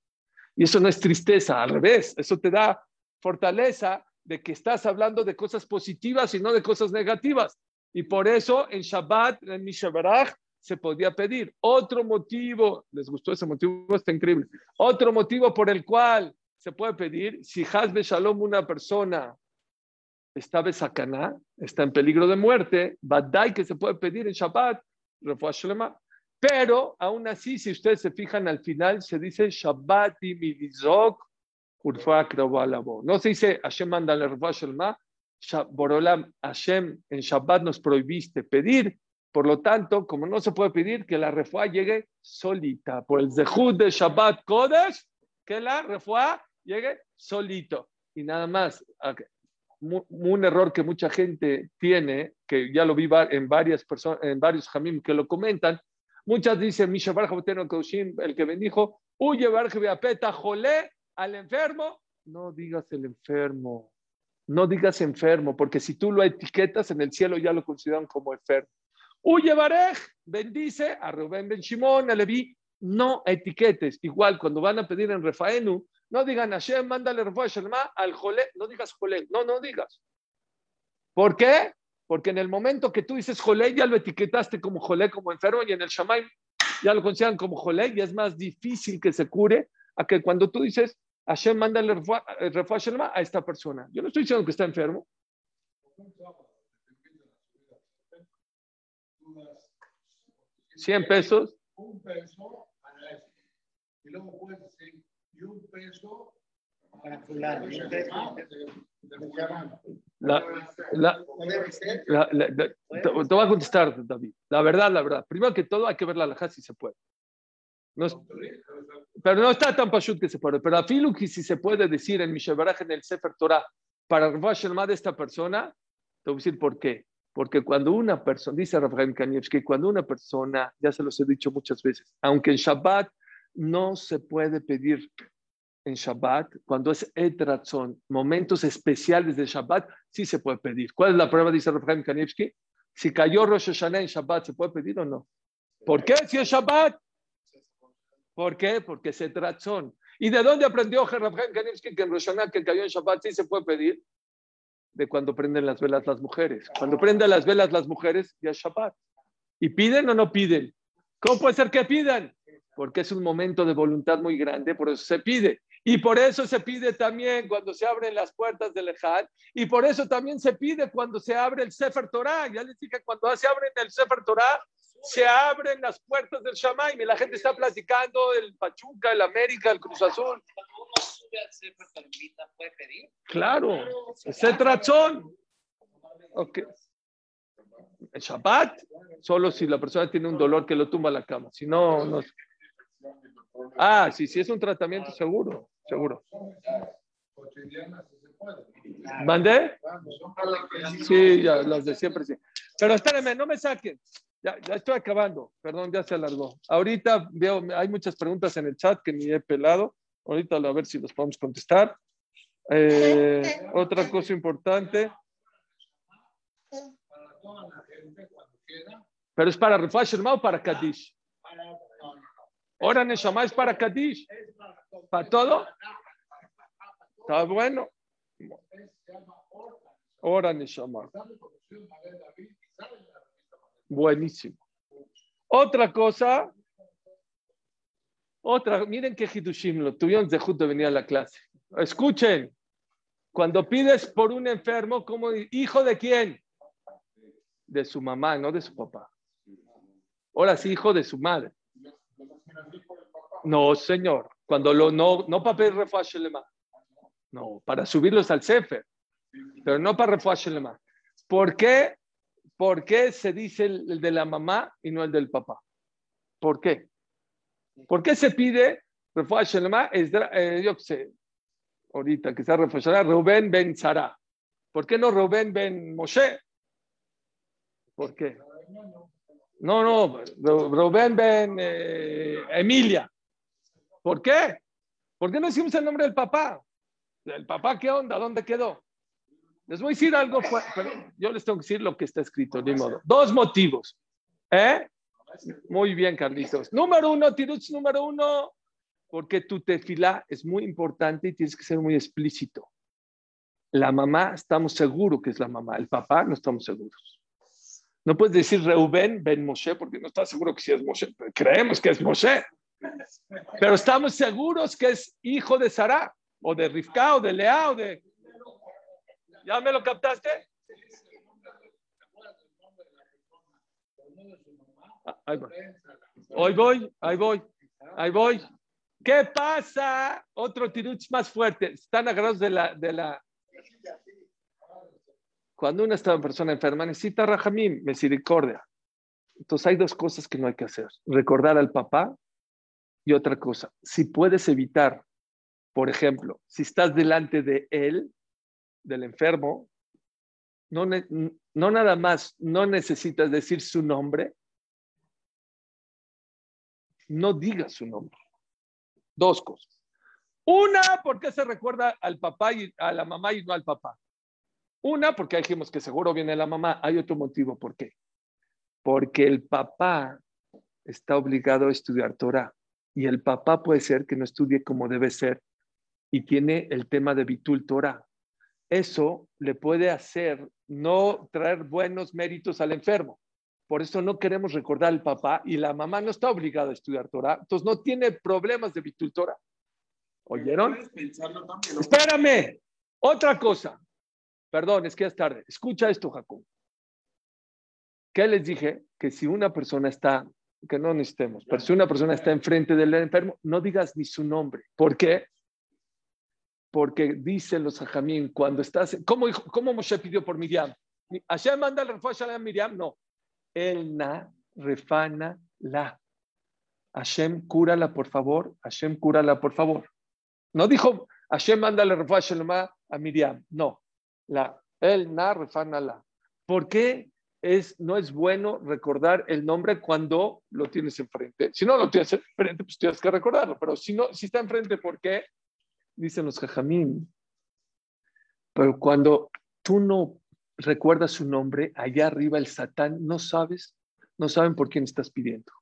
Y 0.57 0.65
eso 0.65 0.81
no 0.81 0.89
es 0.89 1.01
tristeza, 1.01 1.63
al 1.63 1.71
revés, 1.71 2.15
eso 2.17 2.39
te 2.39 2.51
da 2.51 2.83
fortaleza 3.21 4.05
de 4.25 4.43
que 4.43 4.53
estás 4.53 4.87
hablando 4.87 5.25
de 5.25 5.37
cosas 5.37 5.67
positivas 5.67 6.35
y 6.35 6.41
no 6.41 6.53
de 6.53 6.63
cosas 6.63 6.93
negativas. 6.93 7.59
Y 7.93 8.05
por 8.05 8.29
eso 8.29 8.71
en 8.71 8.83
Shabbat, 8.83 9.43
en 9.45 9.65
Mishabarach, 9.65 10.35
se 10.61 10.77
podía 10.77 11.13
pedir. 11.13 11.55
Otro 11.61 12.05
motivo, 12.05 12.87
¿les 12.93 13.09
gustó 13.09 13.33
ese 13.33 13.47
motivo? 13.47 13.97
Está 13.97 14.13
increíble. 14.13 14.47
Otro 14.79 15.13
motivo 15.13 15.53
por 15.55 15.71
el 15.71 15.85
cual 15.85 16.35
se 16.59 16.73
puede 16.73 16.95
pedir, 16.95 17.43
si 17.43 17.65
Hazbe 17.65 18.03
Shalom, 18.03 18.43
una 18.43 18.67
persona 18.67 19.35
está 20.35 20.61
besacaná, 20.61 21.35
está 21.57 21.83
en 21.83 21.93
peligro 21.93 22.27
de 22.27 22.37
muerte, 22.37 22.99
Badai 23.01 23.55
que 23.55 23.65
se 23.65 23.75
puede 23.75 23.95
pedir 23.95 24.27
en 24.27 24.35
Shabbat, 24.35 24.83
pero 26.41 26.97
aún 26.99 27.29
así, 27.29 27.59
si 27.59 27.71
ustedes 27.71 28.01
se 28.01 28.11
fijan 28.11 28.49
al 28.49 28.61
final, 28.61 29.03
se 29.03 29.19
dice 29.19 29.51
Shabbat 29.51 30.23
y 30.23 30.35
Midizok, 30.35 31.23
no 31.83 33.19
se 33.19 33.29
dice 33.29 33.61
Hashem 33.63 33.89
manda 33.89 34.17
la 34.17 34.29
Borolam 35.71 36.33
Hashem 36.43 37.03
en 37.09 37.21
Shabbat 37.21 37.63
nos 37.63 37.81
prohibiste 37.81 38.45
pedir, 38.45 38.99
por 39.33 39.47
lo 39.47 39.61
tanto, 39.61 40.07
como 40.07 40.27
no 40.27 40.41
se 40.41 40.53
puede 40.53 40.71
pedir 40.71 41.07
que 41.07 41.17
la 41.17 41.31
refuá 41.31 41.67
llegue 41.67 42.09
solita, 42.21 43.03
por 43.03 43.21
el 43.21 43.33
Zehud 43.33 43.77
de 43.77 43.91
Shabbat 43.91 44.45
Kodesh, 44.45 45.03
que 45.47 45.61
la 45.61 45.83
refuá 45.83 46.43
llegue 46.65 47.01
solito. 47.17 47.89
Y 48.15 48.25
nada 48.25 48.47
más. 48.47 48.85
Un 49.81 50.45
error 50.45 50.75
que 50.75 50.83
mucha 50.83 51.09
gente 51.09 51.71
tiene, 51.79 52.35
que 52.47 52.71
ya 52.71 52.85
lo 52.85 52.95
vi 52.95 53.09
en 53.31 53.49
varias 53.49 53.83
personas, 53.83 54.23
en 54.23 54.39
varios 54.39 54.69
jamim 54.69 55.01
que 55.01 55.15
lo 55.15 55.27
comentan, 55.27 55.81
muchas 56.27 56.59
dicen, 56.59 56.95
el 56.95 58.35
que 58.37 58.45
bendijo, 58.45 59.01
huye 59.19 59.49
peta 60.01 60.33
jolé 60.33 60.93
al 61.17 61.35
enfermo, 61.35 62.01
no 62.27 62.53
digas 62.53 62.87
el 62.91 63.05
enfermo, 63.07 63.93
no 64.49 64.67
digas 64.67 65.01
enfermo, 65.01 65.57
porque 65.57 65.81
si 65.81 65.95
tú 65.95 66.13
lo 66.13 66.23
etiquetas 66.23 66.91
en 66.91 67.01
el 67.03 67.13
cielo 67.13 67.39
ya 67.39 67.53
lo 67.53 67.65
consideran 67.65 68.07
como 68.07 68.33
enfermo. 68.33 68.69
Huye 69.23 69.53
Barej, 69.55 69.99
bendice 70.25 70.97
a 71.01 71.13
Rubén 71.13 71.49
Ben 71.49 71.61
Shimon, 71.61 72.11
a 72.11 72.15
Levi, 72.15 72.57
no 72.81 73.23
etiquetes. 73.27 73.99
Igual 74.03 74.39
cuando 74.39 74.61
van 74.61 74.79
a 74.79 74.89
pedir 74.89 75.11
en 75.11 75.23
Refaenu, 75.23 75.87
no 76.11 76.25
digan 76.25 76.51
Hashem, 76.51 76.87
mándale 76.87 77.23
refuah 77.23 77.47
al 77.95 78.13
jolé, 78.15 78.51
no 78.55 78.67
digas 78.67 78.93
jolé, 78.93 79.27
no, 79.31 79.45
no 79.45 79.61
digas. 79.61 80.03
¿Por 81.15 81.37
qué? 81.37 81.73
Porque 82.11 82.31
en 82.31 82.39
el 82.39 82.49
momento 82.49 82.91
que 82.91 83.05
tú 83.05 83.15
dices 83.15 83.41
jolé, 83.41 83.73
ya 83.73 83.87
lo 83.87 83.95
etiquetaste 83.95 84.61
como 84.61 84.81
jolé, 84.81 85.09
como 85.09 85.31
enfermo, 85.31 85.63
y 85.65 85.71
en 85.71 85.81
el 85.81 85.89
shamay 85.89 86.25
ya 86.83 86.93
lo 86.93 87.05
consideran 87.05 87.37
como 87.37 87.55
jolé, 87.55 87.93
y 87.95 88.01
es 88.01 88.13
más 88.13 88.37
difícil 88.37 89.01
que 89.01 89.13
se 89.13 89.29
cure 89.29 89.69
a 89.95 90.05
que 90.05 90.21
cuando 90.21 90.51
tú 90.51 90.63
dices 90.63 90.99
Hashem, 91.27 91.57
mándale 91.57 91.95
refuah 91.95 93.13
a 93.15 93.21
esta 93.21 93.45
persona. 93.45 93.89
Yo 93.93 94.03
no 94.03 94.09
estoy 94.09 94.25
diciendo 94.25 94.45
que 94.45 94.51
está 94.51 94.65
enfermo. 94.65 95.07
100 100.75 101.07
pesos. 101.07 101.55
Un 101.77 102.03
peso 102.03 102.67
Y 104.03 104.11
luego 104.11 104.37
puedes 104.37 104.61
decir 104.63 105.01
y 105.35 105.43
un 105.45 105.65
peso. 105.71 106.35
La, 110.21 110.45
la, 110.93 111.25
la, 112.33 112.55
te, 113.03 113.09
voy 113.09 113.45
a 113.45 113.49
contestar, 113.49 114.07
David. 114.07 114.33
La 114.51 114.63
verdad, 114.63 114.93
la 114.93 115.03
verdad. 115.03 115.27
Primero 115.29 115.55
que 115.55 115.65
todo, 115.65 115.87
hay 115.87 115.97
que 115.97 116.05
ver 116.05 116.17
la 116.17 116.25
alhaja 116.25 116.49
si 116.49 116.61
se 116.61 116.75
puede. 116.75 116.95
No 117.97 118.07
pero 119.23 119.41
no 119.43 119.51
está 119.51 119.75
tan 119.75 119.91
pashut 119.91 120.21
que 120.21 120.29
se 120.29 120.39
puede. 120.39 120.61
Pero 120.61 120.79
a 120.79 120.85
Filuki, 120.85 121.27
si 121.27 121.43
se 121.43 121.57
puede 121.57 121.89
decir 121.89 122.21
en 122.21 122.33
Mishabaraj, 122.33 122.83
en 122.83 122.93
el 122.93 123.03
Sefer 123.03 123.33
Torah, 123.39 123.65
para 124.07 124.27
el 124.29 124.41
de 124.41 124.95
esta 124.95 125.15
persona, 125.15 125.73
te 126.23 126.31
voy 126.31 126.35
a 126.35 126.43
decir 126.43 126.59
por 126.59 126.79
qué. 126.79 127.07
Porque 127.33 127.63
cuando 127.63 127.93
una 127.93 128.23
persona, 128.23 128.57
dice 128.57 128.81
Rafael 128.81 129.15
que 129.49 129.63
cuando 129.63 129.89
una 129.89 130.03
persona, 130.03 130.73
ya 130.79 130.91
se 130.91 131.03
los 131.03 131.21
he 131.21 131.25
dicho 131.25 131.51
muchas 131.51 131.83
veces, 131.83 132.13
aunque 132.23 132.51
en 132.51 132.57
Shabbat 132.57 133.09
no 133.55 133.95
se 133.95 134.19
puede 134.19 134.61
pedir 134.61 135.11
en 135.85 135.95
Shabbat, 135.95 136.57
cuando 136.65 136.91
es 136.91 137.11
etrazón, 137.15 138.01
momentos 138.09 138.65
especiales 138.65 139.37
de 139.37 139.47
Shabbat, 139.47 139.89
sí 140.11 140.27
se 140.27 140.39
puede 140.39 140.59
pedir. 140.59 140.93
¿Cuál 140.93 141.13
es 141.13 141.17
la 141.17 141.31
prueba? 141.31 141.51
Dice 141.51 141.71
Rafael 141.71 142.05
Kanievski. 142.05 142.53
Si 142.93 143.13
cayó 143.13 143.47
Rosh 143.47 143.67
Hashanah 143.67 144.01
en 144.01 144.07
Shabbat, 144.07 144.47
¿se 144.47 144.53
puede 144.53 144.73
pedir 144.73 144.99
o 144.99 145.05
no? 145.05 145.27
¿Por 145.87 146.05
qué? 146.05 146.17
Si 146.27 146.37
es 146.37 146.49
Shabbat. 146.49 146.99
¿Por 148.35 148.57
qué? 148.57 148.81
Porque 148.81 149.11
es 149.11 149.21
etrazón. 149.21 149.95
¿Y 150.19 150.29
de 150.29 150.43
dónde 150.43 150.67
aprendió 150.67 151.07
Rafael 151.07 151.53
Kanievski 151.53 151.95
que 151.95 152.03
en 152.03 152.11
Rosh 152.11 152.27
Hashanah 152.27 152.51
que 152.51 152.65
cayó 152.65 152.83
en 152.83 152.89
Shabbat 152.89 153.23
sí 153.23 153.33
se 153.33 153.45
puede 153.45 153.65
pedir? 153.65 154.03
De 154.93 155.09
cuando 155.09 155.35
prenden 155.35 155.65
las 155.65 155.81
velas 155.81 156.07
las 156.07 156.21
mujeres. 156.21 156.69
Cuando 156.79 156.99
prenden 156.99 157.31
las 157.31 157.47
velas 157.47 157.73
las 157.73 157.87
mujeres, 157.87 158.37
ya 158.43 158.51
es 158.51 158.59
Shabbat. 158.59 158.95
¿Y 159.61 159.71
piden 159.71 160.09
o 160.11 160.15
no 160.15 160.31
piden? 160.31 160.75
¿Cómo 161.21 161.39
puede 161.39 161.55
ser 161.55 161.71
que 161.71 161.85
pidan? 161.85 162.35
porque 162.81 163.03
es 163.03 163.13
un 163.13 163.23
momento 163.23 163.67
de 163.67 163.75
voluntad 163.75 164.21
muy 164.21 164.39
grande, 164.39 164.75
por 164.75 164.89
eso 164.89 165.05
se 165.05 165.19
pide. 165.19 165.61
Y 165.83 165.99
por 165.99 166.19
eso 166.19 166.47
se 166.47 166.61
pide 166.61 166.93
también 166.93 167.49
cuando 167.49 167.73
se 167.73 167.87
abren 167.87 168.15
las 168.15 168.33
puertas 168.35 168.75
del 168.75 168.89
Ejal, 168.89 169.29
y 169.55 169.67
por 169.67 169.85
eso 169.85 170.07
también 170.07 170.39
se 170.39 170.53
pide 170.53 170.91
cuando 170.91 171.19
se 171.19 171.35
abre 171.35 171.63
el 171.63 171.73
Sefer 171.73 172.09
Torah. 172.11 172.49
Ya 172.53 172.63
les 172.63 172.79
dije, 172.79 173.03
cuando 173.05 173.35
se 173.37 173.47
abre 173.47 173.73
el 173.77 173.91
Sefer 173.91 174.23
Torah, 174.25 174.63
se 175.03 175.27
abren 175.27 175.81
las 175.81 175.99
puertas 176.01 176.43
del 176.43 176.55
Shamaim 176.55 177.01
y 177.01 177.05
la 177.07 177.17
gente 177.17 177.37
está 177.37 177.55
platicando 177.55 178.35
el 178.35 178.55
Pachuca, 178.57 179.13
el 179.13 179.23
América, 179.23 179.71
el 179.71 179.81
Cruz 179.81 180.03
Azul. 180.03 180.43
¿puede 182.57 182.71
pedir? 182.73 183.09
Claro, 183.25 183.85
es 184.25 184.45
el 184.45 184.59
trachón. 184.59 185.35
Okay. 186.33 186.65
El 188.13 188.21
Shabbat, 188.21 188.83
solo 189.21 189.51
si 189.51 189.67
la 189.67 189.79
persona 189.79 190.11
tiene 190.11 190.29
un 190.29 190.39
dolor 190.39 190.67
que 190.67 190.75
lo 190.75 190.89
tumba 190.89 191.11
a 191.11 191.13
la 191.13 191.25
cama. 191.25 191.51
Si 191.53 191.67
no, 191.67 192.05
no. 192.05 192.21
Ah, 193.77 194.11
sí, 194.13 194.27
sí 194.27 194.41
es 194.41 194.49
un 194.49 194.59
tratamiento 194.59 195.11
seguro, 195.11 195.70
seguro. 195.91 196.25
¿Mandé? 199.25 199.79
Sí, 201.07 201.43
ya, 201.43 201.57
las 201.57 201.85
de 201.85 201.95
siempre 201.95 202.25
sí. 202.25 202.35
Pero 202.79 202.95
espérenme, 202.95 203.35
no 203.35 203.47
me 203.47 203.59
saquen. 203.59 204.01
Ya, 204.43 204.59
ya 204.61 204.77
estoy 204.77 204.95
acabando. 204.95 205.53
Perdón, 205.61 205.93
ya 205.93 206.03
se 206.03 206.15
alargó. 206.15 206.59
Ahorita 206.69 207.29
veo, 207.33 207.63
hay 207.77 207.89
muchas 207.89 208.17
preguntas 208.17 208.57
en 208.57 208.67
el 208.67 208.77
chat 208.77 209.01
que 209.05 209.13
ni 209.13 209.31
he 209.31 209.41
pelado. 209.41 209.95
Ahorita 210.25 210.57
a 210.57 210.73
ver 210.73 210.87
si 210.87 210.99
los 210.99 211.13
podemos 211.13 211.37
contestar. 211.37 211.95
Eh, 212.71 213.43
otra 213.75 214.09
cosa 214.09 214.33
importante. 214.33 215.13
Pero 219.35 219.51
es 219.51 219.57
para 219.57 219.77
Refash 219.77 220.15
o 220.15 220.41
para 220.41 220.63
Kadish. 220.63 221.15
Ahora 222.81 223.05
Neshama 223.05 223.45
es 223.45 223.53
para 223.53 223.77
Kadish. 223.77 224.27
¿Para 224.57 224.80
todo? 225.31 225.67
Está 227.19 227.45
bueno. 227.45 227.89
Ahora 230.23 230.53
Neshama. 230.53 231.11
Buenísimo. 233.89 234.57
Otra 235.49 235.93
cosa. 235.93 236.53
Otra, 238.43 238.87
miren 238.87 239.15
qué 239.15 239.29
Hidushim 239.33 239.81
lo 239.81 239.95
tuvieron 239.97 240.29
de 240.29 240.39
justo 240.39 240.67
venir 240.67 240.87
a 240.87 240.91
la 240.91 241.05
clase. 241.05 241.39
Escuchen, 241.77 242.55
cuando 243.33 243.69
pides 243.69 244.07
por 244.07 244.33
un 244.33 244.47
enfermo, 244.47 245.05
como 245.05 245.31
hijo 245.51 245.85
de 245.85 245.99
quién? 245.99 246.43
De 247.67 247.85
su 247.85 248.01
mamá, 248.01 248.39
no 248.39 248.51
de 248.51 248.61
su 248.61 248.75
papá. 248.75 249.11
Ahora 250.35 250.57
sí, 250.57 250.73
hijo 250.73 250.93
de 250.93 251.05
su 251.05 251.19
madre. 251.19 251.53
No, 253.45 253.75
señor. 253.75 254.31
Cuando 254.51 254.75
lo 254.75 254.91
no, 254.91 255.27
no 255.29 255.45
papel 255.45 255.77
refashelema. 255.77 256.45
No, 257.31 257.63
para 257.65 257.87
subirlos 257.87 258.33
al 258.33 258.43
Sefer. 258.43 258.85
pero 259.65 259.79
no 259.79 259.97
para 259.97 260.17
refuá. 260.17 260.35
¿Por 261.29 261.55
qué? 261.55 261.95
¿Por 262.57 262.85
qué 262.85 263.13
se 263.13 263.33
dice 263.33 263.67
el, 263.67 264.01
de 264.01 264.11
la 264.11 264.25
mamá 264.25 264.77
y 264.83 264.91
no 264.91 265.05
el 265.05 265.13
del 265.13 265.31
papá? 265.31 265.61
¿Por 266.41 266.61
qué? 266.61 266.89
¿Por 267.87 268.03
qué 268.03 268.17
se 268.17 268.33
pide 268.33 268.83
refuá? 269.15 269.43
Es, 269.43 269.55
eh, 270.33 270.63
yo 270.65 270.75
sé, 270.77 271.13
ahorita 271.95 272.35
que 272.35 272.43
está 272.43 272.57
refuá 272.57 273.05
Rubén 273.05 273.53
ben 273.53 273.77
Sara. 273.77 274.19
¿Por 274.73 274.85
qué 274.85 274.99
no 274.99 275.13
Rubén 275.13 275.53
ben 275.53 275.95
Moshe? 275.95 276.41
¿Por 277.95 278.17
qué? 278.17 278.37
No, 279.61 279.85
no, 279.85 280.25
Rubén 280.43 281.15
ben 281.15 281.57
eh, 281.61 282.43
Emilia. 282.51 283.09
¿Por 284.03 284.23
qué? 284.23 284.59
¿Por 285.19 285.31
qué 285.31 285.41
no 285.41 285.47
decimos 285.47 285.75
el 285.75 285.85
nombre 285.85 286.05
del 286.05 286.15
papá? 286.15 286.61
¿El 287.25 287.47
papá 287.47 287.79
qué 287.79 287.91
onda? 287.91 288.19
¿Dónde 288.19 288.45
quedó? 288.45 288.83
Les 289.67 289.81
voy 289.81 289.91
a 289.93 289.95
decir 289.95 290.15
algo, 290.17 290.41
pero 290.75 290.91
yo 291.17 291.31
les 291.31 291.45
tengo 291.45 291.59
que 291.59 291.63
decir 291.63 291.81
lo 291.81 291.97
que 291.97 292.05
está 292.05 292.21
escrito, 292.23 292.61
de 292.61 292.75
modo. 292.75 293.01
Dos 293.05 293.33
motivos. 293.33 293.97
¿Eh? 294.51 294.89
Muy 295.69 295.95
bien, 295.95 296.17
Carlitos. 296.17 296.73
Número 296.73 297.13
uno, 297.13 297.33
Tiruch, 297.35 297.71
número 297.71 298.05
uno, 298.05 298.53
porque 299.09 299.43
tu 299.43 299.61
tefila 299.61 300.25
es 300.29 300.45
muy 300.45 300.65
importante 300.65 301.29
y 301.29 301.33
tienes 301.35 301.57
que 301.57 301.63
ser 301.63 301.79
muy 301.79 301.95
explícito. 301.95 302.69
La 303.73 303.93
mamá, 303.93 304.33
estamos 304.35 304.73
seguros 304.73 305.21
que 305.23 305.31
es 305.31 305.39
la 305.39 305.47
mamá. 305.47 305.77
El 305.77 305.87
papá, 305.87 306.25
no 306.25 306.35
estamos 306.35 306.65
seguros. 306.65 307.21
No 308.05 308.17
puedes 308.17 308.33
decir 308.33 308.65
Reuben 308.65 309.23
Ben 309.23 309.45
Moshe 309.45 309.77
porque 309.77 310.01
no 310.01 310.09
estás 310.09 310.31
seguro 310.31 310.55
que 310.55 310.63
sí 310.63 310.73
es 310.73 310.83
Moshe. 310.83 311.15
Creemos 311.35 311.81
que 311.81 311.91
es 311.91 312.01
Moshe. 312.01 312.45
Pero 313.59 313.75
estamos 313.75 314.15
seguros 314.15 314.77
que 314.77 314.91
es 314.91 315.17
hijo 315.23 315.59
de 315.59 315.71
Sara, 315.71 316.15
o 316.43 316.55
de 316.55 316.69
Rivka, 316.69 317.17
o 317.17 317.21
de 317.21 317.33
Lea, 317.33 317.71
o 317.71 317.75
de. 317.75 318.03
¿Ya 319.45 319.61
me 319.61 319.73
lo 319.73 319.83
captaste? 319.83 320.49
Ahí 325.27 325.37
voy. 325.37 325.51
Hoy 326.31 326.55
voy, 326.55 326.95
ahí 327.01 327.17
voy, 327.17 327.43
ahí. 327.97 328.41
¿Qué 329.03 329.29
pasa? 329.35 330.25
Otro 330.35 330.71
tiruch 330.71 331.11
más 331.11 331.31
fuerte. 331.31 331.73
Están 331.73 332.07
agarrados 332.09 332.39
de 332.39 332.51
la, 332.51 332.75
de 332.75 332.93
la. 332.93 333.25
Cuando 335.57 335.85
una 335.85 335.97
persona 335.97 336.53
enferma 336.53 336.87
necesita 336.87 337.27
rajamim, 337.27 337.83
misericordia. 337.83 338.63
Entonces 339.37 339.67
hay 339.67 339.77
dos 339.77 339.95
cosas 339.95 340.29
que 340.29 340.39
no 340.39 340.47
hay 340.47 340.55
que 340.55 340.65
hacer. 340.65 340.87
Recordar 341.07 341.57
al 341.57 341.71
papá 341.71 342.15
y 343.05 343.13
otra 343.13 343.39
cosa, 343.39 343.73
si 343.83 344.05
puedes 344.05 344.49
evitar, 344.49 345.05
por 345.73 345.89
ejemplo, 345.89 346.41
si 346.47 346.63
estás 346.63 346.95
delante 346.95 347.43
de 347.43 347.67
él, 347.71 348.13
del 348.83 349.05
enfermo, 349.05 349.69
no, 350.71 350.87
no 350.87 351.71
nada 351.71 351.97
más, 351.97 352.35
no 352.39 352.67
necesitas 352.67 353.31
decir 353.31 353.61
su 353.61 353.83
nombre, 353.83 354.35
no 357.09 357.33
digas 357.33 357.75
su 357.75 357.87
nombre. 357.87 358.17
Dos 359.17 359.43
cosas. 359.43 359.81
Una, 360.45 360.81
porque 361.03 361.33
se 361.33 361.45
recuerda 361.45 361.97
al 362.01 362.19
papá 362.19 362.53
y 362.53 362.73
a 362.79 362.93
la 362.93 363.05
mamá 363.05 363.33
y 363.33 363.45
no 363.45 363.53
al 363.53 363.65
papá. 363.65 363.99
Una, 364.83 365.15
porque 365.15 365.37
dijimos 365.37 365.71
que 365.71 365.81
seguro 365.81 366.15
viene 366.15 366.37
la 366.37 366.47
mamá. 366.47 366.81
Hay 366.83 366.97
otro 366.97 367.17
motivo, 367.17 367.59
¿por 367.59 367.77
qué? 367.77 367.95
Porque 368.83 369.25
el 369.25 369.43
papá 369.43 370.19
está 370.85 371.17
obligado 371.17 371.69
a 371.69 371.73
estudiar 371.73 372.15
Torah 372.15 372.55
y 373.01 373.07
el 373.07 373.23
papá 373.23 373.63
puede 373.63 373.81
ser 373.81 374.05
que 374.05 374.15
no 374.15 374.25
estudie 374.25 374.63
como 374.63 374.87
debe 374.87 375.09
ser 375.09 375.41
y 376.13 376.27
tiene 376.27 376.69
el 376.71 376.87
tema 376.87 377.15
de 377.15 377.25
Bitul 377.25 377.65
Torah. 377.65 378.05
Eso 378.69 379.27
le 379.39 379.55
puede 379.55 379.89
hacer 379.89 380.47
no 380.69 381.31
traer 381.33 381.65
buenos 381.65 382.13
méritos 382.13 382.61
al 382.61 382.73
enfermo. 382.73 383.19
Por 383.67 383.81
eso 383.81 384.03
no 384.03 384.19
queremos 384.19 384.53
recordar 384.53 384.91
al 384.91 385.03
papá 385.03 385.41
y 385.47 385.57
la 385.57 385.73
mamá 385.73 386.03
no 386.03 386.11
está 386.11 386.29
obligada 386.31 386.69
a 386.69 386.73
estudiar 386.75 387.09
Torah, 387.09 387.39
entonces 387.41 387.65
no 387.65 387.81
tiene 387.81 388.13
problemas 388.13 388.75
de 388.75 388.83
Bitul 388.83 389.15
Torah. 389.15 389.37
¿Oyeron? 390.25 390.77
Espérame, 391.81 392.61
otra 392.99 393.39
cosa. 393.39 393.81
Perdón, 394.51 394.85
es 394.85 394.95
que 394.95 395.07
es 395.07 395.17
tarde. 395.17 395.43
Escucha 395.49 395.89
esto, 395.89 396.11
Jacob. 396.11 396.45
¿Qué 398.13 398.29
les 398.29 398.45
dije? 398.45 398.83
Que 398.99 399.11
si 399.11 399.27
una 399.27 399.55
persona 399.55 399.89
está 399.89 400.29
que 400.69 400.79
no 400.79 400.95
necesitemos. 400.95 401.45
Pero 401.47 401.61
si 401.61 401.73
una 401.73 401.87
persona 401.87 402.15
está 402.15 402.31
enfrente 402.31 402.77
del 402.77 402.95
enfermo, 402.95 403.39
no 403.43 403.61
digas 403.61 403.97
ni 403.97 404.05
su 404.05 404.25
nombre. 404.25 404.65
¿Por 404.77 404.97
qué? 404.97 405.27
Porque 406.71 407.15
dicen 407.15 407.65
los 407.65 407.81
hajamín, 407.83 408.33
cuando 408.33 408.63
estás, 408.63 408.97
¿cómo, 409.05 409.27
cómo 409.51 409.75
Moshe 409.75 409.99
pidió 409.99 410.25
por 410.25 410.39
Miriam? 410.39 410.73
¿Hashem 411.29 411.59
manda 411.59 411.83
el 411.83 411.89
refuerzo 411.89 412.31
a 412.31 412.39
Miriam? 412.39 412.77
No. 412.77 412.97
El 413.55 413.97
na 413.97 414.33
refana 414.55 415.39
la. 415.61 415.99
Hashem, 416.95 417.47
cúrala, 417.47 417.93
por 417.93 418.09
favor. 418.09 418.55
Hashem, 418.63 418.97
cúrala, 418.97 419.41
por 419.41 419.53
favor. 419.53 419.89
No 420.53 420.69
dijo, 420.69 421.09
Hashem 421.31 421.59
manda 421.59 421.83
el 421.83 421.97
refuerzo 421.97 422.37
a 422.53 422.99
Miriam. 422.99 423.45
No. 423.51 423.83
La, 424.29 424.61
el 424.81 425.13
na 425.13 425.35
refana 425.35 425.81
la. 425.81 426.05
¿Por 426.47 426.69
qué? 426.69 427.11
Es, 427.43 427.79
no 427.81 427.97
es 427.97 428.13
bueno 428.13 428.59
recordar 428.59 429.25
el 429.29 429.45
nombre 429.45 429.81
cuando 429.81 430.43
lo 430.51 430.67
tienes 430.67 430.99
enfrente. 431.01 431.51
Si 431.53 431.65
no 431.65 431.77
lo 431.77 431.91
tienes 431.91 432.13
enfrente, 432.13 432.65
pues 432.65 432.79
tienes 432.79 433.01
que 433.01 433.11
recordarlo. 433.11 433.59
Pero 433.59 433.77
si, 433.77 433.95
no, 433.95 434.13
si 434.13 434.27
está 434.27 434.41
enfrente, 434.41 434.79
¿por 434.79 435.01
qué? 435.01 435.25
Dicen 435.97 436.27
los 436.27 436.39
jajamín. 436.39 437.13
Pero 438.53 438.79
cuando 438.79 439.31
tú 439.63 439.81
no 439.81 440.21
recuerdas 440.59 441.13
su 441.13 441.25
nombre, 441.25 441.73
allá 441.77 442.09
arriba 442.09 442.39
el 442.39 442.47
Satán, 442.47 443.07
no 443.07 443.19
sabes, 443.19 443.75
no 444.19 444.29
saben 444.29 444.55
por 444.55 444.69
quién 444.69 444.85
estás 444.85 445.11
pidiendo. 445.11 445.53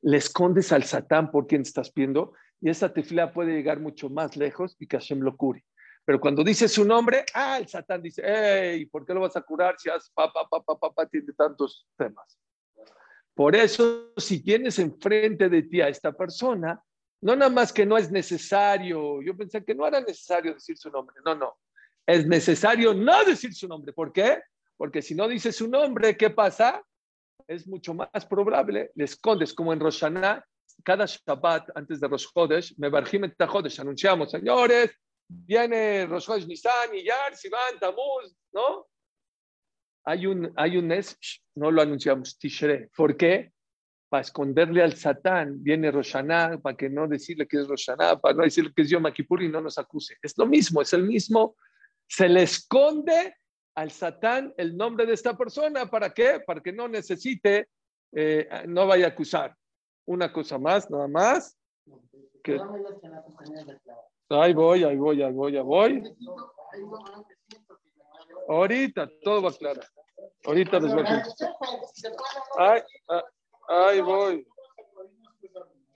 Le 0.00 0.16
escondes 0.16 0.72
al 0.72 0.84
Satán 0.84 1.30
por 1.30 1.46
quién 1.46 1.62
estás 1.62 1.90
pidiendo 1.90 2.32
y 2.60 2.70
esa 2.70 2.92
tefila 2.92 3.32
puede 3.32 3.52
llegar 3.52 3.80
mucho 3.80 4.08
más 4.08 4.36
lejos 4.36 4.76
y 4.78 4.86
que 4.86 4.96
Hashem 4.96 5.20
lo 5.20 5.36
cure. 5.36 5.64
Pero 6.08 6.20
cuando 6.20 6.42
dice 6.42 6.68
su 6.68 6.86
nombre, 6.86 7.26
ah, 7.34 7.58
el 7.58 7.68
Satán 7.68 8.00
dice, 8.00 8.22
hey, 8.24 8.86
¿por 8.86 9.04
qué 9.04 9.12
lo 9.12 9.20
vas 9.20 9.36
a 9.36 9.42
curar 9.42 9.74
si 9.78 9.90
has 9.90 10.08
papá, 10.08 10.48
papá, 10.48 10.78
papá, 10.78 11.04
tiene 11.04 11.34
tantos 11.34 11.86
temas? 11.98 12.38
Por 13.34 13.54
eso, 13.54 14.14
si 14.16 14.42
tienes 14.42 14.78
enfrente 14.78 15.50
de 15.50 15.64
ti 15.64 15.82
a 15.82 15.88
esta 15.88 16.10
persona, 16.12 16.82
no 17.20 17.36
nada 17.36 17.50
más 17.50 17.74
que 17.74 17.84
no 17.84 17.98
es 17.98 18.10
necesario, 18.10 19.20
yo 19.20 19.36
pensé 19.36 19.62
que 19.62 19.74
no 19.74 19.86
era 19.86 20.00
necesario 20.00 20.54
decir 20.54 20.78
su 20.78 20.88
nombre, 20.88 21.14
no, 21.26 21.34
no, 21.34 21.58
es 22.06 22.26
necesario 22.26 22.94
no 22.94 23.22
decir 23.26 23.52
su 23.52 23.68
nombre. 23.68 23.92
¿Por 23.92 24.10
qué? 24.10 24.40
Porque 24.78 25.02
si 25.02 25.14
no 25.14 25.28
dices 25.28 25.56
su 25.56 25.68
nombre, 25.68 26.16
¿qué 26.16 26.30
pasa? 26.30 26.82
Es 27.46 27.68
mucho 27.68 27.92
más 27.92 28.24
probable, 28.26 28.92
le 28.94 29.04
escondes 29.04 29.52
como 29.52 29.74
en 29.74 29.80
Roshaná, 29.80 30.42
cada 30.82 31.04
Shabbat 31.04 31.68
antes 31.74 32.00
de 32.00 32.08
Rosh 32.08 32.28
Chodesh, 32.32 32.78
me 32.78 32.88
barjim 32.88 33.30
anunciamos, 33.78 34.30
señores, 34.30 34.90
viene 35.28 36.06
Rosh 36.06 36.46
Nisan, 36.46 36.94
Iyar, 36.94 37.36
Sivan, 37.36 37.78
Tamuz, 37.78 38.34
¿no? 38.52 38.86
Hay 40.04 40.26
un, 40.26 40.50
hay 40.56 40.78
un 40.78 40.88
Nes, 40.88 41.18
no 41.54 41.70
lo 41.70 41.82
anunciamos, 41.82 42.38
Tishre. 42.38 42.90
¿Por 42.96 43.16
qué? 43.16 43.52
Para 44.08 44.22
esconderle 44.22 44.82
al 44.82 44.94
Satán, 44.94 45.62
viene 45.62 45.90
Roshaná, 45.90 46.58
para 46.62 46.76
que 46.76 46.88
no 46.88 47.06
decirle 47.06 47.46
que 47.46 47.58
es 47.60 47.68
Roshaná, 47.68 48.18
para 48.18 48.34
no 48.34 48.42
decirle 48.42 48.72
que 48.74 48.82
es 48.82 48.88
Yom 48.88 49.04
Kippur 49.12 49.42
y 49.42 49.50
no 49.50 49.60
nos 49.60 49.76
acuse. 49.76 50.16
Es 50.22 50.36
lo 50.38 50.46
mismo, 50.46 50.80
es 50.80 50.94
el 50.94 51.02
mismo. 51.02 51.56
Se 52.06 52.26
le 52.26 52.44
esconde 52.44 53.36
al 53.74 53.90
Satán 53.90 54.54
el 54.56 54.76
nombre 54.78 55.04
de 55.04 55.12
esta 55.12 55.36
persona. 55.36 55.90
¿Para 55.90 56.14
qué? 56.14 56.40
Para 56.46 56.62
que 56.62 56.72
no 56.72 56.88
necesite, 56.88 57.68
eh, 58.12 58.48
no 58.66 58.86
vaya 58.86 59.06
a 59.06 59.10
acusar. 59.10 59.54
Una 60.06 60.32
cosa 60.32 60.58
más, 60.58 60.90
nada 60.90 61.06
más. 61.06 61.58
Que... 62.42 62.58
Ahí 64.30 64.52
voy, 64.52 64.84
ahí 64.84 64.96
voy, 64.96 65.22
ahí 65.22 65.32
voy, 65.32 65.56
ahí 65.56 65.62
voy. 65.62 66.16
Ahorita 68.48 69.08
todo 69.22 69.42
va 69.42 69.48
a 69.48 69.52
aclarar. 69.52 69.86
Ahorita 70.44 70.80
les 70.80 70.94
voy 70.94 71.02
a 71.02 71.06
contestar. 71.06 71.54
Ay, 72.58 72.82
ah, 73.08 73.24
ahí 73.68 74.00
voy. 74.00 74.46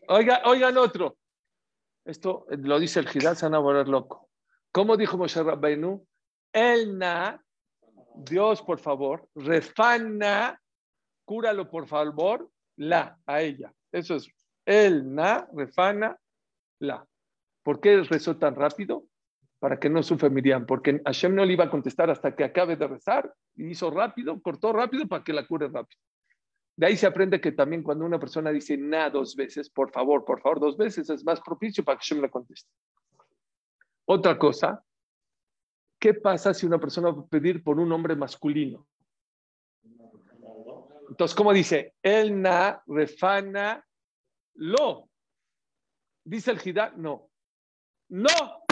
Oiga, 0.08 0.42
oigan 0.46 0.76
otro. 0.78 1.16
Esto 2.04 2.46
lo 2.48 2.78
dice 2.78 3.00
el 3.00 3.08
Gidal, 3.08 3.36
se 3.36 3.46
van 3.46 3.54
a 3.54 3.58
volver 3.58 3.88
loco. 3.88 4.28
¿Cómo 4.72 4.96
dijo 4.96 5.16
Moshe 5.16 5.42
Rabbeinu? 5.42 6.06
El 6.52 6.98
na, 6.98 7.42
Dios, 8.14 8.62
por 8.62 8.78
favor, 8.78 9.28
refana, 9.34 10.60
cúralo, 11.24 11.70
por 11.70 11.86
favor, 11.86 12.50
la, 12.76 13.18
a 13.26 13.40
ella. 13.40 13.72
Eso 13.90 14.16
es, 14.16 14.28
el 14.66 15.14
na, 15.14 15.48
refana, 15.54 16.18
la. 16.80 17.06
¿Por 17.62 17.80
qué 17.80 18.02
rezó 18.02 18.36
tan 18.36 18.54
rápido? 18.54 19.04
Para 19.58 19.78
que 19.78 19.88
no 19.88 20.02
sufra 20.02 20.28
Miriam, 20.28 20.66
porque 20.66 21.00
Hashem 21.04 21.34
no 21.34 21.44
le 21.44 21.52
iba 21.52 21.64
a 21.64 21.70
contestar 21.70 22.10
hasta 22.10 22.34
que 22.34 22.44
acabe 22.44 22.76
de 22.76 22.88
rezar, 22.88 23.32
y 23.54 23.70
hizo 23.70 23.90
rápido, 23.90 24.40
cortó 24.42 24.72
rápido 24.72 25.06
para 25.06 25.22
que 25.22 25.32
la 25.32 25.46
cure 25.46 25.68
rápido. 25.68 26.00
De 26.76 26.86
ahí 26.86 26.96
se 26.96 27.06
aprende 27.06 27.40
que 27.40 27.52
también 27.52 27.82
cuando 27.82 28.04
una 28.04 28.18
persona 28.18 28.50
dice 28.50 28.76
na 28.76 29.10
dos 29.10 29.36
veces, 29.36 29.70
por 29.70 29.92
favor, 29.92 30.24
por 30.24 30.40
favor, 30.40 30.58
dos 30.58 30.76
veces, 30.76 31.08
es 31.10 31.24
más 31.24 31.40
propicio 31.40 31.84
para 31.84 31.98
que 31.98 32.04
Hashem 32.04 32.22
le 32.22 32.30
conteste. 32.30 32.70
Otra 34.06 34.36
cosa, 34.36 34.82
¿Qué 36.02 36.14
pasa 36.14 36.52
si 36.52 36.66
una 36.66 36.80
persona 36.80 37.12
va 37.12 37.22
a 37.22 37.26
pedir 37.28 37.62
por 37.62 37.78
un 37.78 37.92
hombre 37.92 38.16
masculino? 38.16 38.88
Entonces, 41.08 41.32
¿cómo 41.36 41.52
dice? 41.52 41.94
El 42.02 42.42
na 42.42 42.82
refana 42.88 43.86
lo. 44.54 45.08
Dice 46.24 46.50
el 46.50 46.58
Jidá, 46.58 46.92
no. 46.96 47.30
No. 48.12 48.62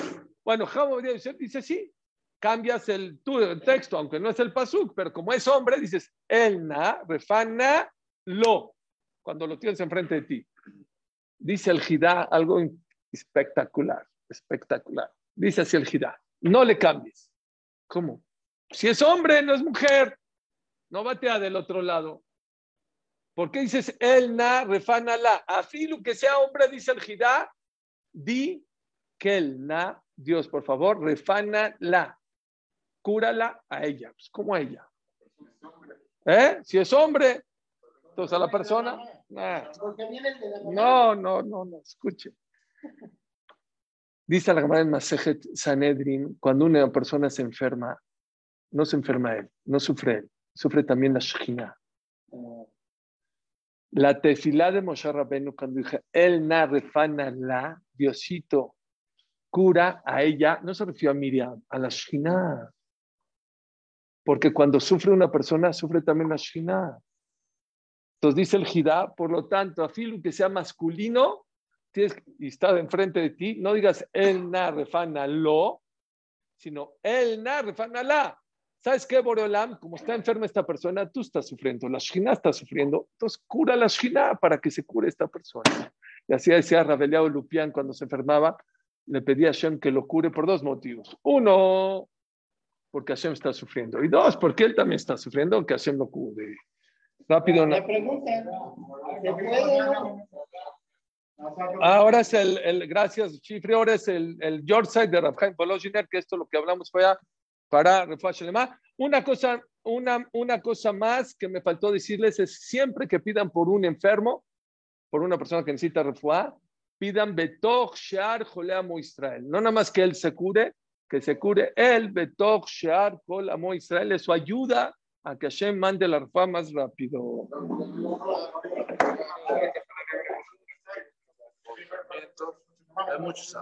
Bueno, 0.45 0.67
Jamo 0.67 1.01
dice 1.01 1.63
sí. 1.63 1.91
Cambias 2.39 2.89
el, 2.89 3.21
el, 3.27 3.63
texto, 3.63 3.97
aunque 3.97 4.21
no 4.21 4.31
es 4.31 4.39
el 4.39 4.53
pasuk, 4.53 4.95
pero 4.95 5.13
como 5.13 5.33
es 5.33 5.47
hombre, 5.47 5.79
dices 5.79 6.13
el 6.29 6.67
na 6.67 7.03
refana 7.07 7.91
lo. 8.27 8.75
Cuando 9.23 9.47
lo 9.47 9.59
tienes 9.59 9.81
enfrente 9.81 10.17
de 10.17 10.23
ti. 10.23 10.47
Dice 11.39 11.71
el 11.71 11.81
Jidá 11.81 12.23
algo 12.23 12.61
espectacular, 13.13 14.07
espectacular. 14.29 15.11
Dice 15.35 15.63
así 15.63 15.77
el 15.77 15.87
Jidá, 15.87 16.21
no 16.43 16.65
le 16.65 16.79
cambies. 16.79 17.31
¿Cómo? 17.87 18.23
Si 18.71 18.89
es 18.89 19.01
hombre, 19.01 19.43
no 19.43 19.55
es 19.55 19.63
mujer. 19.63 20.19
No 20.91 21.03
batea 21.03 21.39
del 21.39 21.57
otro 21.57 21.81
lado. 21.83 22.23
¿Por 23.35 23.51
qué 23.51 23.61
dices 23.61 23.97
el 24.01 24.37
na 24.37 24.65
refana 24.65 25.17
la? 25.17 25.37
Afilu 25.47 26.03
que 26.03 26.15
sea 26.15 26.39
hombre, 26.39 26.69
dice 26.69 26.93
el 26.93 27.01
Jidá, 27.01 27.51
di 28.13 28.67
que 29.21 29.37
el 29.37 29.67
na, 29.67 30.03
Dios, 30.17 30.49
por 30.49 30.65
favor, 30.65 31.01
refana 31.01 31.77
la. 31.79 32.19
Cúrala 33.03 33.63
a 33.69 33.85
ella. 33.85 34.11
Pues, 34.13 34.31
¿Cómo 34.31 34.55
a 34.55 34.61
ella? 34.61 34.89
¿Eh? 36.25 36.59
Si 36.63 36.79
es 36.79 36.93
hombre, 36.93 37.45
entonces 38.09 38.35
a 38.35 38.39
la 38.39 38.51
persona. 38.51 38.99
No, 39.29 41.15
no, 41.15 41.43
no, 41.43 41.65
no, 41.65 41.81
escuche. 41.83 42.33
Dice 44.27 44.55
la 44.55 44.63
Gemara 44.63 44.81
en 44.81 44.91
Masejet 44.91 45.45
Sanedrin, 45.55 46.37
cuando 46.41 46.65
una 46.65 46.91
persona 46.91 47.29
se 47.29 47.43
enferma, 47.43 47.99
no 48.71 48.85
se 48.85 48.97
enferma 48.97 49.37
él, 49.37 49.51
no 49.67 49.81
sufre 49.81 50.19
él, 50.19 50.31
sufre 50.55 50.83
también 50.85 51.15
la 51.15 51.21
Shekhinah. 51.21 51.77
La 53.93 54.21
tefilá 54.21 54.71
de 54.71 54.83
Moshe 54.83 55.13
Rabbeinu, 55.13 55.55
cuando 55.55 55.79
dije, 55.79 56.05
él 56.13 56.47
na 56.47 56.65
refana 56.67 57.31
la, 57.31 57.83
Diosito, 57.93 58.77
cura 59.51 60.03
a 60.05 60.23
ella, 60.23 60.61
no 60.63 60.73
se 60.73 60.85
refirió 60.85 61.11
a 61.11 61.15
Miriam, 61.15 61.63
a 61.69 61.79
la 61.79 61.89
Shekhinah. 61.89 62.71
Porque 64.25 64.53
cuando 64.53 64.81
sufre 64.81 65.11
una 65.11 65.31
persona, 65.31 65.73
sufre 65.73 66.03
también 66.03 66.31
la 66.31 66.37
Shekhinah. 66.37 66.99
Entonces 68.21 68.37
dice 68.37 68.57
el 68.59 68.67
Jidá, 68.67 69.15
por 69.15 69.31
lo 69.31 69.47
tanto, 69.47 69.83
a 69.83 69.89
filo 69.89 70.21
que 70.23 70.31
sea 70.31 70.51
masculino, 70.51 71.47
tienes, 71.91 72.15
y 72.39 72.49
está 72.49 72.79
enfrente 72.79 73.19
de 73.19 73.31
ti, 73.31 73.57
no 73.59 73.73
digas 73.73 74.07
el 74.13 74.51
na 74.51 74.71
refana 74.71 75.27
lo, 75.27 75.83
sino 76.55 76.93
el 77.03 77.43
na 77.43 77.63
refana 77.63 78.03
la. 78.03 78.39
¿Sabes 78.83 79.07
qué, 79.07 79.21
Boreolam? 79.21 79.79
Como 79.79 79.97
está 79.97 80.15
enferma 80.15 80.47
esta 80.47 80.67
persona, 80.67 81.11
tú 81.11 81.21
estás 81.23 81.49
sufriendo, 81.49 81.89
la 81.89 81.99
Shina 81.99 82.33
está 82.33 82.53
sufriendo, 82.53 83.09
entonces 83.13 83.43
cura 83.47 83.75
la 83.75 83.87
Shina 83.87 84.35
para 84.35 84.59
que 84.59 84.71
se 84.71 84.85
cure 84.85 85.09
esta 85.09 85.27
persona. 85.27 85.93
Y 86.29 86.35
así 86.35 86.51
decía 86.51 86.85
Rabeliao 86.85 87.29
Lupián 87.29 87.73
cuando 87.73 87.95
se 87.95 88.05
enfermaba, 88.05 88.57
le 89.11 89.23
pedía 89.23 89.49
a 89.49 89.53
Hashem 89.53 89.81
que 89.81 89.91
lo 89.91 90.07
cure 90.07 90.31
por 90.31 90.47
dos 90.47 90.63
motivos. 90.63 91.17
Uno, 91.23 92.09
porque 92.91 93.13
Hashem 93.13 93.33
está 93.33 93.53
sufriendo. 93.53 94.03
Y 94.03 94.09
dos, 94.09 94.37
porque 94.37 94.65
él 94.65 94.75
también 94.75 94.97
está 94.97 95.17
sufriendo, 95.17 95.65
que 95.67 95.75
Hashem 95.75 95.97
lo 95.97 96.09
cure. 96.09 96.57
Rápido. 97.29 97.67
La 97.67 97.85
pregunta, 97.85 98.31
Ahora 101.81 102.21
es 102.21 102.35
el, 102.35 102.59
el 102.59 102.87
gracias, 102.87 103.41
Chifre, 103.41 103.75
ahora 103.75 103.95
es 103.95 104.07
el, 104.09 104.37
el 104.41 104.63
Yorkshire 104.63 105.07
de 105.07 105.23
Rafael 105.23 105.55
Pologiner, 105.55 106.07
que 106.07 106.19
esto 106.19 106.37
lo 106.37 106.47
que 106.47 106.59
hablamos 106.59 106.91
fue 106.91 107.03
para 107.71 108.07
Una 108.99 109.25
cosa, 109.25 109.63
una, 109.83 110.29
una 110.33 110.61
cosa 110.61 110.93
más 110.93 111.35
que 111.35 111.49
me 111.49 111.63
faltó 111.63 111.91
decirles 111.91 112.39
es 112.41 112.61
siempre 112.61 113.09
que 113.09 113.21
pidan 113.21 113.49
por 113.49 113.71
un 113.71 113.87
enfermo, 113.87 114.45
por 115.09 115.23
una 115.23 115.39
persona 115.39 115.65
que 115.65 115.73
necesita 115.73 116.03
refuá, 116.03 116.55
pidan 117.01 117.35
Betoch 117.35 117.97
Shear 117.97 118.45
Joleamo 118.45 118.99
Israel. 118.99 119.49
No 119.49 119.59
nada 119.61 119.73
más 119.73 119.91
que 119.91 120.03
él 120.03 120.15
se 120.15 120.35
cure, 120.35 120.75
que 121.09 121.23
se 121.23 121.39
cure 121.39 121.73
él, 121.75 122.11
Betoch 122.11 122.69
Shear 122.69 123.19
Joleamo 123.27 123.73
Israel, 123.73 124.13
eso 124.13 124.33
ayuda 124.33 124.95
a 125.25 125.37
que 125.37 125.47
Hashem 125.47 125.79
mande 125.79 126.07
la 126.07 126.19
refuá 126.19 126.47
más 126.47 126.71
rápido. 126.73 127.49
Hay 133.09 133.19
muchos 133.19 133.57